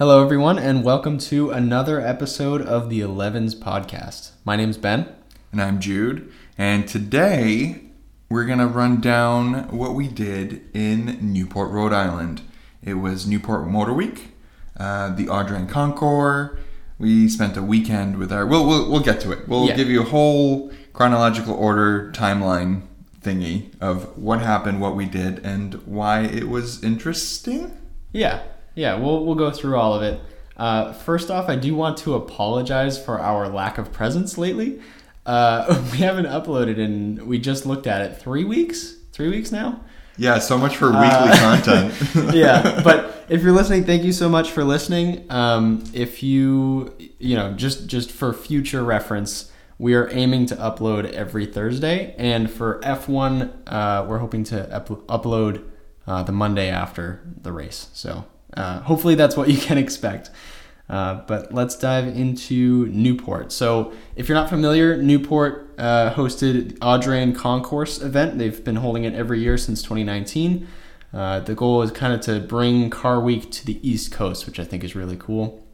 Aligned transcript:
Hello, 0.00 0.24
everyone, 0.24 0.58
and 0.58 0.82
welcome 0.82 1.18
to 1.18 1.50
another 1.50 2.00
episode 2.00 2.62
of 2.62 2.88
the 2.88 3.02
Elevens 3.02 3.54
podcast. 3.54 4.30
My 4.46 4.56
name's 4.56 4.78
Ben. 4.78 5.06
And 5.52 5.60
I'm 5.60 5.78
Jude. 5.78 6.32
And 6.56 6.88
today 6.88 7.82
we're 8.30 8.46
going 8.46 8.60
to 8.60 8.66
run 8.66 9.02
down 9.02 9.68
what 9.76 9.94
we 9.94 10.08
did 10.08 10.62
in 10.74 11.18
Newport, 11.32 11.70
Rhode 11.70 11.92
Island. 11.92 12.40
It 12.82 12.94
was 12.94 13.26
Newport 13.26 13.68
Motor 13.68 13.92
Week, 13.92 14.28
uh, 14.78 15.14
the 15.14 15.26
Audrain 15.26 15.68
Concours. 15.68 16.58
We 16.98 17.28
spent 17.28 17.58
a 17.58 17.62
weekend 17.62 18.16
with 18.16 18.32
our. 18.32 18.46
We'll, 18.46 18.66
we'll, 18.66 18.90
we'll 18.90 19.00
get 19.00 19.20
to 19.20 19.32
it. 19.32 19.46
We'll 19.46 19.66
Yeah. 19.66 19.76
give 19.76 19.88
you 19.90 20.00
a 20.00 20.06
whole 20.06 20.72
chronological 20.94 21.54
order 21.54 22.10
timeline 22.12 22.84
thingy 23.22 23.70
of 23.82 24.16
what 24.16 24.40
happened, 24.40 24.80
what 24.80 24.96
we 24.96 25.04
did, 25.04 25.44
and 25.44 25.74
why 25.86 26.22
it 26.22 26.48
was 26.48 26.82
interesting. 26.82 27.76
Yeah, 28.12 28.40
yeah, 28.74 28.96
we'll, 28.96 29.24
we'll 29.24 29.34
go 29.34 29.50
through 29.50 29.76
all 29.76 29.94
of 29.94 30.02
it. 30.02 30.20
Uh, 30.56 30.92
first 30.92 31.30
off, 31.30 31.48
I 31.48 31.56
do 31.56 31.74
want 31.74 31.96
to 31.98 32.14
apologize 32.14 33.02
for 33.02 33.18
our 33.18 33.48
lack 33.48 33.78
of 33.78 33.92
presence 33.92 34.36
lately. 34.36 34.80
Uh, 35.26 35.82
we 35.92 35.98
haven't 35.98 36.26
uploaded 36.26 36.78
and 36.78 37.26
we 37.26 37.38
just 37.38 37.66
looked 37.66 37.86
at 37.86 38.02
it, 38.02 38.16
three 38.18 38.44
weeks? 38.44 38.96
Three 39.12 39.28
weeks 39.30 39.50
now? 39.52 39.80
Yeah, 40.16 40.38
so 40.38 40.58
much 40.58 40.76
for 40.76 40.88
weekly 40.88 41.00
Uh, 41.06 41.36
content. 41.38 41.94
yeah, 42.34 42.80
but 42.84 43.24
if 43.30 43.42
you're 43.42 43.52
listening, 43.52 43.84
thank 43.84 44.02
you 44.04 44.12
so 44.12 44.28
much 44.28 44.50
for 44.50 44.64
listening. 44.64 45.24
Um, 45.30 45.82
if 45.94 46.22
you, 46.22 46.92
you 47.18 47.36
know, 47.36 47.52
just 47.54 47.86
just 47.86 48.10
for 48.10 48.34
future 48.34 48.82
reference, 48.82 49.50
we 49.78 49.94
are 49.94 50.10
aiming 50.12 50.44
to 50.46 50.56
upload 50.56 51.10
every 51.12 51.46
Thursday, 51.46 52.14
and 52.18 52.50
for 52.50 52.80
F1, 52.82 53.50
uh, 53.66 54.04
we're 54.06 54.18
hoping 54.18 54.44
to 54.44 54.70
up- 54.74 54.88
upload 55.06 55.64
uh, 56.06 56.22
the 56.22 56.32
Monday 56.32 56.68
after 56.68 57.22
the 57.40 57.52
race. 57.52 57.88
So 57.94 58.24
uh, 58.54 58.80
hopefully 58.80 59.14
that's 59.14 59.36
what 59.36 59.48
you 59.48 59.58
can 59.58 59.78
expect. 59.78 60.30
Uh, 60.88 61.22
but 61.28 61.54
let's 61.54 61.76
dive 61.76 62.08
into 62.08 62.86
Newport. 62.86 63.52
So, 63.52 63.92
if 64.16 64.28
you're 64.28 64.36
not 64.36 64.48
familiar, 64.48 65.00
Newport 65.00 65.72
uh, 65.78 66.12
hosted 66.14 66.78
Audrain 66.78 67.32
Concours 67.34 68.02
event. 68.02 68.38
They've 68.38 68.64
been 68.64 68.74
holding 68.76 69.04
it 69.04 69.14
every 69.14 69.38
year 69.38 69.56
since 69.56 69.82
2019. 69.82 70.66
Uh, 71.12 71.40
the 71.40 71.54
goal 71.54 71.82
is 71.82 71.92
kind 71.92 72.12
of 72.12 72.20
to 72.22 72.40
bring 72.40 72.90
Car 72.90 73.20
Week 73.20 73.52
to 73.52 73.64
the 73.64 73.88
East 73.88 74.10
Coast, 74.10 74.46
which 74.46 74.58
I 74.58 74.64
think 74.64 74.82
is 74.82 74.96
really 74.96 75.16
cool. 75.16 75.64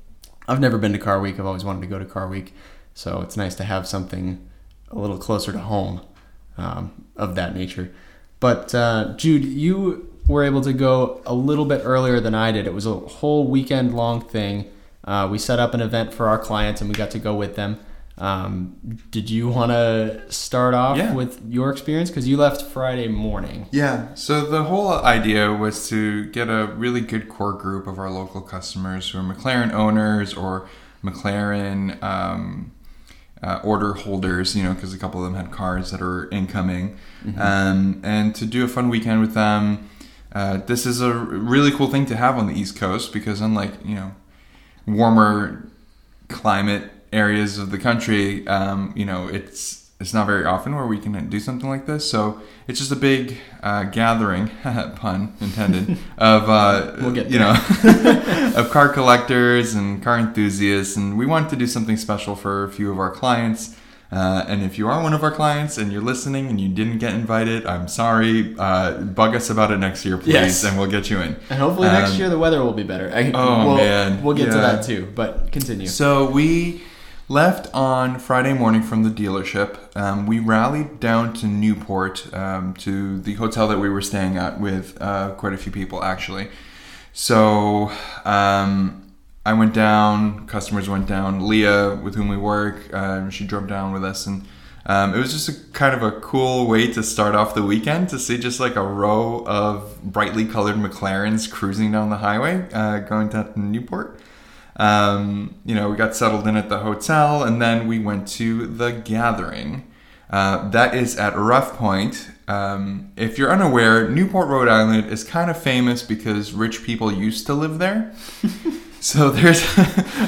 I've 0.47 0.61
never 0.61 0.77
been 0.77 0.93
to 0.93 0.99
Car 0.99 1.19
Week. 1.19 1.39
I've 1.39 1.47
always 1.47 1.65
wanted 1.65 1.81
to 1.81 1.87
go 1.87 1.99
to 1.99 2.05
Car 2.05 2.29
Week, 2.29 2.53
so 2.93 3.23
it's 3.23 3.39
nice 3.39 3.55
to 3.57 3.65
have 3.65 3.87
something 3.87 4.47
a 4.91 4.99
little 4.99 5.19
closer 5.19 5.51
to 5.51 5.59
home 5.59 6.03
um, 6.59 7.07
of 7.17 7.35
that 7.37 7.55
nature. 7.55 7.93
But 8.39 8.75
uh, 8.75 9.15
Jude, 9.17 9.45
you 9.45 10.13
were 10.29 10.45
able 10.45 10.61
to 10.63 10.73
go 10.73 11.21
a 11.27 11.35
little 11.35 11.65
bit 11.65 11.83
earlier 11.85 12.21
than 12.21 12.35
I 12.35 12.53
did. 12.53 12.67
It 12.67 12.75
was 12.75 12.87
a 12.87 12.95
whole 12.95 13.47
weekend 13.47 13.95
long 13.95 14.21
thing. 14.21 14.71
Uh, 15.05 15.29
we 15.31 15.39
set 15.39 15.59
up 15.61 15.73
an 15.75 15.81
event 15.81 16.13
for 16.13 16.29
our 16.29 16.39
clients, 16.39 16.81
and 16.81 16.89
we 16.91 16.95
got 16.97 17.11
to 17.13 17.19
go 17.19 17.35
with 17.35 17.55
them. 17.55 17.79
Um, 18.19 18.77
did 19.11 19.29
you 19.31 19.49
want 19.49 19.71
to 19.73 20.23
start 20.33 20.73
off 20.75 20.97
Yeah. 20.97 21.13
with 21.13 21.41
your 21.49 21.71
experience? 21.71 22.09
Because 22.11 22.27
you 22.27 22.37
left 22.39 22.63
Friday 22.63 23.09
morning. 23.09 23.67
Yeah, 23.71 24.15
so 24.15 24.41
the 24.47 24.65
whole 24.65 24.91
idea 24.91 25.53
was 25.53 25.89
to 25.91 26.25
get 26.31 26.49
a 26.49 26.67
really 26.77 27.03
good 27.03 27.29
core 27.29 27.53
group 27.53 27.87
of 27.87 27.99
our 27.99 28.11
local 28.11 28.41
customers 28.41 29.11
who 29.11 29.19
are 29.19 29.23
McLaren 29.23 29.71
owners 29.73 30.33
or 30.35 30.67
McLaren 31.05 32.03
um, 32.03 32.73
uh, 33.43 33.61
order 33.63 33.93
holders, 33.93 34.57
you 34.57 34.63
know, 34.65 34.73
because 34.73 34.95
a 34.95 34.99
couple 34.99 35.25
of 35.25 35.31
them 35.31 35.41
had 35.41 35.53
cars 35.53 35.91
that 35.91 36.01
are 36.01 36.29
incoming, 36.31 36.97
um, 37.39 38.01
and 38.03 38.35
to 38.35 38.47
do 38.47 38.65
a 38.65 38.69
fun 38.69 38.89
weekend 38.89 39.21
with 39.21 39.35
them. 39.35 39.89
Uh, 40.37 40.59
this 40.67 40.85
is 40.85 41.01
a 41.01 41.15
really 41.15 41.71
cool 41.71 41.91
thing 41.91 42.05
to 42.05 42.15
have 42.15 42.37
on 42.37 42.47
the 42.47 42.53
East 42.53 42.77
Coast 42.77 43.11
because, 43.11 43.41
unlike, 43.41 43.73
you 43.83 43.95
know, 43.95 44.15
warmer 44.87 45.67
climate 46.29 46.91
areas 47.11 47.57
of 47.57 47.71
the 47.71 47.79
country, 47.79 48.47
um, 48.47 48.93
you 48.95 49.07
know, 49.07 49.29
it's 49.29 49.91
it's 49.99 50.13
not 50.13 50.27
very 50.27 50.45
often 50.45 50.77
where 50.77 50.87
we 50.87 50.99
can 50.99 51.31
do 51.31 51.41
something 51.41 51.71
like 51.71 51.87
this. 51.87 52.11
So 52.11 52.43
it's 52.69 52.79
just 52.79 52.93
a 52.93 52.97
big 52.97 53.39
uh, 53.63 53.85
gathering, 53.85 54.49
pun 54.97 55.33
intended, 55.41 55.97
of 56.19 56.51
uh, 56.51 56.97
We'll 57.01 57.17
you 57.17 57.39
know 57.39 57.53
of 58.57 58.71
car 58.71 58.91
collectors 58.91 59.73
and 59.73 60.03
car 60.03 60.19
enthusiasts, 60.19 60.97
and 60.97 61.17
we 61.17 61.25
wanted 61.25 61.49
to 61.49 61.57
do 61.57 61.67
something 61.67 61.97
special 61.97 62.37
for 62.37 62.65
a 62.65 62.71
few 62.71 62.93
of 62.93 62.99
our 62.99 63.11
clients. 63.11 63.75
Uh, 64.13 64.45
and 64.47 64.63
if 64.63 64.79
you 64.79 64.89
are 64.89 65.03
one 65.03 65.13
of 65.13 65.23
our 65.25 65.33
clients 65.33 65.79
and 65.79 65.93
you're 65.93 66.01
listening 66.03 66.49
and 66.49 66.61
you 66.61 66.69
didn't 66.69 66.99
get 66.99 67.13
invited, 67.15 67.67
I'm 67.67 67.89
sorry. 67.89 68.55
Uh, 68.59 68.99
bug 68.99 69.35
us 69.35 69.51
about 69.51 69.73
it 69.73 69.79
next 69.79 70.05
year, 70.05 70.17
please, 70.17 70.33
Yes. 70.35 70.65
and 70.65 70.79
we'll 70.79 70.91
get 70.91 71.11
you 71.11 71.21
in. 71.21 71.37
And 71.51 71.59
hopefully 71.59 71.89
next 71.89 72.13
Um, 72.13 72.19
year 72.19 72.29
the 72.29 72.39
weather 72.39 72.63
will 72.63 72.73
be 72.73 72.85
better. 72.85 73.11
I, 73.15 73.33
Oh, 73.35 73.67
we'll, 73.67 73.77
man. 73.79 74.23
we'll 74.23 74.37
get 74.37 74.47
to 74.53 74.59
that 74.59 74.85
too. 74.85 75.09
But 75.15 75.51
continue. 75.51 75.89
So 75.89 76.31
we 76.31 76.83
left 77.29 77.69
on 77.75 78.21
Friday 78.21 78.53
morning 78.53 78.81
from 78.83 79.03
the 79.03 79.11
dealership. 79.11 79.77
Um, 79.97 80.27
we 80.27 80.39
rallied 80.39 81.01
down 81.01 81.33
to 81.35 81.47
Newport 81.47 82.33
um, 82.33 82.75
to 82.75 83.19
the 83.19 83.35
hotel 83.35 83.67
that 83.67 83.81
we 83.81 83.89
were 83.89 84.03
staying 84.03 84.37
at 84.39 84.61
with 84.61 84.97
uh, 85.01 85.31
quite 85.31 85.53
a 85.53 85.57
few 85.59 85.73
people 85.73 86.05
actually. 86.05 86.47
So 87.13 87.91
um, 88.25 89.03
I 89.47 89.53
went 89.53 89.75
down. 89.75 90.49
Customers 90.49 90.89
went 90.89 91.07
down. 91.07 91.47
Leah, 91.47 91.95
with 91.95 92.17
whom 92.17 92.27
we 92.27 92.37
work, 92.37 92.93
um, 92.93 93.31
she 93.31 93.47
drove 93.47 93.69
down 93.69 93.93
with 93.93 94.05
us 94.05 94.27
and. 94.27 94.47
Um, 94.89 95.17
it 95.17 95.19
was 95.19 95.33
just 95.33 95.49
a 95.49 95.73
kind 95.73 95.97
of 95.97 96.03
a 96.05 96.21
cool 96.21 96.69
way 96.69 96.93
to 96.93 97.03
start 97.03 97.35
off 97.35 97.57
the 97.57 97.63
weekend 97.65 98.09
to 98.11 98.21
see 98.21 98.39
just 98.39 98.61
like 98.61 98.77
a 98.77 98.83
row 98.83 99.43
of 99.45 100.01
brightly 100.01 100.45
colored 100.45 100.77
McLarens 100.77 101.51
cruising 101.51 101.91
down 101.91 102.09
the 102.09 102.19
highway, 102.19 102.69
uh, 102.73 103.01
going 103.01 103.29
to 103.31 103.51
Newport. 103.59 104.21
Um, 104.77 105.57
you 105.65 105.75
know, 105.75 105.91
we 105.91 105.97
got 105.97 106.15
settled 106.15 106.47
in 106.47 106.57
at 106.57 106.69
the 106.69 106.79
hotel, 106.79 107.43
and 107.43 107.61
then 107.61 107.89
we 107.89 107.99
went 107.99 108.29
to 108.39 108.69
the 108.69 108.93
gathering. 108.93 109.93
Uh, 110.31 110.69
that 110.71 110.95
is 110.95 111.17
at 111.17 111.37
Rough 111.37 111.77
Point. 111.77 112.31
Um, 112.47 113.11
if 113.17 113.39
you're 113.39 113.51
unaware, 113.51 114.09
Newport, 114.09 114.47
Rhode 114.47 114.69
Island 114.69 115.11
is 115.11 115.25
kind 115.25 115.51
of 115.51 115.61
famous 115.61 116.05
because 116.05 116.53
rich 116.53 116.85
people 116.85 117.11
used 117.11 117.45
to 117.47 117.55
live 117.55 117.81
there. 117.81 118.15
so 119.07 119.31
there's 119.31 119.63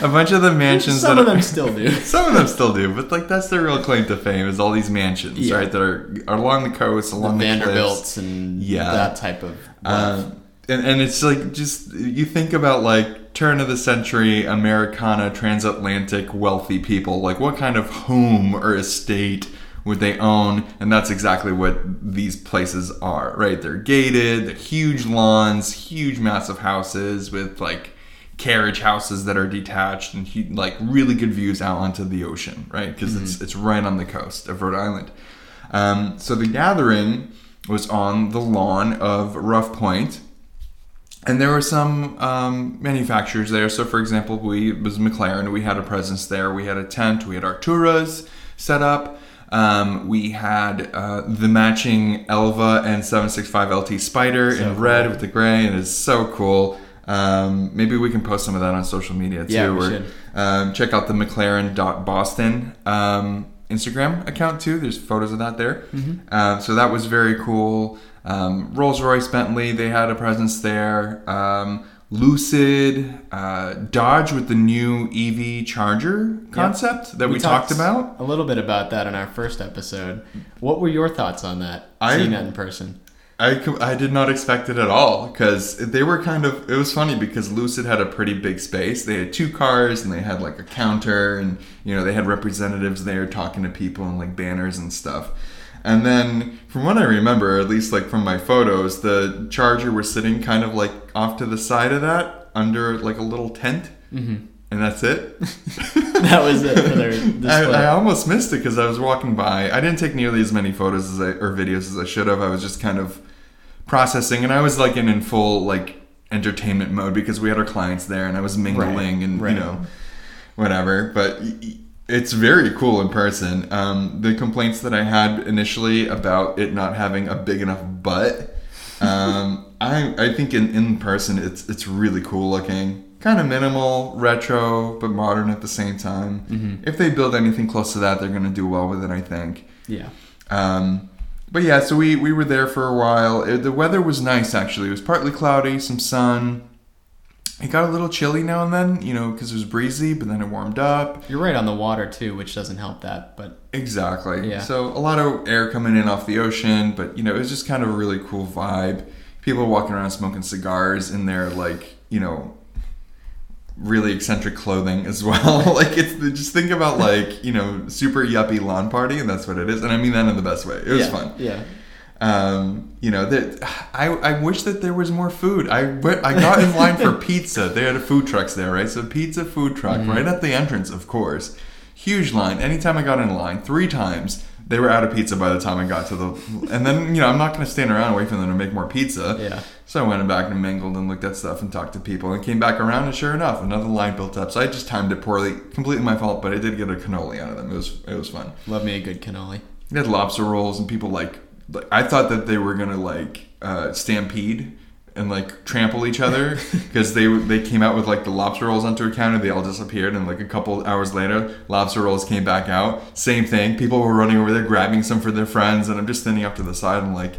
a 0.02 0.08
bunch 0.08 0.30
of 0.30 0.42
the 0.42 0.52
mansions 0.52 1.00
Some 1.00 1.16
that 1.16 1.22
of 1.22 1.26
them 1.26 1.38
are- 1.38 1.42
still 1.42 1.72
do. 1.74 1.90
some 2.14 2.26
of 2.28 2.34
them 2.34 2.46
still 2.46 2.72
do, 2.72 2.94
but 2.94 3.10
like 3.10 3.26
that's 3.28 3.48
their 3.48 3.62
real 3.62 3.82
claim 3.82 4.04
to 4.06 4.16
fame 4.16 4.46
is 4.46 4.60
all 4.60 4.70
these 4.72 4.90
mansions, 4.90 5.38
Yeah. 5.38 5.56
right? 5.56 5.72
That 5.72 5.82
are, 5.82 6.14
are 6.28 6.36
along 6.36 6.64
the 6.70 6.76
coast, 6.78 7.10
The 7.10 7.16
along 7.16 7.38
the, 7.38 7.44
cliffs. 7.46 7.58
Vanderbilts 7.64 8.16
and 8.18 8.62
Yeah. 8.62 8.90
that 8.92 9.16
type 9.16 9.42
of. 9.42 9.56
Um, 9.84 10.42
and, 10.68 10.86
and 10.86 11.00
it's 11.00 11.22
like 11.22 11.52
just 11.52 11.92
you 11.94 12.24
think 12.24 12.52
about 12.52 12.82
like 12.82 13.32
turn 13.34 13.60
of 13.60 13.68
the 13.68 13.76
century 13.76 14.44
Americana 14.44 15.30
transatlantic 15.30 16.32
wealthy 16.34 16.78
people 16.78 17.20
like 17.20 17.38
what 17.40 17.56
kind 17.56 17.76
of 17.76 17.88
home 17.90 18.54
or 18.54 18.74
estate 18.74 19.48
would 19.84 20.00
they 20.00 20.18
own 20.18 20.64
and 20.80 20.92
that's 20.92 21.08
exactly 21.10 21.52
what 21.52 21.78
these 22.14 22.36
places 22.36 22.90
are 23.00 23.34
right 23.36 23.62
they're 23.62 23.76
gated 23.76 24.46
they're 24.46 24.54
huge 24.54 25.06
lawns 25.06 25.72
huge 25.72 26.18
massive 26.18 26.58
houses 26.58 27.30
with 27.30 27.60
like 27.60 27.90
carriage 28.38 28.80
houses 28.80 29.24
that 29.26 29.36
are 29.36 29.46
detached 29.46 30.14
and 30.14 30.26
he, 30.28 30.44
like 30.44 30.76
really 30.80 31.14
good 31.14 31.32
views 31.32 31.60
out 31.60 31.76
onto 31.78 32.04
the 32.04 32.24
ocean 32.24 32.66
right 32.72 32.94
because 32.94 33.14
it's 33.20 33.40
it's 33.40 33.54
right 33.54 33.84
on 33.84 33.96
the 33.98 34.04
coast 34.04 34.48
of 34.48 34.62
Rhode 34.62 34.74
Island 34.76 35.10
um, 35.70 36.18
so 36.18 36.34
the 36.34 36.46
gathering 36.46 37.32
was 37.68 37.88
on 37.88 38.30
the 38.30 38.40
lawn 38.40 38.94
of 38.94 39.36
Rough 39.36 39.72
Point, 39.72 40.20
and 41.26 41.40
there 41.40 41.50
were 41.50 41.60
some 41.60 42.18
um, 42.18 42.78
manufacturers 42.80 43.50
there. 43.50 43.68
So, 43.68 43.84
for 43.84 44.00
example, 44.00 44.38
we 44.38 44.70
it 44.70 44.82
was 44.82 44.98
McLaren. 44.98 45.52
We 45.52 45.62
had 45.62 45.76
a 45.76 45.82
presence 45.82 46.26
there. 46.26 46.52
We 46.52 46.66
had 46.66 46.78
a 46.78 46.84
tent. 46.84 47.26
We 47.26 47.34
had 47.34 47.44
Arturas 47.44 48.28
set 48.56 48.82
up. 48.82 49.20
Um, 49.50 50.08
we 50.08 50.30
had 50.32 50.90
uh, 50.92 51.22
the 51.22 51.48
matching 51.48 52.26
Elva 52.28 52.82
and 52.84 53.02
765 53.02 53.70
LT 53.70 54.00
Spider 54.00 54.54
So 54.54 54.62
in 54.62 54.78
red 54.78 55.02
cool. 55.02 55.10
with 55.12 55.20
the 55.20 55.26
gray. 55.26 55.66
And 55.66 55.74
It 55.74 55.80
is 55.80 55.94
so 55.96 56.30
cool. 56.32 56.78
Um, 57.08 57.70
maybe 57.74 57.96
we 57.96 58.10
can 58.10 58.20
post 58.20 58.44
some 58.44 58.54
of 58.54 58.60
that 58.60 58.74
on 58.74 58.84
social 58.84 59.16
media 59.16 59.44
too. 59.44 59.54
Yeah, 59.54 59.70
we 59.72 59.78
or, 59.78 59.90
should. 59.90 60.04
Um, 60.34 60.74
check 60.74 60.92
out 60.92 61.08
the 61.08 61.14
McLaren.Boston 61.14 62.76
um, 62.84 63.46
Instagram 63.70 64.28
account 64.28 64.60
too. 64.60 64.78
There's 64.78 64.98
photos 64.98 65.32
of 65.32 65.38
that 65.38 65.56
there. 65.56 65.86
Mm-hmm. 65.92 66.32
Um, 66.32 66.60
so 66.60 66.74
that 66.74 66.92
was 66.92 67.06
very 67.06 67.36
cool. 67.36 67.98
Um, 68.24 68.74
Rolls 68.74 69.00
Royce, 69.00 69.26
Bentley, 69.26 69.72
they 69.72 69.88
had 69.88 70.10
a 70.10 70.14
presence 70.14 70.60
there. 70.60 71.28
Um, 71.28 71.88
Lucid, 72.10 73.18
uh, 73.32 73.74
Dodge 73.74 74.32
with 74.32 74.48
the 74.48 74.54
new 74.54 75.10
EV 75.14 75.66
charger 75.66 76.38
concept 76.52 77.18
that 77.18 77.28
we, 77.28 77.38
talked, 77.38 77.70
about. 77.70 78.16
a 78.18 78.24
little 78.24 78.46
bit 78.46 78.56
about 78.56 78.90
that 78.90 79.06
in 79.06 79.14
our 79.14 79.26
first 79.26 79.60
episode. 79.60 80.24
What 80.60 80.80
were 80.80 80.88
your 80.88 81.08
thoughts 81.08 81.44
on 81.44 81.60
that? 81.60 81.90
I- 82.00 82.16
seeing 82.16 82.30
that 82.30 82.44
in 82.46 82.52
person. 82.52 83.00
I, 83.40 83.62
I 83.80 83.94
did 83.94 84.12
not 84.12 84.28
expect 84.28 84.68
it 84.68 84.78
at 84.78 84.88
all 84.90 85.28
because 85.28 85.76
they 85.76 86.02
were 86.02 86.20
kind 86.22 86.44
of 86.44 86.68
it 86.68 86.76
was 86.76 86.92
funny 86.92 87.14
because 87.14 87.52
Lucid 87.52 87.86
had 87.86 88.00
a 88.00 88.06
pretty 88.06 88.34
big 88.34 88.58
space. 88.58 89.04
They 89.04 89.18
had 89.18 89.32
two 89.32 89.52
cars 89.52 90.02
and 90.02 90.12
they 90.12 90.20
had 90.20 90.42
like 90.42 90.58
a 90.58 90.64
counter 90.64 91.38
and 91.38 91.58
you 91.84 91.94
know 91.94 92.02
they 92.04 92.14
had 92.14 92.26
representatives 92.26 93.04
there 93.04 93.26
talking 93.26 93.62
to 93.62 93.68
people 93.68 94.04
and 94.06 94.18
like 94.18 94.34
banners 94.34 94.76
and 94.78 94.92
stuff. 94.92 95.30
And 95.84 96.04
then 96.04 96.58
from 96.66 96.84
what 96.84 96.98
I 96.98 97.04
remember, 97.04 97.60
at 97.60 97.68
least 97.68 97.92
like 97.92 98.06
from 98.08 98.24
my 98.24 98.38
photos, 98.38 99.00
the 99.02 99.46
charger 99.50 99.92
was 99.92 100.12
sitting 100.12 100.42
kind 100.42 100.64
of 100.64 100.74
like 100.74 100.90
off 101.14 101.36
to 101.38 101.46
the 101.46 101.56
side 101.58 101.92
of 101.92 102.00
that 102.00 102.50
under 102.56 102.98
like 102.98 103.18
a 103.18 103.22
little 103.22 103.50
tent, 103.50 103.90
Mm-hmm. 104.12 104.46
and 104.72 104.82
that's 104.82 105.02
it. 105.04 105.36
That 106.18 106.42
was 106.42 106.64
it 106.64 106.76
for 106.76 106.88
their 106.96 107.12
display. 107.12 107.48
I, 107.48 107.84
I 107.84 107.86
almost 107.86 108.26
missed 108.26 108.52
it 108.52 108.56
because 108.56 108.76
I 108.76 108.86
was 108.86 108.98
walking 108.98 109.36
by. 109.36 109.70
I 109.70 109.80
didn't 109.80 110.00
take 110.00 110.16
nearly 110.16 110.40
as 110.40 110.52
many 110.52 110.72
photos 110.72 111.08
as 111.12 111.20
I, 111.20 111.28
or 111.38 111.54
videos 111.56 111.88
as 111.92 111.96
I 111.96 112.04
should 112.04 112.26
have. 112.26 112.40
I 112.42 112.48
was 112.48 112.60
just 112.60 112.80
kind 112.80 112.98
of 112.98 113.20
processing, 113.88 114.44
and 114.44 114.52
I 114.52 114.60
was 114.60 114.78
like 114.78 114.96
in, 114.96 115.08
in 115.08 115.20
full 115.20 115.64
like 115.64 115.96
entertainment 116.30 116.92
mode 116.92 117.14
because 117.14 117.40
we 117.40 117.48
had 117.48 117.58
our 117.58 117.64
clients 117.64 118.06
there, 118.06 118.26
and 118.26 118.36
I 118.36 118.40
was 118.40 118.56
mingling 118.56 118.86
Right, 118.96 119.24
and 119.24 119.40
right. 119.42 119.54
you 119.54 119.58
know 119.60 119.80
whatever. 120.54 121.10
But 121.12 121.40
it's 122.08 122.32
very 122.32 122.70
cool 122.70 123.00
in 123.00 123.08
person. 123.08 123.70
Um, 123.72 124.18
the 124.20 124.34
complaints 124.34 124.80
that 124.80 124.94
I 124.94 125.02
had 125.02 125.46
initially 125.46 126.06
about 126.08 126.58
it 126.58 126.72
not 126.72 126.96
having 126.96 127.28
a 127.28 127.34
big 127.34 127.60
enough 127.60 127.80
butt, 128.02 128.56
um, 129.00 129.64
I 129.80 130.14
I 130.18 130.32
think 130.34 130.54
in, 130.54 130.74
in 130.74 130.98
person 130.98 131.38
it's 131.38 131.68
it's 131.68 131.86
really 131.88 132.20
cool 132.22 132.50
looking. 132.50 133.04
Kind 133.20 133.40
of 133.40 133.46
minimal, 133.46 134.14
retro, 134.16 134.96
but 135.00 135.08
modern 135.10 135.50
at 135.50 135.60
the 135.60 135.66
same 135.66 135.96
time. 135.98 136.46
Mhm. 136.48 136.86
If 136.86 136.98
they 136.98 137.10
build 137.10 137.34
anything 137.34 137.66
close 137.66 137.92
to 137.94 137.98
that, 137.98 138.20
they're 138.20 138.28
going 138.28 138.44
to 138.44 138.48
do 138.50 138.64
well 138.64 138.86
with 138.88 139.02
it, 139.02 139.10
I 139.10 139.20
think. 139.20 139.66
yeah. 139.88 140.10
Um, 140.50 141.07
but 141.50 141.62
yeah, 141.62 141.80
so 141.80 141.96
we, 141.96 142.16
we 142.16 142.32
were 142.32 142.44
there 142.44 142.66
for 142.66 142.86
a 142.86 142.94
while. 142.94 143.42
It, 143.42 143.58
the 143.58 143.72
weather 143.72 144.00
was 144.02 144.20
nice, 144.20 144.54
actually. 144.54 144.88
It 144.88 144.92
was 144.92 145.00
partly 145.00 145.30
cloudy, 145.30 145.78
some 145.78 145.98
sun. 145.98 146.68
It 147.60 147.72
got 147.72 147.88
a 147.88 147.92
little 147.92 148.08
chilly 148.08 148.44
now 148.44 148.62
and 148.62 148.72
then, 148.72 149.02
you 149.02 149.12
know, 149.12 149.32
because 149.32 149.50
it 149.50 149.54
was 149.54 149.64
breezy, 149.64 150.14
but 150.14 150.28
then 150.28 150.40
it 150.40 150.46
warmed 150.46 150.78
up. 150.78 151.28
You're 151.28 151.42
right 151.42 151.56
on 151.56 151.66
the 151.66 151.74
water 151.74 152.08
too, 152.08 152.36
which 152.36 152.54
doesn't 152.54 152.76
help 152.76 153.00
that. 153.00 153.36
But 153.36 153.58
Exactly. 153.72 154.48
Yeah. 154.48 154.60
So 154.60 154.86
a 154.86 155.00
lot 155.00 155.18
of 155.18 155.48
air 155.48 155.70
coming 155.70 155.96
in 155.96 156.08
off 156.08 156.24
the 156.26 156.38
ocean, 156.38 156.92
but, 156.92 157.16
you 157.18 157.24
know, 157.24 157.34
it 157.34 157.38
was 157.38 157.48
just 157.48 157.66
kind 157.66 157.82
of 157.82 157.88
a 157.88 157.92
really 157.92 158.20
cool 158.20 158.46
vibe. 158.46 159.08
People 159.42 159.66
walking 159.66 159.94
around 159.94 160.10
smoking 160.12 160.42
cigars 160.42 161.10
in 161.10 161.26
their, 161.26 161.50
like, 161.50 161.96
you 162.10 162.20
know, 162.20 162.56
really 163.78 164.12
eccentric 164.12 164.54
clothing 164.56 165.06
as 165.06 165.22
well. 165.24 165.62
like 165.74 165.96
it's 165.96 166.14
just 166.38 166.52
think 166.52 166.70
about 166.70 166.98
like 166.98 167.44
you 167.44 167.52
know 167.52 167.88
super 167.88 168.24
yuppie 168.24 168.60
lawn 168.60 168.90
party, 168.90 169.18
and 169.18 169.28
that's 169.28 169.46
what 169.46 169.58
it 169.58 169.68
is. 169.70 169.82
And 169.82 169.92
I 169.92 169.96
mean 169.96 170.12
that 170.12 170.26
in 170.28 170.36
the 170.36 170.42
best 170.42 170.66
way. 170.66 170.76
It 170.76 170.88
was 170.88 171.00
yeah, 171.06 171.10
fun. 171.10 171.34
Yeah. 171.38 171.64
Um, 172.20 172.96
you 173.00 173.12
know 173.12 173.26
that 173.26 173.62
I 173.94 174.06
I 174.08 174.40
wish 174.42 174.62
that 174.64 174.82
there 174.82 174.92
was 174.94 175.10
more 175.12 175.30
food. 175.30 175.68
I 175.68 175.84
went, 175.84 176.24
I 176.24 176.32
got 176.34 176.58
in 176.58 176.74
line 176.74 176.96
for 176.96 177.12
pizza. 177.26 177.68
They 177.68 177.84
had 177.84 177.94
a 177.94 178.00
food 178.00 178.26
trucks 178.26 178.54
there, 178.54 178.72
right? 178.72 178.88
So 178.88 179.04
pizza 179.06 179.44
food 179.44 179.76
truck 179.76 179.98
Mm-hmm. 180.00 180.10
right 180.10 180.26
at 180.26 180.40
the 180.42 180.52
entrance, 180.52 180.90
of 180.90 181.06
course. 181.06 181.56
Huge 181.94 182.32
line. 182.32 182.58
Anytime 182.58 182.96
I 182.96 183.02
got 183.02 183.20
in 183.20 183.34
line, 183.34 183.62
three 183.62 183.86
times. 183.88 184.44
They 184.68 184.78
were 184.78 184.90
out 184.90 185.02
of 185.02 185.14
pizza 185.14 185.34
by 185.34 185.48
the 185.48 185.58
time 185.58 185.78
I 185.78 185.88
got 185.88 186.06
to 186.08 186.16
the, 186.16 186.26
and 186.70 186.86
then 186.86 187.14
you 187.14 187.22
know 187.22 187.28
I'm 187.28 187.38
not 187.38 187.54
going 187.54 187.64
to 187.64 187.70
stand 187.70 187.90
around 187.90 188.08
and 188.08 188.16
wait 188.16 188.28
for 188.28 188.36
them 188.36 188.48
to 188.48 188.54
make 188.54 188.72
more 188.72 188.86
pizza. 188.86 189.36
Yeah. 189.40 189.62
So 189.86 190.04
I 190.04 190.06
went 190.06 190.28
back 190.28 190.50
and 190.50 190.60
mingled 190.60 190.94
and 190.96 191.08
looked 191.08 191.24
at 191.24 191.36
stuff 191.36 191.62
and 191.62 191.72
talked 191.72 191.94
to 191.94 192.00
people 192.00 192.34
and 192.34 192.44
came 192.44 192.60
back 192.60 192.78
around 192.78 193.04
and 193.04 193.14
sure 193.14 193.32
enough 193.32 193.62
another 193.62 193.86
line 193.86 194.14
built 194.14 194.36
up. 194.36 194.52
So 194.52 194.60
I 194.60 194.66
just 194.66 194.86
timed 194.86 195.10
it 195.10 195.22
poorly, 195.22 195.54
completely 195.72 196.04
my 196.04 196.16
fault, 196.16 196.42
but 196.42 196.52
I 196.52 196.58
did 196.58 196.76
get 196.76 196.90
a 196.90 196.96
cannoli 196.96 197.40
out 197.40 197.50
of 197.50 197.56
them. 197.56 197.70
It 197.70 197.74
was 197.74 198.00
it 198.06 198.14
was 198.14 198.28
fun. 198.28 198.52
Love 198.66 198.84
me 198.84 198.96
a 198.96 199.00
good 199.00 199.22
cannoli. 199.22 199.62
We 199.90 199.98
had 199.98 200.06
lobster 200.06 200.44
rolls 200.44 200.78
and 200.78 200.86
people 200.86 201.08
like, 201.08 201.38
like 201.72 201.86
I 201.90 202.02
thought 202.02 202.28
that 202.28 202.46
they 202.46 202.58
were 202.58 202.74
gonna 202.74 202.98
like 202.98 203.46
uh, 203.62 203.94
stampede 203.94 204.78
and 205.18 205.28
like 205.28 205.64
trample 205.64 206.06
each 206.06 206.20
other 206.20 206.56
because 206.72 207.12
they 207.14 207.26
they 207.26 207.60
came 207.60 207.82
out 207.82 207.94
with 207.96 208.06
like 208.06 208.24
the 208.24 208.30
lobster 208.30 208.66
rolls 208.66 208.84
onto 208.84 209.04
a 209.06 209.10
counter. 209.10 209.38
They 209.38 209.50
all 209.50 209.62
disappeared 209.62 210.14
and 210.16 210.26
like 210.26 210.40
a 210.40 210.44
couple 210.46 210.84
hours 210.86 211.12
later, 211.12 211.58
lobster 211.68 212.02
rolls 212.02 212.24
came 212.24 212.44
back 212.44 212.68
out. 212.68 213.18
Same 213.18 213.44
thing. 213.44 213.76
People 213.76 214.00
were 214.00 214.14
running 214.14 214.36
over 214.38 214.52
there 214.52 214.64
grabbing 214.64 215.02
some 215.02 215.20
for 215.20 215.30
their 215.30 215.46
friends, 215.46 215.88
and 215.88 215.98
I'm 215.98 216.06
just 216.06 216.22
standing 216.22 216.44
up 216.44 216.56
to 216.56 216.62
the 216.62 216.74
side 216.74 217.02
and 217.02 217.14
like. 217.14 217.34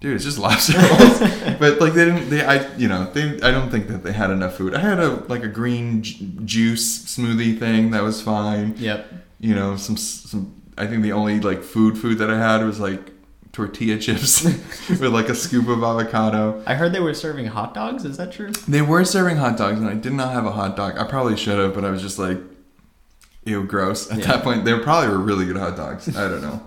Dude, 0.00 0.16
it's 0.16 0.24
just 0.24 0.38
lobster 0.46 0.78
rolls, 0.78 1.18
but 1.58 1.80
like 1.80 1.94
they 1.94 2.04
didn't. 2.04 2.28
They, 2.28 2.44
I, 2.44 2.76
you 2.76 2.88
know, 2.88 3.10
they. 3.14 3.40
I 3.40 3.50
don't 3.50 3.70
think 3.70 3.88
that 3.88 4.02
they 4.02 4.12
had 4.12 4.30
enough 4.30 4.54
food. 4.56 4.74
I 4.74 4.80
had 4.80 4.98
a 5.00 5.24
like 5.28 5.42
a 5.44 5.48
green 5.48 6.02
ju- 6.02 6.16
juice 6.44 7.04
smoothie 7.16 7.58
thing 7.58 7.90
that 7.92 8.02
was 8.02 8.20
fine 8.20 8.74
Yep. 8.76 9.10
you 9.40 9.54
know 9.54 9.76
some 9.76 9.96
some 9.96 10.60
i 10.76 10.86
think 10.86 11.02
the 11.02 11.12
only 11.12 11.40
like 11.40 11.62
food 11.62 11.96
food 11.96 12.18
that 12.18 12.28
i 12.30 12.36
had 12.36 12.62
was 12.64 12.78
like 12.80 13.12
tortilla 13.54 13.96
chips 13.98 14.44
with 14.90 15.00
like 15.00 15.28
a 15.30 15.34
scoop 15.34 15.68
of 15.68 15.82
avocado 15.82 16.62
I 16.66 16.74
heard 16.74 16.92
they 16.92 17.00
were 17.00 17.14
serving 17.14 17.46
hot 17.46 17.72
dogs. 17.72 18.04
Is 18.04 18.16
that 18.18 18.30
true? 18.32 18.50
they 18.68 18.82
were 18.82 19.04
serving 19.04 19.36
hot 19.38 19.56
dogs 19.56 19.78
and 19.80 19.88
i 19.88 19.94
did 19.94 20.12
not 20.12 20.32
have 20.32 20.44
a 20.44 20.50
hot 20.52 20.76
dog 20.76 20.98
i 20.98 21.04
probably 21.04 21.36
should 21.36 21.58
have 21.58 21.72
but 21.74 21.84
i 21.84 21.90
was 21.90 22.02
just 22.02 22.18
like 22.18 22.38
ew 23.44 23.62
gross 23.64 24.10
at 24.10 24.18
Yeah. 24.18 24.26
that 24.26 24.42
point 24.44 24.64
they 24.64 24.78
probably 24.78 25.08
were 25.08 25.18
really 25.18 25.46
good 25.46 25.56
hot 25.56 25.76
dogs 25.76 26.14
i 26.16 26.28
don't 26.28 26.42
know 26.42 26.62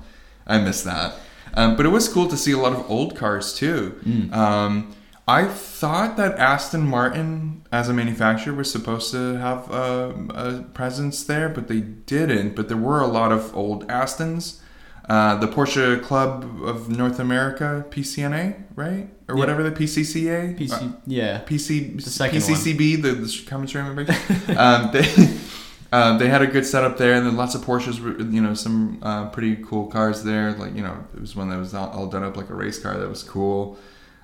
i 0.48 0.58
missed 0.58 0.86
that 0.86 1.14
um, 1.54 1.76
but 1.76 1.86
it 1.86 1.90
was 1.90 2.08
cool 2.08 2.28
to 2.28 2.38
see 2.38 2.52
a 2.52 2.58
lot 2.58 2.74
of 2.74 2.90
old 2.90 3.16
cars 3.16 3.54
too 3.54 4.00
um, 4.32 4.94
I 5.30 5.44
thought 5.46 6.16
that 6.16 6.40
Aston 6.40 6.88
Martin, 6.88 7.64
as 7.70 7.90
a 7.90 7.94
manufacturer, 7.94 8.54
was 8.54 8.72
supposed 8.72 9.12
to 9.12 9.34
have 9.38 9.70
um, 9.74 10.32
a 10.34 10.62
presence 10.74 11.22
there, 11.26 11.50
but 11.50 11.68
they 11.68 11.82
didn't. 11.82 12.56
But 12.56 12.70
there 12.70 12.78
were 12.78 13.02
a 13.02 13.08
lot 13.08 13.34
of 13.34 13.54
old 13.54 13.86
Astons. 13.90 14.62
Uh, 15.08 15.36
the 15.38 15.48
Porsche 15.48 16.02
Club 16.04 16.44
of 16.64 16.90
North 16.90 17.20
America, 17.20 17.86
PCNA, 17.92 18.56
right? 18.76 19.10
Or 19.30 19.36
Yeah. 19.36 19.40
whatever 19.40 19.64
the 19.64 19.72
PCCA? 19.72 20.54
PC. 20.58 20.74
Uh, 20.74 20.92
yeah. 21.06 21.42
PC, 21.46 21.96
The 22.04 22.10
second 22.10 22.40
PCCB, 22.40 23.02
the, 23.02 23.12
the 23.14 23.44
common 23.48 23.70
member. 23.74 24.02
um, 24.58 24.92
they, 24.92 25.08
um, 25.94 26.18
they 26.18 26.28
had 26.28 26.42
a 26.42 26.48
good 26.48 26.66
setup 26.66 26.98
there, 26.98 27.14
and 27.14 27.26
then 27.26 27.38
lots 27.38 27.56
of 27.56 27.62
Porsches. 27.62 28.00
You 28.34 28.42
know, 28.42 28.54
some 28.54 29.00
uh, 29.02 29.30
pretty 29.30 29.56
cool 29.64 29.88
cars 29.88 30.24
there. 30.24 30.52
Like 30.54 30.76
you 30.76 30.82
know, 30.82 30.98
it 31.16 31.22
was 31.22 31.38
one 31.38 31.50
that 31.52 31.58
was 31.58 31.74
all, 31.74 31.90
all 31.90 32.08
done 32.08 32.24
up 32.24 32.36
like 32.36 32.50
a 32.50 32.56
race 32.56 32.78
car. 32.78 32.98
That 32.98 33.08
was 33.10 33.24
cool. 33.24 33.78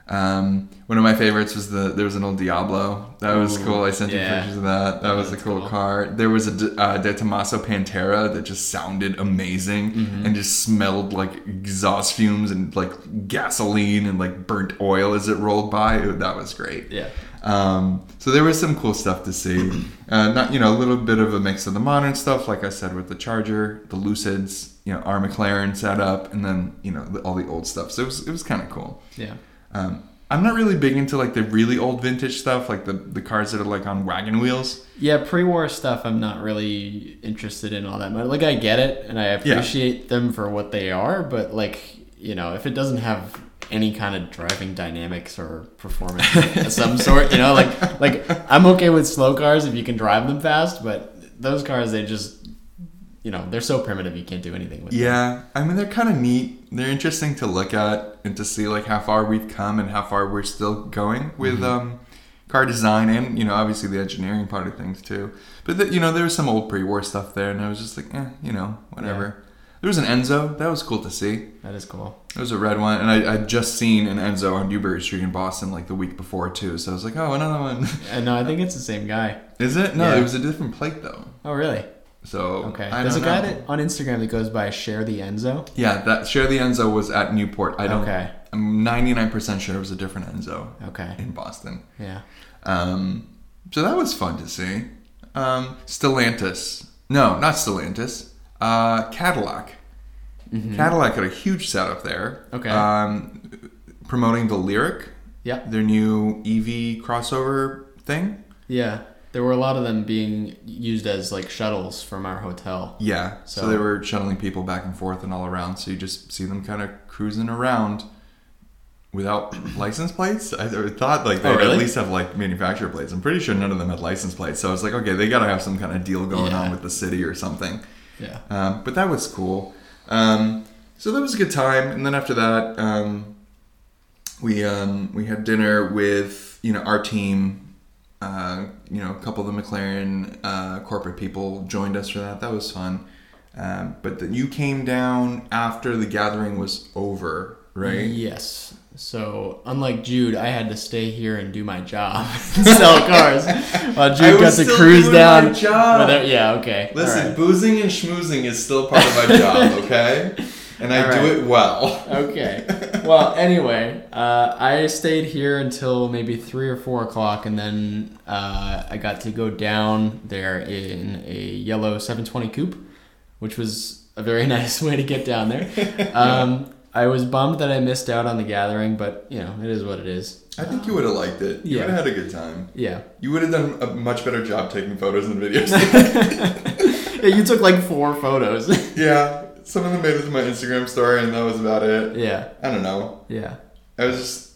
Um, 0.06 0.70
one 0.88 0.98
of 0.98 1.04
my 1.04 1.16
favorites 1.16 1.56
was 1.56 1.70
the 1.70 1.90
there 1.94 2.04
was 2.04 2.16
an 2.18 2.26
old 2.26 2.38
Diablo 2.38 3.16
that 3.20 3.36
was 3.36 3.58
Ooh, 3.58 3.64
cool. 3.66 3.84
I 3.84 3.92
sent 3.92 4.12
you 4.12 4.20
pictures 4.20 4.58
of 4.58 4.64
that. 4.64 5.02
That 5.02 5.14
was 5.16 5.32
a 5.32 5.38
cool, 5.38 5.62
cool. 5.62 5.70
car. 5.70 6.08
There 6.08 6.30
was 6.30 6.46
a 6.62 6.76
uh, 6.82 6.98
De 6.98 7.14
Tomaso 7.14 7.58
Pantera 7.58 8.34
that 8.34 8.42
just 8.44 8.70
sounded 8.70 9.18
amazing 9.20 9.92
Mm-hmm. 9.94 10.26
and 10.26 10.36
just 10.36 10.60
smelled 10.62 11.14
like 11.14 11.34
exhaust 11.48 12.16
fumes 12.16 12.52
and 12.52 12.76
like 12.76 12.92
gasoline 13.30 14.06
and 14.06 14.20
like 14.20 14.46
burnt 14.46 14.74
oil 14.82 15.14
as 15.14 15.30
it 15.30 15.36
rolled 15.38 15.72
by. 15.72 15.98
It- 15.98 16.20
that 16.20 16.36
was 16.36 16.54
great. 16.54 16.92
Yeah. 16.92 17.10
Um, 17.44 18.06
so 18.20 18.32
there 18.32 18.44
was 18.44 18.60
some 18.60 18.76
cool 18.80 18.94
stuff 18.94 19.24
to 19.24 19.34
see. 19.34 19.86
Uh, 20.10 20.32
not 20.34 20.54
you 20.54 20.60
know 20.60 20.72
a 20.74 20.78
little 20.78 20.98
bit 20.98 21.20
of 21.20 21.34
a 21.34 21.40
mix 21.40 21.66
of 21.66 21.74
the 21.74 21.80
modern 21.80 22.16
stuff, 22.16 22.48
like 22.50 22.64
I 22.66 22.70
said 22.70 22.94
with 22.96 23.08
the 23.10 23.16
Charger, 23.16 23.86
the 23.90 23.96
Lucids, 23.98 24.74
you 24.86 24.94
know 24.94 25.00
our 25.02 25.20
McLaren 25.26 25.76
setup, 25.78 26.34
and 26.34 26.44
then 26.44 26.76
you 26.84 26.92
know 26.92 27.06
the, 27.06 27.20
all 27.22 27.36
the 27.36 27.48
old 27.48 27.68
stuff. 27.68 27.92
So 27.92 28.02
it 28.04 28.06
was 28.06 28.28
it 28.28 28.32
was 28.32 28.44
kind 28.44 28.62
of 28.62 28.70
cool. 28.70 29.02
Yeah. 29.18 29.36
Um, 29.74 30.08
I'm 30.34 30.42
not 30.42 30.56
really 30.56 30.76
big 30.76 30.98
into 30.98 31.16
like 31.16 31.36
the 31.36 31.44
really 31.44 31.78
old 31.78 32.02
vintage 32.02 32.40
stuff, 32.40 32.68
like 32.68 32.86
the 32.86 32.94
the 32.94 33.22
cars 33.22 33.52
that 33.52 33.62
are 33.62 33.66
like 33.66 33.86
on 33.86 34.04
wagon 34.04 34.40
wheels. 34.40 34.84
Yeah, 34.98 35.24
pre-war 35.24 35.70
stuff 35.70 36.02
I'm 36.06 36.20
not 36.20 36.42
really 36.42 37.20
interested 37.22 37.72
in 37.72 37.86
all 37.86 38.00
that 38.00 38.12
much. 38.12 38.26
Like 38.26 38.42
I 38.42 38.56
get 38.56 38.80
it 38.80 39.06
and 39.06 39.20
I 39.20 39.26
appreciate 39.26 40.10
them 40.10 40.34
for 40.34 40.50
what 40.50 40.72
they 40.72 40.92
are, 40.92 41.22
but 41.22 41.54
like, 41.54 41.80
you 42.18 42.34
know, 42.34 42.56
if 42.56 42.66
it 42.66 42.72
doesn't 42.72 42.98
have 42.98 43.40
any 43.70 43.94
kind 43.94 44.16
of 44.16 44.32
driving 44.32 44.74
dynamics 44.74 45.38
or 45.38 45.68
performance 45.78 46.36
of 46.58 46.72
some 46.82 46.98
sort, 46.98 47.32
you 47.32 47.38
know, 47.38 47.54
like 47.54 48.00
like 48.00 48.52
I'm 48.52 48.66
okay 48.68 48.90
with 48.90 49.08
slow 49.08 49.36
cars 49.36 49.66
if 49.66 49.76
you 49.76 49.84
can 49.84 49.98
drive 49.98 50.28
them 50.28 50.40
fast, 50.40 50.84
but 50.84 51.14
those 51.40 51.62
cars 51.62 51.92
they 51.92 52.06
just 52.06 52.43
you 53.24 53.32
know, 53.32 53.46
they're 53.50 53.62
so 53.62 53.80
primitive 53.82 54.16
you 54.18 54.24
can't 54.24 54.44
do 54.44 54.54
anything 54.54 54.84
with 54.84 54.94
them. 54.94 55.02
Yeah, 55.02 55.44
I 55.56 55.64
mean 55.64 55.76
they're 55.78 55.86
kind 55.88 56.10
of 56.10 56.18
neat. 56.18 56.68
They're 56.72 56.90
interesting 56.90 57.36
to 57.36 57.48
look 57.48 57.74
at 57.74 58.18
and 58.24 58.36
to 58.38 58.46
see 58.46 58.68
like 58.68 58.86
how 58.86 59.00
far 59.00 59.24
we've 59.26 59.48
come 59.48 59.80
and 59.80 59.90
how 59.90 60.04
far 60.04 60.28
we're 60.30 60.44
still 60.44 60.84
going 60.86 61.32
with 61.38 61.64
um, 61.64 62.00
car 62.50 62.66
design 62.66 63.10
and 63.10 63.38
you 63.40 63.46
know 63.46 63.54
obviously 63.54 63.90
the 63.90 64.00
engineering 64.00 64.48
part 64.48 64.68
of 64.68 64.76
things 64.78 65.02
too. 65.02 65.32
But 65.64 65.78
the, 65.78 65.88
you 65.94 66.00
know 66.00 66.12
there 66.12 66.24
was 66.26 66.36
some 66.36 66.50
old 66.50 66.70
pre-war 66.70 67.02
stuff 67.04 67.34
there, 67.34 67.50
and 67.52 67.62
I 67.62 67.70
was 67.70 67.80
just 67.80 67.96
like, 67.98 68.14
eh, 68.14 68.26
you 68.44 68.52
know, 68.52 68.78
whatever. 68.92 69.44
There 69.82 69.90
was 69.90 69.98
an 69.98 70.06
Enzo 70.06 70.58
that 70.60 70.70
was 70.70 70.82
cool 70.82 71.00
to 71.04 71.10
see. 71.12 71.50
That 71.62 71.74
is 71.76 71.84
cool. 71.84 72.24
It 72.34 72.40
was 72.40 72.54
a 72.54 72.58
red 72.58 72.80
one, 72.80 73.02
and 73.02 73.12
I 73.12 73.34
I'd 73.34 73.50
just 73.50 73.76
seen 73.76 74.08
an 74.08 74.18
Enzo 74.18 74.54
on 74.54 74.70
Newbury 74.70 75.02
Street 75.02 75.24
in 75.24 75.32
Boston 75.34 75.72
like 75.72 75.88
the 75.88 75.96
week 75.96 76.16
before 76.16 76.50
too. 76.50 76.78
So 76.78 76.92
I 76.92 76.94
was 76.94 77.04
like, 77.04 77.18
oh, 77.18 77.34
another 77.34 77.60
one. 77.60 77.88
And 78.10 78.24
no, 78.26 78.36
I 78.38 78.44
think 78.46 78.62
it's 78.62 78.76
the 78.76 78.82
same 78.82 79.08
guy. 79.08 79.42
Is 79.60 79.76
it? 79.76 79.96
No, 79.98 80.06
Yeah. 80.14 80.20
it 80.20 80.24
was 80.24 80.34
a 80.36 80.40
different 80.40 80.74
plate 80.76 81.02
though. 81.04 81.26
Oh 81.44 81.52
really? 81.54 81.84
So 82.26 82.64
Okay. 82.66 82.90
I 82.90 83.04
There's 83.04 83.16
a 83.18 83.22
guy 83.22 83.42
know. 83.42 83.48
that 83.50 83.64
on 83.68 83.80
Instagram 83.80 84.20
that 84.20 84.28
goes 84.28 84.50
by 84.50 84.70
Share 84.70 85.04
the 85.04 85.20
Enzo. 85.20 85.68
Yeah, 85.76 86.02
that 86.04 86.26
share 86.28 86.48
the 86.48 86.58
Enzo 86.60 86.92
was 86.94 87.10
at 87.12 87.34
Newport. 87.34 87.76
I 87.78 87.88
don't. 87.88 88.04
Okay. 88.04 88.32
I'm 88.54 88.84
99% 88.86 89.60
sure 89.60 89.76
it 89.76 89.80
was 89.80 89.92
a 89.92 89.96
different 89.96 90.28
Enzo 90.34 90.68
Okay. 90.90 91.16
in 91.18 91.32
Boston. 91.32 91.84
Yeah. 92.00 92.22
Um, 92.64 93.28
so 93.72 93.82
that 93.82 93.98
was 93.98 94.14
fun 94.14 94.38
to 94.38 94.48
see. 94.48 94.86
Um, 95.36 95.78
Stellantis. 95.88 96.86
No, 97.10 97.40
not 97.40 97.56
Stellantis. 97.56 98.30
Uh, 98.62 99.10
Cadillac. 99.10 99.74
Cadillac 100.76 101.16
had 101.16 101.24
a 101.24 101.30
huge 101.30 101.68
setup 101.70 102.04
there. 102.04 102.46
Okay. 102.54 102.70
Um, 102.70 103.42
promoting 104.08 104.48
the 104.50 104.56
Lyriq, 104.56 105.08
Yeah. 105.44 105.62
their 105.66 105.82
new 105.82 106.44
EV 106.46 107.02
crossover 107.04 107.86
thing. 108.04 108.44
Yeah, 108.68 109.00
there 109.34 109.44
were 109.44 109.52
a 109.52 109.58
lot 109.58 109.76
of 109.76 109.84
them 109.84 110.04
being 110.06 110.56
used 110.66 111.06
as 111.08 111.32
like 111.32 111.50
shuttles 111.50 112.02
from 112.02 112.26
our 112.26 112.38
hotel. 112.40 112.96
Yeah. 113.00 113.38
So, 113.46 113.62
So- 113.62 113.68
they 113.68 113.78
were 113.78 114.02
shuttling 114.04 114.38
people 114.38 114.64
back 114.64 114.86
and 114.86 114.96
forth 114.96 115.24
and 115.24 115.34
all 115.34 115.46
around. 115.46 115.78
So 115.78 115.92
you 115.92 115.98
just 115.98 116.32
see 116.32 116.46
them 116.46 116.64
kind 116.64 116.82
of 116.82 116.90
cruising 117.08 117.50
around. 117.50 118.06
without 119.12 119.56
license 119.78 120.12
plates. 120.12 120.54
I 120.54 120.68
thought 120.90 121.24
like 121.26 121.44
they'd 121.44 121.50
Oh, 121.50 121.56
really? 121.58 121.74
at 121.74 121.78
least 121.78 121.94
have 121.96 122.10
like 122.10 122.36
manufacturer 122.36 122.90
plates. 122.90 123.12
I'm 123.12 123.22
pretty 123.22 123.40
sure 123.40 123.54
none 123.54 123.72
of 123.72 123.78
them 123.78 123.90
had 123.90 124.00
license 124.00 124.34
plates. 124.34 124.60
So 124.60 124.70
I 124.70 124.72
was 124.72 124.82
like, 124.84 124.94
okay, 124.94 125.14
they 125.14 125.30
gotta 125.30 125.46
have 125.46 125.62
some 125.62 125.78
kind 125.78 125.96
of 125.96 126.04
deal 126.04 126.26
going 126.26 126.52
Yeah. 126.52 126.62
on 126.62 126.72
with 126.72 126.82
the 126.82 126.90
city 126.90 127.24
or 127.24 127.36
something. 127.36 127.80
Yeah. 128.20 128.40
Um, 128.50 128.82
but 128.84 128.96
that 128.96 129.10
was 129.10 129.28
cool. 129.28 129.76
Um, 130.10 130.66
so 130.98 131.12
that 131.12 131.22
was 131.22 131.36
a 131.36 131.38
good 131.38 131.52
time. 131.52 131.90
And 131.92 132.04
then 132.06 132.16
after 132.16 132.34
that, 132.34 132.80
um, 132.80 133.36
we 134.42 134.64
um, 134.64 135.12
we 135.14 135.26
had 135.28 135.44
dinner 135.44 135.88
with 135.94 136.58
you 136.64 136.74
know 136.74 136.82
our 136.82 137.02
team. 137.02 137.63
Uh, 138.24 138.68
you 138.90 139.00
know, 139.04 139.12
a 139.12 139.20
couple 139.26 139.46
of 139.48 139.54
the 139.54 139.62
McLaren 139.62 140.38
uh, 140.44 140.80
corporate 140.82 141.18
people 141.18 141.64
joined 141.68 141.98
us 141.98 142.08
for 142.10 142.20
that. 142.20 142.40
That 142.42 142.52
was 142.52 142.72
fun. 142.72 143.06
Um, 143.58 143.96
but 144.02 144.20
then 144.20 144.34
you 144.34 144.48
came 144.48 144.86
down 144.86 145.48
after 145.52 145.98
the 145.98 146.06
gathering 146.06 146.58
was 146.58 146.88
over, 146.96 147.58
right? 147.74 148.06
Yes. 148.08 148.74
So 148.96 149.62
unlike 149.66 150.04
Jude, 150.04 150.36
I 150.36 150.48
had 150.48 150.70
to 150.70 150.78
stay 150.78 151.10
here 151.12 151.38
and 151.38 151.52
do 151.52 151.64
my 151.64 151.82
job, 151.82 152.26
sell 152.38 153.00
cars, 153.08 153.46
while 153.96 154.12
I 154.12 154.16
Jude 154.16 154.40
got 154.40 154.42
was 154.42 154.56
to 154.58 154.64
still 154.66 154.78
cruise 154.78 155.04
doing 155.06 155.16
down. 155.16 155.46
my 155.46 155.52
job. 155.54 156.08
without- 156.08 156.28
yeah. 156.28 156.54
Okay. 156.54 156.92
Listen, 156.96 157.28
right. 157.28 157.36
boozing 157.36 157.82
and 157.82 157.90
schmoozing 157.92 158.46
is 158.46 158.64
still 158.64 158.88
part 158.88 159.06
of 159.06 159.16
my 159.30 159.36
job, 159.38 159.72
okay? 159.84 160.36
And 160.84 160.94
I 160.94 161.06
All 161.06 161.12
do 161.28 161.40
it 161.42 161.48
well. 161.48 162.06
Okay. 162.10 162.66
Well, 163.04 163.36
anyway, 163.36 164.02
uh, 164.14 164.56
I 164.58 164.88
stayed 164.88 165.26
here 165.26 165.60
until 165.60 166.08
maybe 166.08 166.38
three 166.38 166.70
or 166.70 166.78
four 166.78 167.04
o'clock, 167.04 167.46
and 167.46 167.60
then 167.60 168.18
uh, 168.26 168.84
I 168.90 168.96
got 168.96 169.20
to 169.22 169.30
go 169.32 169.50
down 169.50 170.22
there 170.24 170.60
in 170.60 171.22
a 171.26 171.34
yellow 171.38 171.98
720 172.00 172.48
coupe, 172.48 172.78
which 173.40 173.58
was 173.58 174.06
a 174.16 174.24
very 174.24 174.46
nice 174.58 174.82
way 174.82 174.96
to 174.96 175.04
get 175.04 175.26
down 175.26 175.50
there. 175.50 175.70
Um, 176.14 176.74
I 176.94 177.08
was 177.08 177.26
bummed 177.26 177.60
that 177.60 177.72
I 177.72 177.80
missed 177.82 178.10
out 178.10 178.26
on 178.26 178.38
the 178.38 178.44
gathering, 178.44 178.96
but 178.96 179.26
you 179.30 179.40
know, 179.40 179.54
it 179.62 179.70
is 179.70 179.84
what 179.84 180.00
it 180.00 180.08
is. 180.08 180.42
I 180.58 180.64
think 180.64 180.86
you 180.88 180.94
would 180.94 181.04
have 181.04 181.14
liked 181.16 181.42
it. 181.42 181.66
You 181.66 181.80
Yeah. 181.80 181.86
would 181.88 181.96
have 181.96 182.06
had 182.06 182.14
a 182.14 182.16
good 182.22 182.32
time. 182.32 182.70
Yeah. 182.76 183.02
You 183.20 183.32
would 183.32 183.42
have 183.42 183.52
done 183.52 183.82
a 183.82 183.88
much 183.88 184.24
better 184.24 184.46
job 184.46 184.72
taking 184.72 184.96
photos 184.96 185.26
and 185.26 185.42
videos. 185.42 185.72
Yeah, 187.24 187.36
you 187.38 187.44
took 187.46 187.62
like 187.62 187.82
four 187.82 188.14
photos. 188.16 188.68
yeah, 188.98 189.43
some 189.64 189.86
of 189.86 189.92
them 189.92 190.02
made 190.02 190.16
it 190.16 190.22
to 190.24 190.30
my 190.32 190.42
Instagram 190.42 190.88
story, 190.88 191.24
and 191.24 191.34
that 191.34 191.42
was 191.44 191.60
about 191.60 191.84
it. 191.84 192.18
yeah. 192.18 192.50
I 192.62 192.72
don't 192.72 192.84
know. 192.84 193.26
Yeah. 193.28 193.56
I 193.98 194.06
was 194.06 194.18
just 194.18 194.50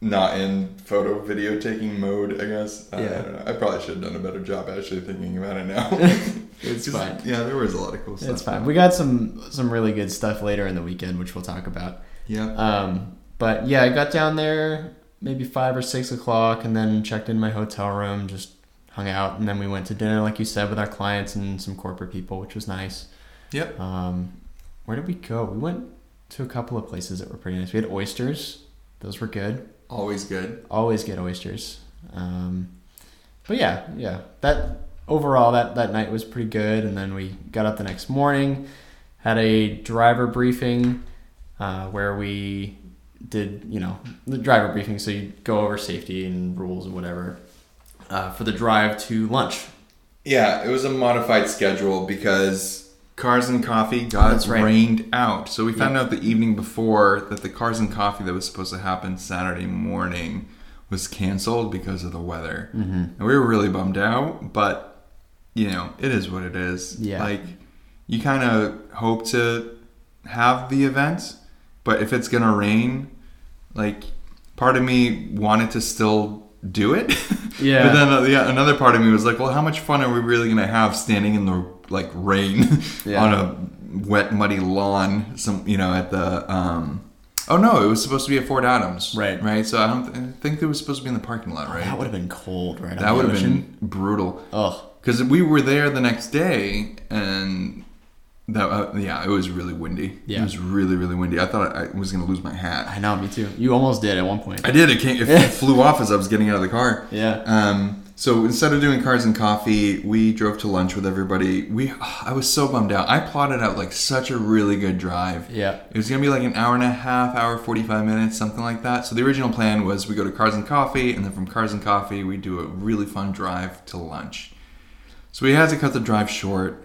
not 0.00 0.38
in 0.38 0.74
photo 0.84 1.20
video 1.20 1.58
taking 1.60 2.00
mode, 2.00 2.40
I 2.40 2.46
guess. 2.46 2.88
I, 2.92 2.96
I 2.96 3.00
Yeah. 3.02 3.22
don't 3.22 3.32
know. 3.32 3.42
I 3.46 3.52
probably 3.56 3.80
should 3.80 3.94
have 3.96 4.02
done 4.02 4.16
a 4.16 4.18
better 4.18 4.40
job 4.40 4.68
actually 4.68 5.00
thinking 5.02 5.38
about 5.38 5.56
it 5.56 5.66
now. 5.66 5.88
it's 6.62 6.88
fine. 6.92 7.20
Yeah, 7.24 7.44
there 7.44 7.56
was 7.56 7.74
a 7.74 7.80
lot 7.80 7.94
of 7.94 8.04
cool 8.04 8.16
stuff. 8.16 8.30
It's 8.30 8.42
fine. 8.42 8.64
We 8.64 8.74
got 8.74 8.94
some 8.94 9.42
some 9.50 9.70
really 9.70 9.92
good 9.92 10.10
stuff 10.10 10.42
later 10.42 10.66
in 10.66 10.74
the 10.74 10.82
weekend, 10.82 11.18
which 11.18 11.34
we'll 11.34 11.44
talk 11.44 11.66
about. 11.66 12.00
Yeah. 12.26 12.52
Um, 12.54 13.16
but 13.38 13.66
yeah, 13.68 13.82
I 13.82 13.88
got 13.90 14.10
down 14.10 14.36
there 14.36 14.94
maybe 15.20 15.44
five 15.44 15.76
or 15.76 15.82
six 15.82 16.10
o'clock, 16.10 16.64
and 16.64 16.76
then 16.76 17.04
checked 17.04 17.28
in 17.28 17.38
my 17.38 17.50
hotel 17.50 17.90
room, 17.94 18.26
just 18.26 18.50
hung 18.90 19.08
out, 19.08 19.38
and 19.38 19.48
then 19.48 19.58
we 19.60 19.66
went 19.68 19.86
to 19.86 19.94
dinner, 19.94 20.20
like 20.20 20.38
you 20.40 20.44
said, 20.44 20.68
with 20.68 20.78
our 20.80 20.86
clients 20.86 21.36
and 21.36 21.62
some 21.62 21.76
corporate 21.76 22.10
people, 22.12 22.40
which 22.40 22.54
was 22.56 22.66
nice. 22.66 23.06
Yep. 23.52 23.78
Um, 23.78 24.32
where 24.84 24.96
did 24.96 25.06
we 25.06 25.14
go? 25.14 25.44
We 25.44 25.58
went 25.58 25.86
to 26.30 26.42
a 26.42 26.46
couple 26.46 26.76
of 26.78 26.88
places 26.88 27.18
that 27.20 27.30
were 27.30 27.36
pretty 27.36 27.58
nice. 27.58 27.72
We 27.72 27.80
had 27.80 27.90
oysters; 27.90 28.64
those 29.00 29.20
were 29.20 29.26
good. 29.26 29.68
Always 29.88 30.24
good. 30.24 30.64
Always 30.70 31.04
get 31.04 31.18
oysters. 31.18 31.80
Um, 32.12 32.68
but 33.46 33.58
yeah, 33.58 33.86
yeah, 33.96 34.22
that 34.40 34.78
overall 35.08 35.52
that 35.52 35.74
that 35.74 35.92
night 35.92 36.10
was 36.10 36.24
pretty 36.24 36.48
good. 36.48 36.84
And 36.84 36.96
then 36.96 37.14
we 37.14 37.36
got 37.50 37.66
up 37.66 37.76
the 37.76 37.84
next 37.84 38.08
morning, 38.08 38.68
had 39.18 39.38
a 39.38 39.76
driver 39.76 40.26
briefing 40.26 41.02
uh, 41.60 41.86
where 41.88 42.16
we 42.16 42.78
did 43.28 43.64
you 43.68 43.80
know 43.80 43.98
the 44.26 44.38
driver 44.38 44.72
briefing. 44.72 44.98
So 44.98 45.10
you 45.10 45.32
go 45.44 45.60
over 45.60 45.78
safety 45.78 46.24
and 46.24 46.58
rules 46.58 46.86
and 46.86 46.94
whatever 46.94 47.38
uh, 48.10 48.32
for 48.32 48.44
the 48.44 48.52
drive 48.52 48.98
to 49.04 49.26
lunch. 49.28 49.66
Yeah, 50.24 50.64
it 50.64 50.70
was 50.70 50.84
a 50.84 50.90
modified 50.90 51.48
schedule 51.48 52.06
because 52.06 52.91
Cars 53.16 53.48
and 53.48 53.62
Coffee 53.62 54.04
got 54.04 54.46
right. 54.46 54.62
rained 54.62 55.08
out. 55.12 55.48
So 55.48 55.64
we 55.64 55.72
found 55.72 55.96
out 55.96 56.10
the 56.10 56.20
evening 56.20 56.56
before 56.56 57.26
that 57.28 57.42
the 57.42 57.48
Cars 57.48 57.78
and 57.78 57.92
Coffee 57.92 58.24
that 58.24 58.32
was 58.32 58.46
supposed 58.46 58.72
to 58.72 58.78
happen 58.78 59.18
Saturday 59.18 59.66
morning 59.66 60.48
was 60.88 61.08
canceled 61.08 61.70
because 61.70 62.04
of 62.04 62.12
the 62.12 62.20
weather. 62.20 62.70
Mm-hmm. 62.74 62.92
And 62.92 63.18
we 63.18 63.34
were 63.34 63.46
really 63.46 63.68
bummed 63.68 63.98
out, 63.98 64.52
but 64.52 65.06
you 65.54 65.70
know, 65.70 65.92
it 65.98 66.10
is 66.10 66.30
what 66.30 66.42
it 66.42 66.56
is. 66.56 66.98
Yeah. 67.00 67.22
Like 67.22 67.42
you 68.06 68.20
kind 68.20 68.42
of 68.42 68.90
hope 68.92 69.26
to 69.26 69.78
have 70.26 70.70
the 70.70 70.84
event, 70.84 71.36
but 71.84 72.02
if 72.02 72.12
it's 72.12 72.28
going 72.28 72.42
to 72.42 72.50
rain, 72.50 73.10
like 73.74 74.04
part 74.56 74.76
of 74.76 74.82
me 74.82 75.28
wanted 75.32 75.70
to 75.72 75.80
still 75.80 76.50
do 76.70 76.94
it. 76.94 77.12
Yeah. 77.60 77.86
But 77.86 77.92
then 77.92 78.08
uh, 78.08 78.22
yeah, 78.22 78.48
another 78.48 78.76
part 78.76 78.96
of 78.96 79.02
me 79.02 79.12
was 79.12 79.24
like, 79.26 79.38
well, 79.38 79.52
how 79.52 79.60
much 79.60 79.80
fun 79.80 80.02
are 80.02 80.12
we 80.12 80.20
really 80.20 80.46
going 80.46 80.56
to 80.56 80.66
have 80.66 80.96
standing 80.96 81.34
in 81.34 81.44
the 81.44 81.64
like 81.92 82.10
rain 82.14 82.82
Yeah. 83.04 83.22
on 83.24 83.32
a 83.34 84.08
wet 84.08 84.32
muddy 84.32 84.58
lawn 84.58 85.36
some 85.36 85.66
you 85.68 85.76
know 85.76 85.92
at 85.92 86.10
the 86.10 86.50
um 86.52 87.04
Oh 87.48 87.56
no, 87.56 87.82
it 87.82 87.86
was 87.88 88.00
supposed 88.00 88.24
to 88.26 88.30
be 88.30 88.38
at 88.38 88.46
Fort 88.46 88.64
Adams. 88.64 89.14
Right. 89.16 89.42
Right. 89.42 89.66
So 89.66 89.76
I 89.78 89.88
don't 89.88 90.04
th- 90.04 90.16
I 90.16 90.30
think 90.40 90.62
it 90.62 90.66
was 90.66 90.78
supposed 90.78 91.00
to 91.00 91.04
be 91.04 91.08
in 91.08 91.14
the 91.14 91.20
parking 91.26 91.52
lot, 91.52 91.68
right? 91.68 91.82
That 91.84 91.98
would 91.98 92.04
have 92.04 92.12
been 92.12 92.28
cold, 92.28 92.80
right? 92.80 92.96
That 92.96 93.14
would 93.16 93.28
have 93.28 93.42
been 93.42 93.76
brutal. 93.82 94.40
Ugh. 94.52 94.80
Because 95.00 95.22
we 95.24 95.42
were 95.42 95.60
there 95.60 95.90
the 95.90 96.00
next 96.00 96.28
day, 96.28 96.94
and 97.10 97.84
that 98.46 98.70
uh, 98.70 98.92
yeah, 98.96 99.24
it 99.24 99.28
was 99.28 99.50
really 99.50 99.72
windy. 99.72 100.20
Yeah. 100.24 100.38
it 100.40 100.44
was 100.44 100.56
really 100.56 100.94
really 100.94 101.16
windy. 101.16 101.40
I 101.40 101.46
thought 101.46 101.74
I 101.74 101.86
was 101.98 102.12
gonna 102.12 102.26
lose 102.26 102.42
my 102.44 102.54
hat. 102.54 102.86
I 102.88 103.00
know, 103.00 103.16
me 103.16 103.26
too. 103.26 103.48
You 103.58 103.74
almost 103.74 104.02
did 104.02 104.16
at 104.16 104.24
one 104.24 104.38
point. 104.38 104.64
I 104.64 104.70
did. 104.70 104.88
It, 104.88 105.00
came, 105.00 105.16
it 105.20 105.48
flew 105.50 105.82
off 105.82 106.00
as 106.00 106.12
I 106.12 106.16
was 106.16 106.28
getting 106.28 106.48
out 106.48 106.56
of 106.56 106.62
the 106.62 106.68
car. 106.68 107.08
Yeah. 107.10 107.42
Um, 107.44 108.04
so 108.22 108.44
instead 108.44 108.72
of 108.72 108.80
doing 108.80 109.02
cars 109.02 109.24
and 109.24 109.34
coffee, 109.34 109.98
we 109.98 110.32
drove 110.32 110.56
to 110.58 110.68
lunch 110.68 110.94
with 110.94 111.04
everybody. 111.04 111.62
We 111.62 111.92
I 112.00 112.32
was 112.32 112.48
so 112.48 112.68
bummed 112.68 112.92
out. 112.92 113.08
I 113.08 113.18
plotted 113.18 113.60
out 113.60 113.76
like 113.76 113.90
such 113.90 114.30
a 114.30 114.38
really 114.38 114.76
good 114.76 114.96
drive. 114.96 115.50
Yeah. 115.50 115.80
It 115.90 115.96
was 115.96 116.08
gonna 116.08 116.22
be 116.22 116.28
like 116.28 116.44
an 116.44 116.54
hour 116.54 116.76
and 116.76 116.84
a 116.84 116.90
half, 116.92 117.34
hour 117.34 117.58
forty 117.58 117.82
five 117.82 118.04
minutes, 118.04 118.38
something 118.38 118.62
like 118.62 118.84
that. 118.84 119.06
So 119.06 119.16
the 119.16 119.22
original 119.22 119.50
plan 119.50 119.84
was 119.84 120.06
we 120.06 120.14
go 120.14 120.22
to 120.22 120.30
Cars 120.30 120.54
and 120.54 120.64
Coffee, 120.64 121.12
and 121.12 121.24
then 121.24 121.32
from 121.32 121.48
Cars 121.48 121.72
and 121.72 121.82
Coffee 121.82 122.22
we 122.22 122.36
do 122.36 122.60
a 122.60 122.64
really 122.64 123.06
fun 123.06 123.32
drive 123.32 123.84
to 123.86 123.96
lunch. 123.96 124.52
So 125.32 125.44
we 125.44 125.54
had 125.54 125.70
to 125.70 125.76
cut 125.76 125.92
the 125.92 125.98
drive 125.98 126.30
short, 126.30 126.80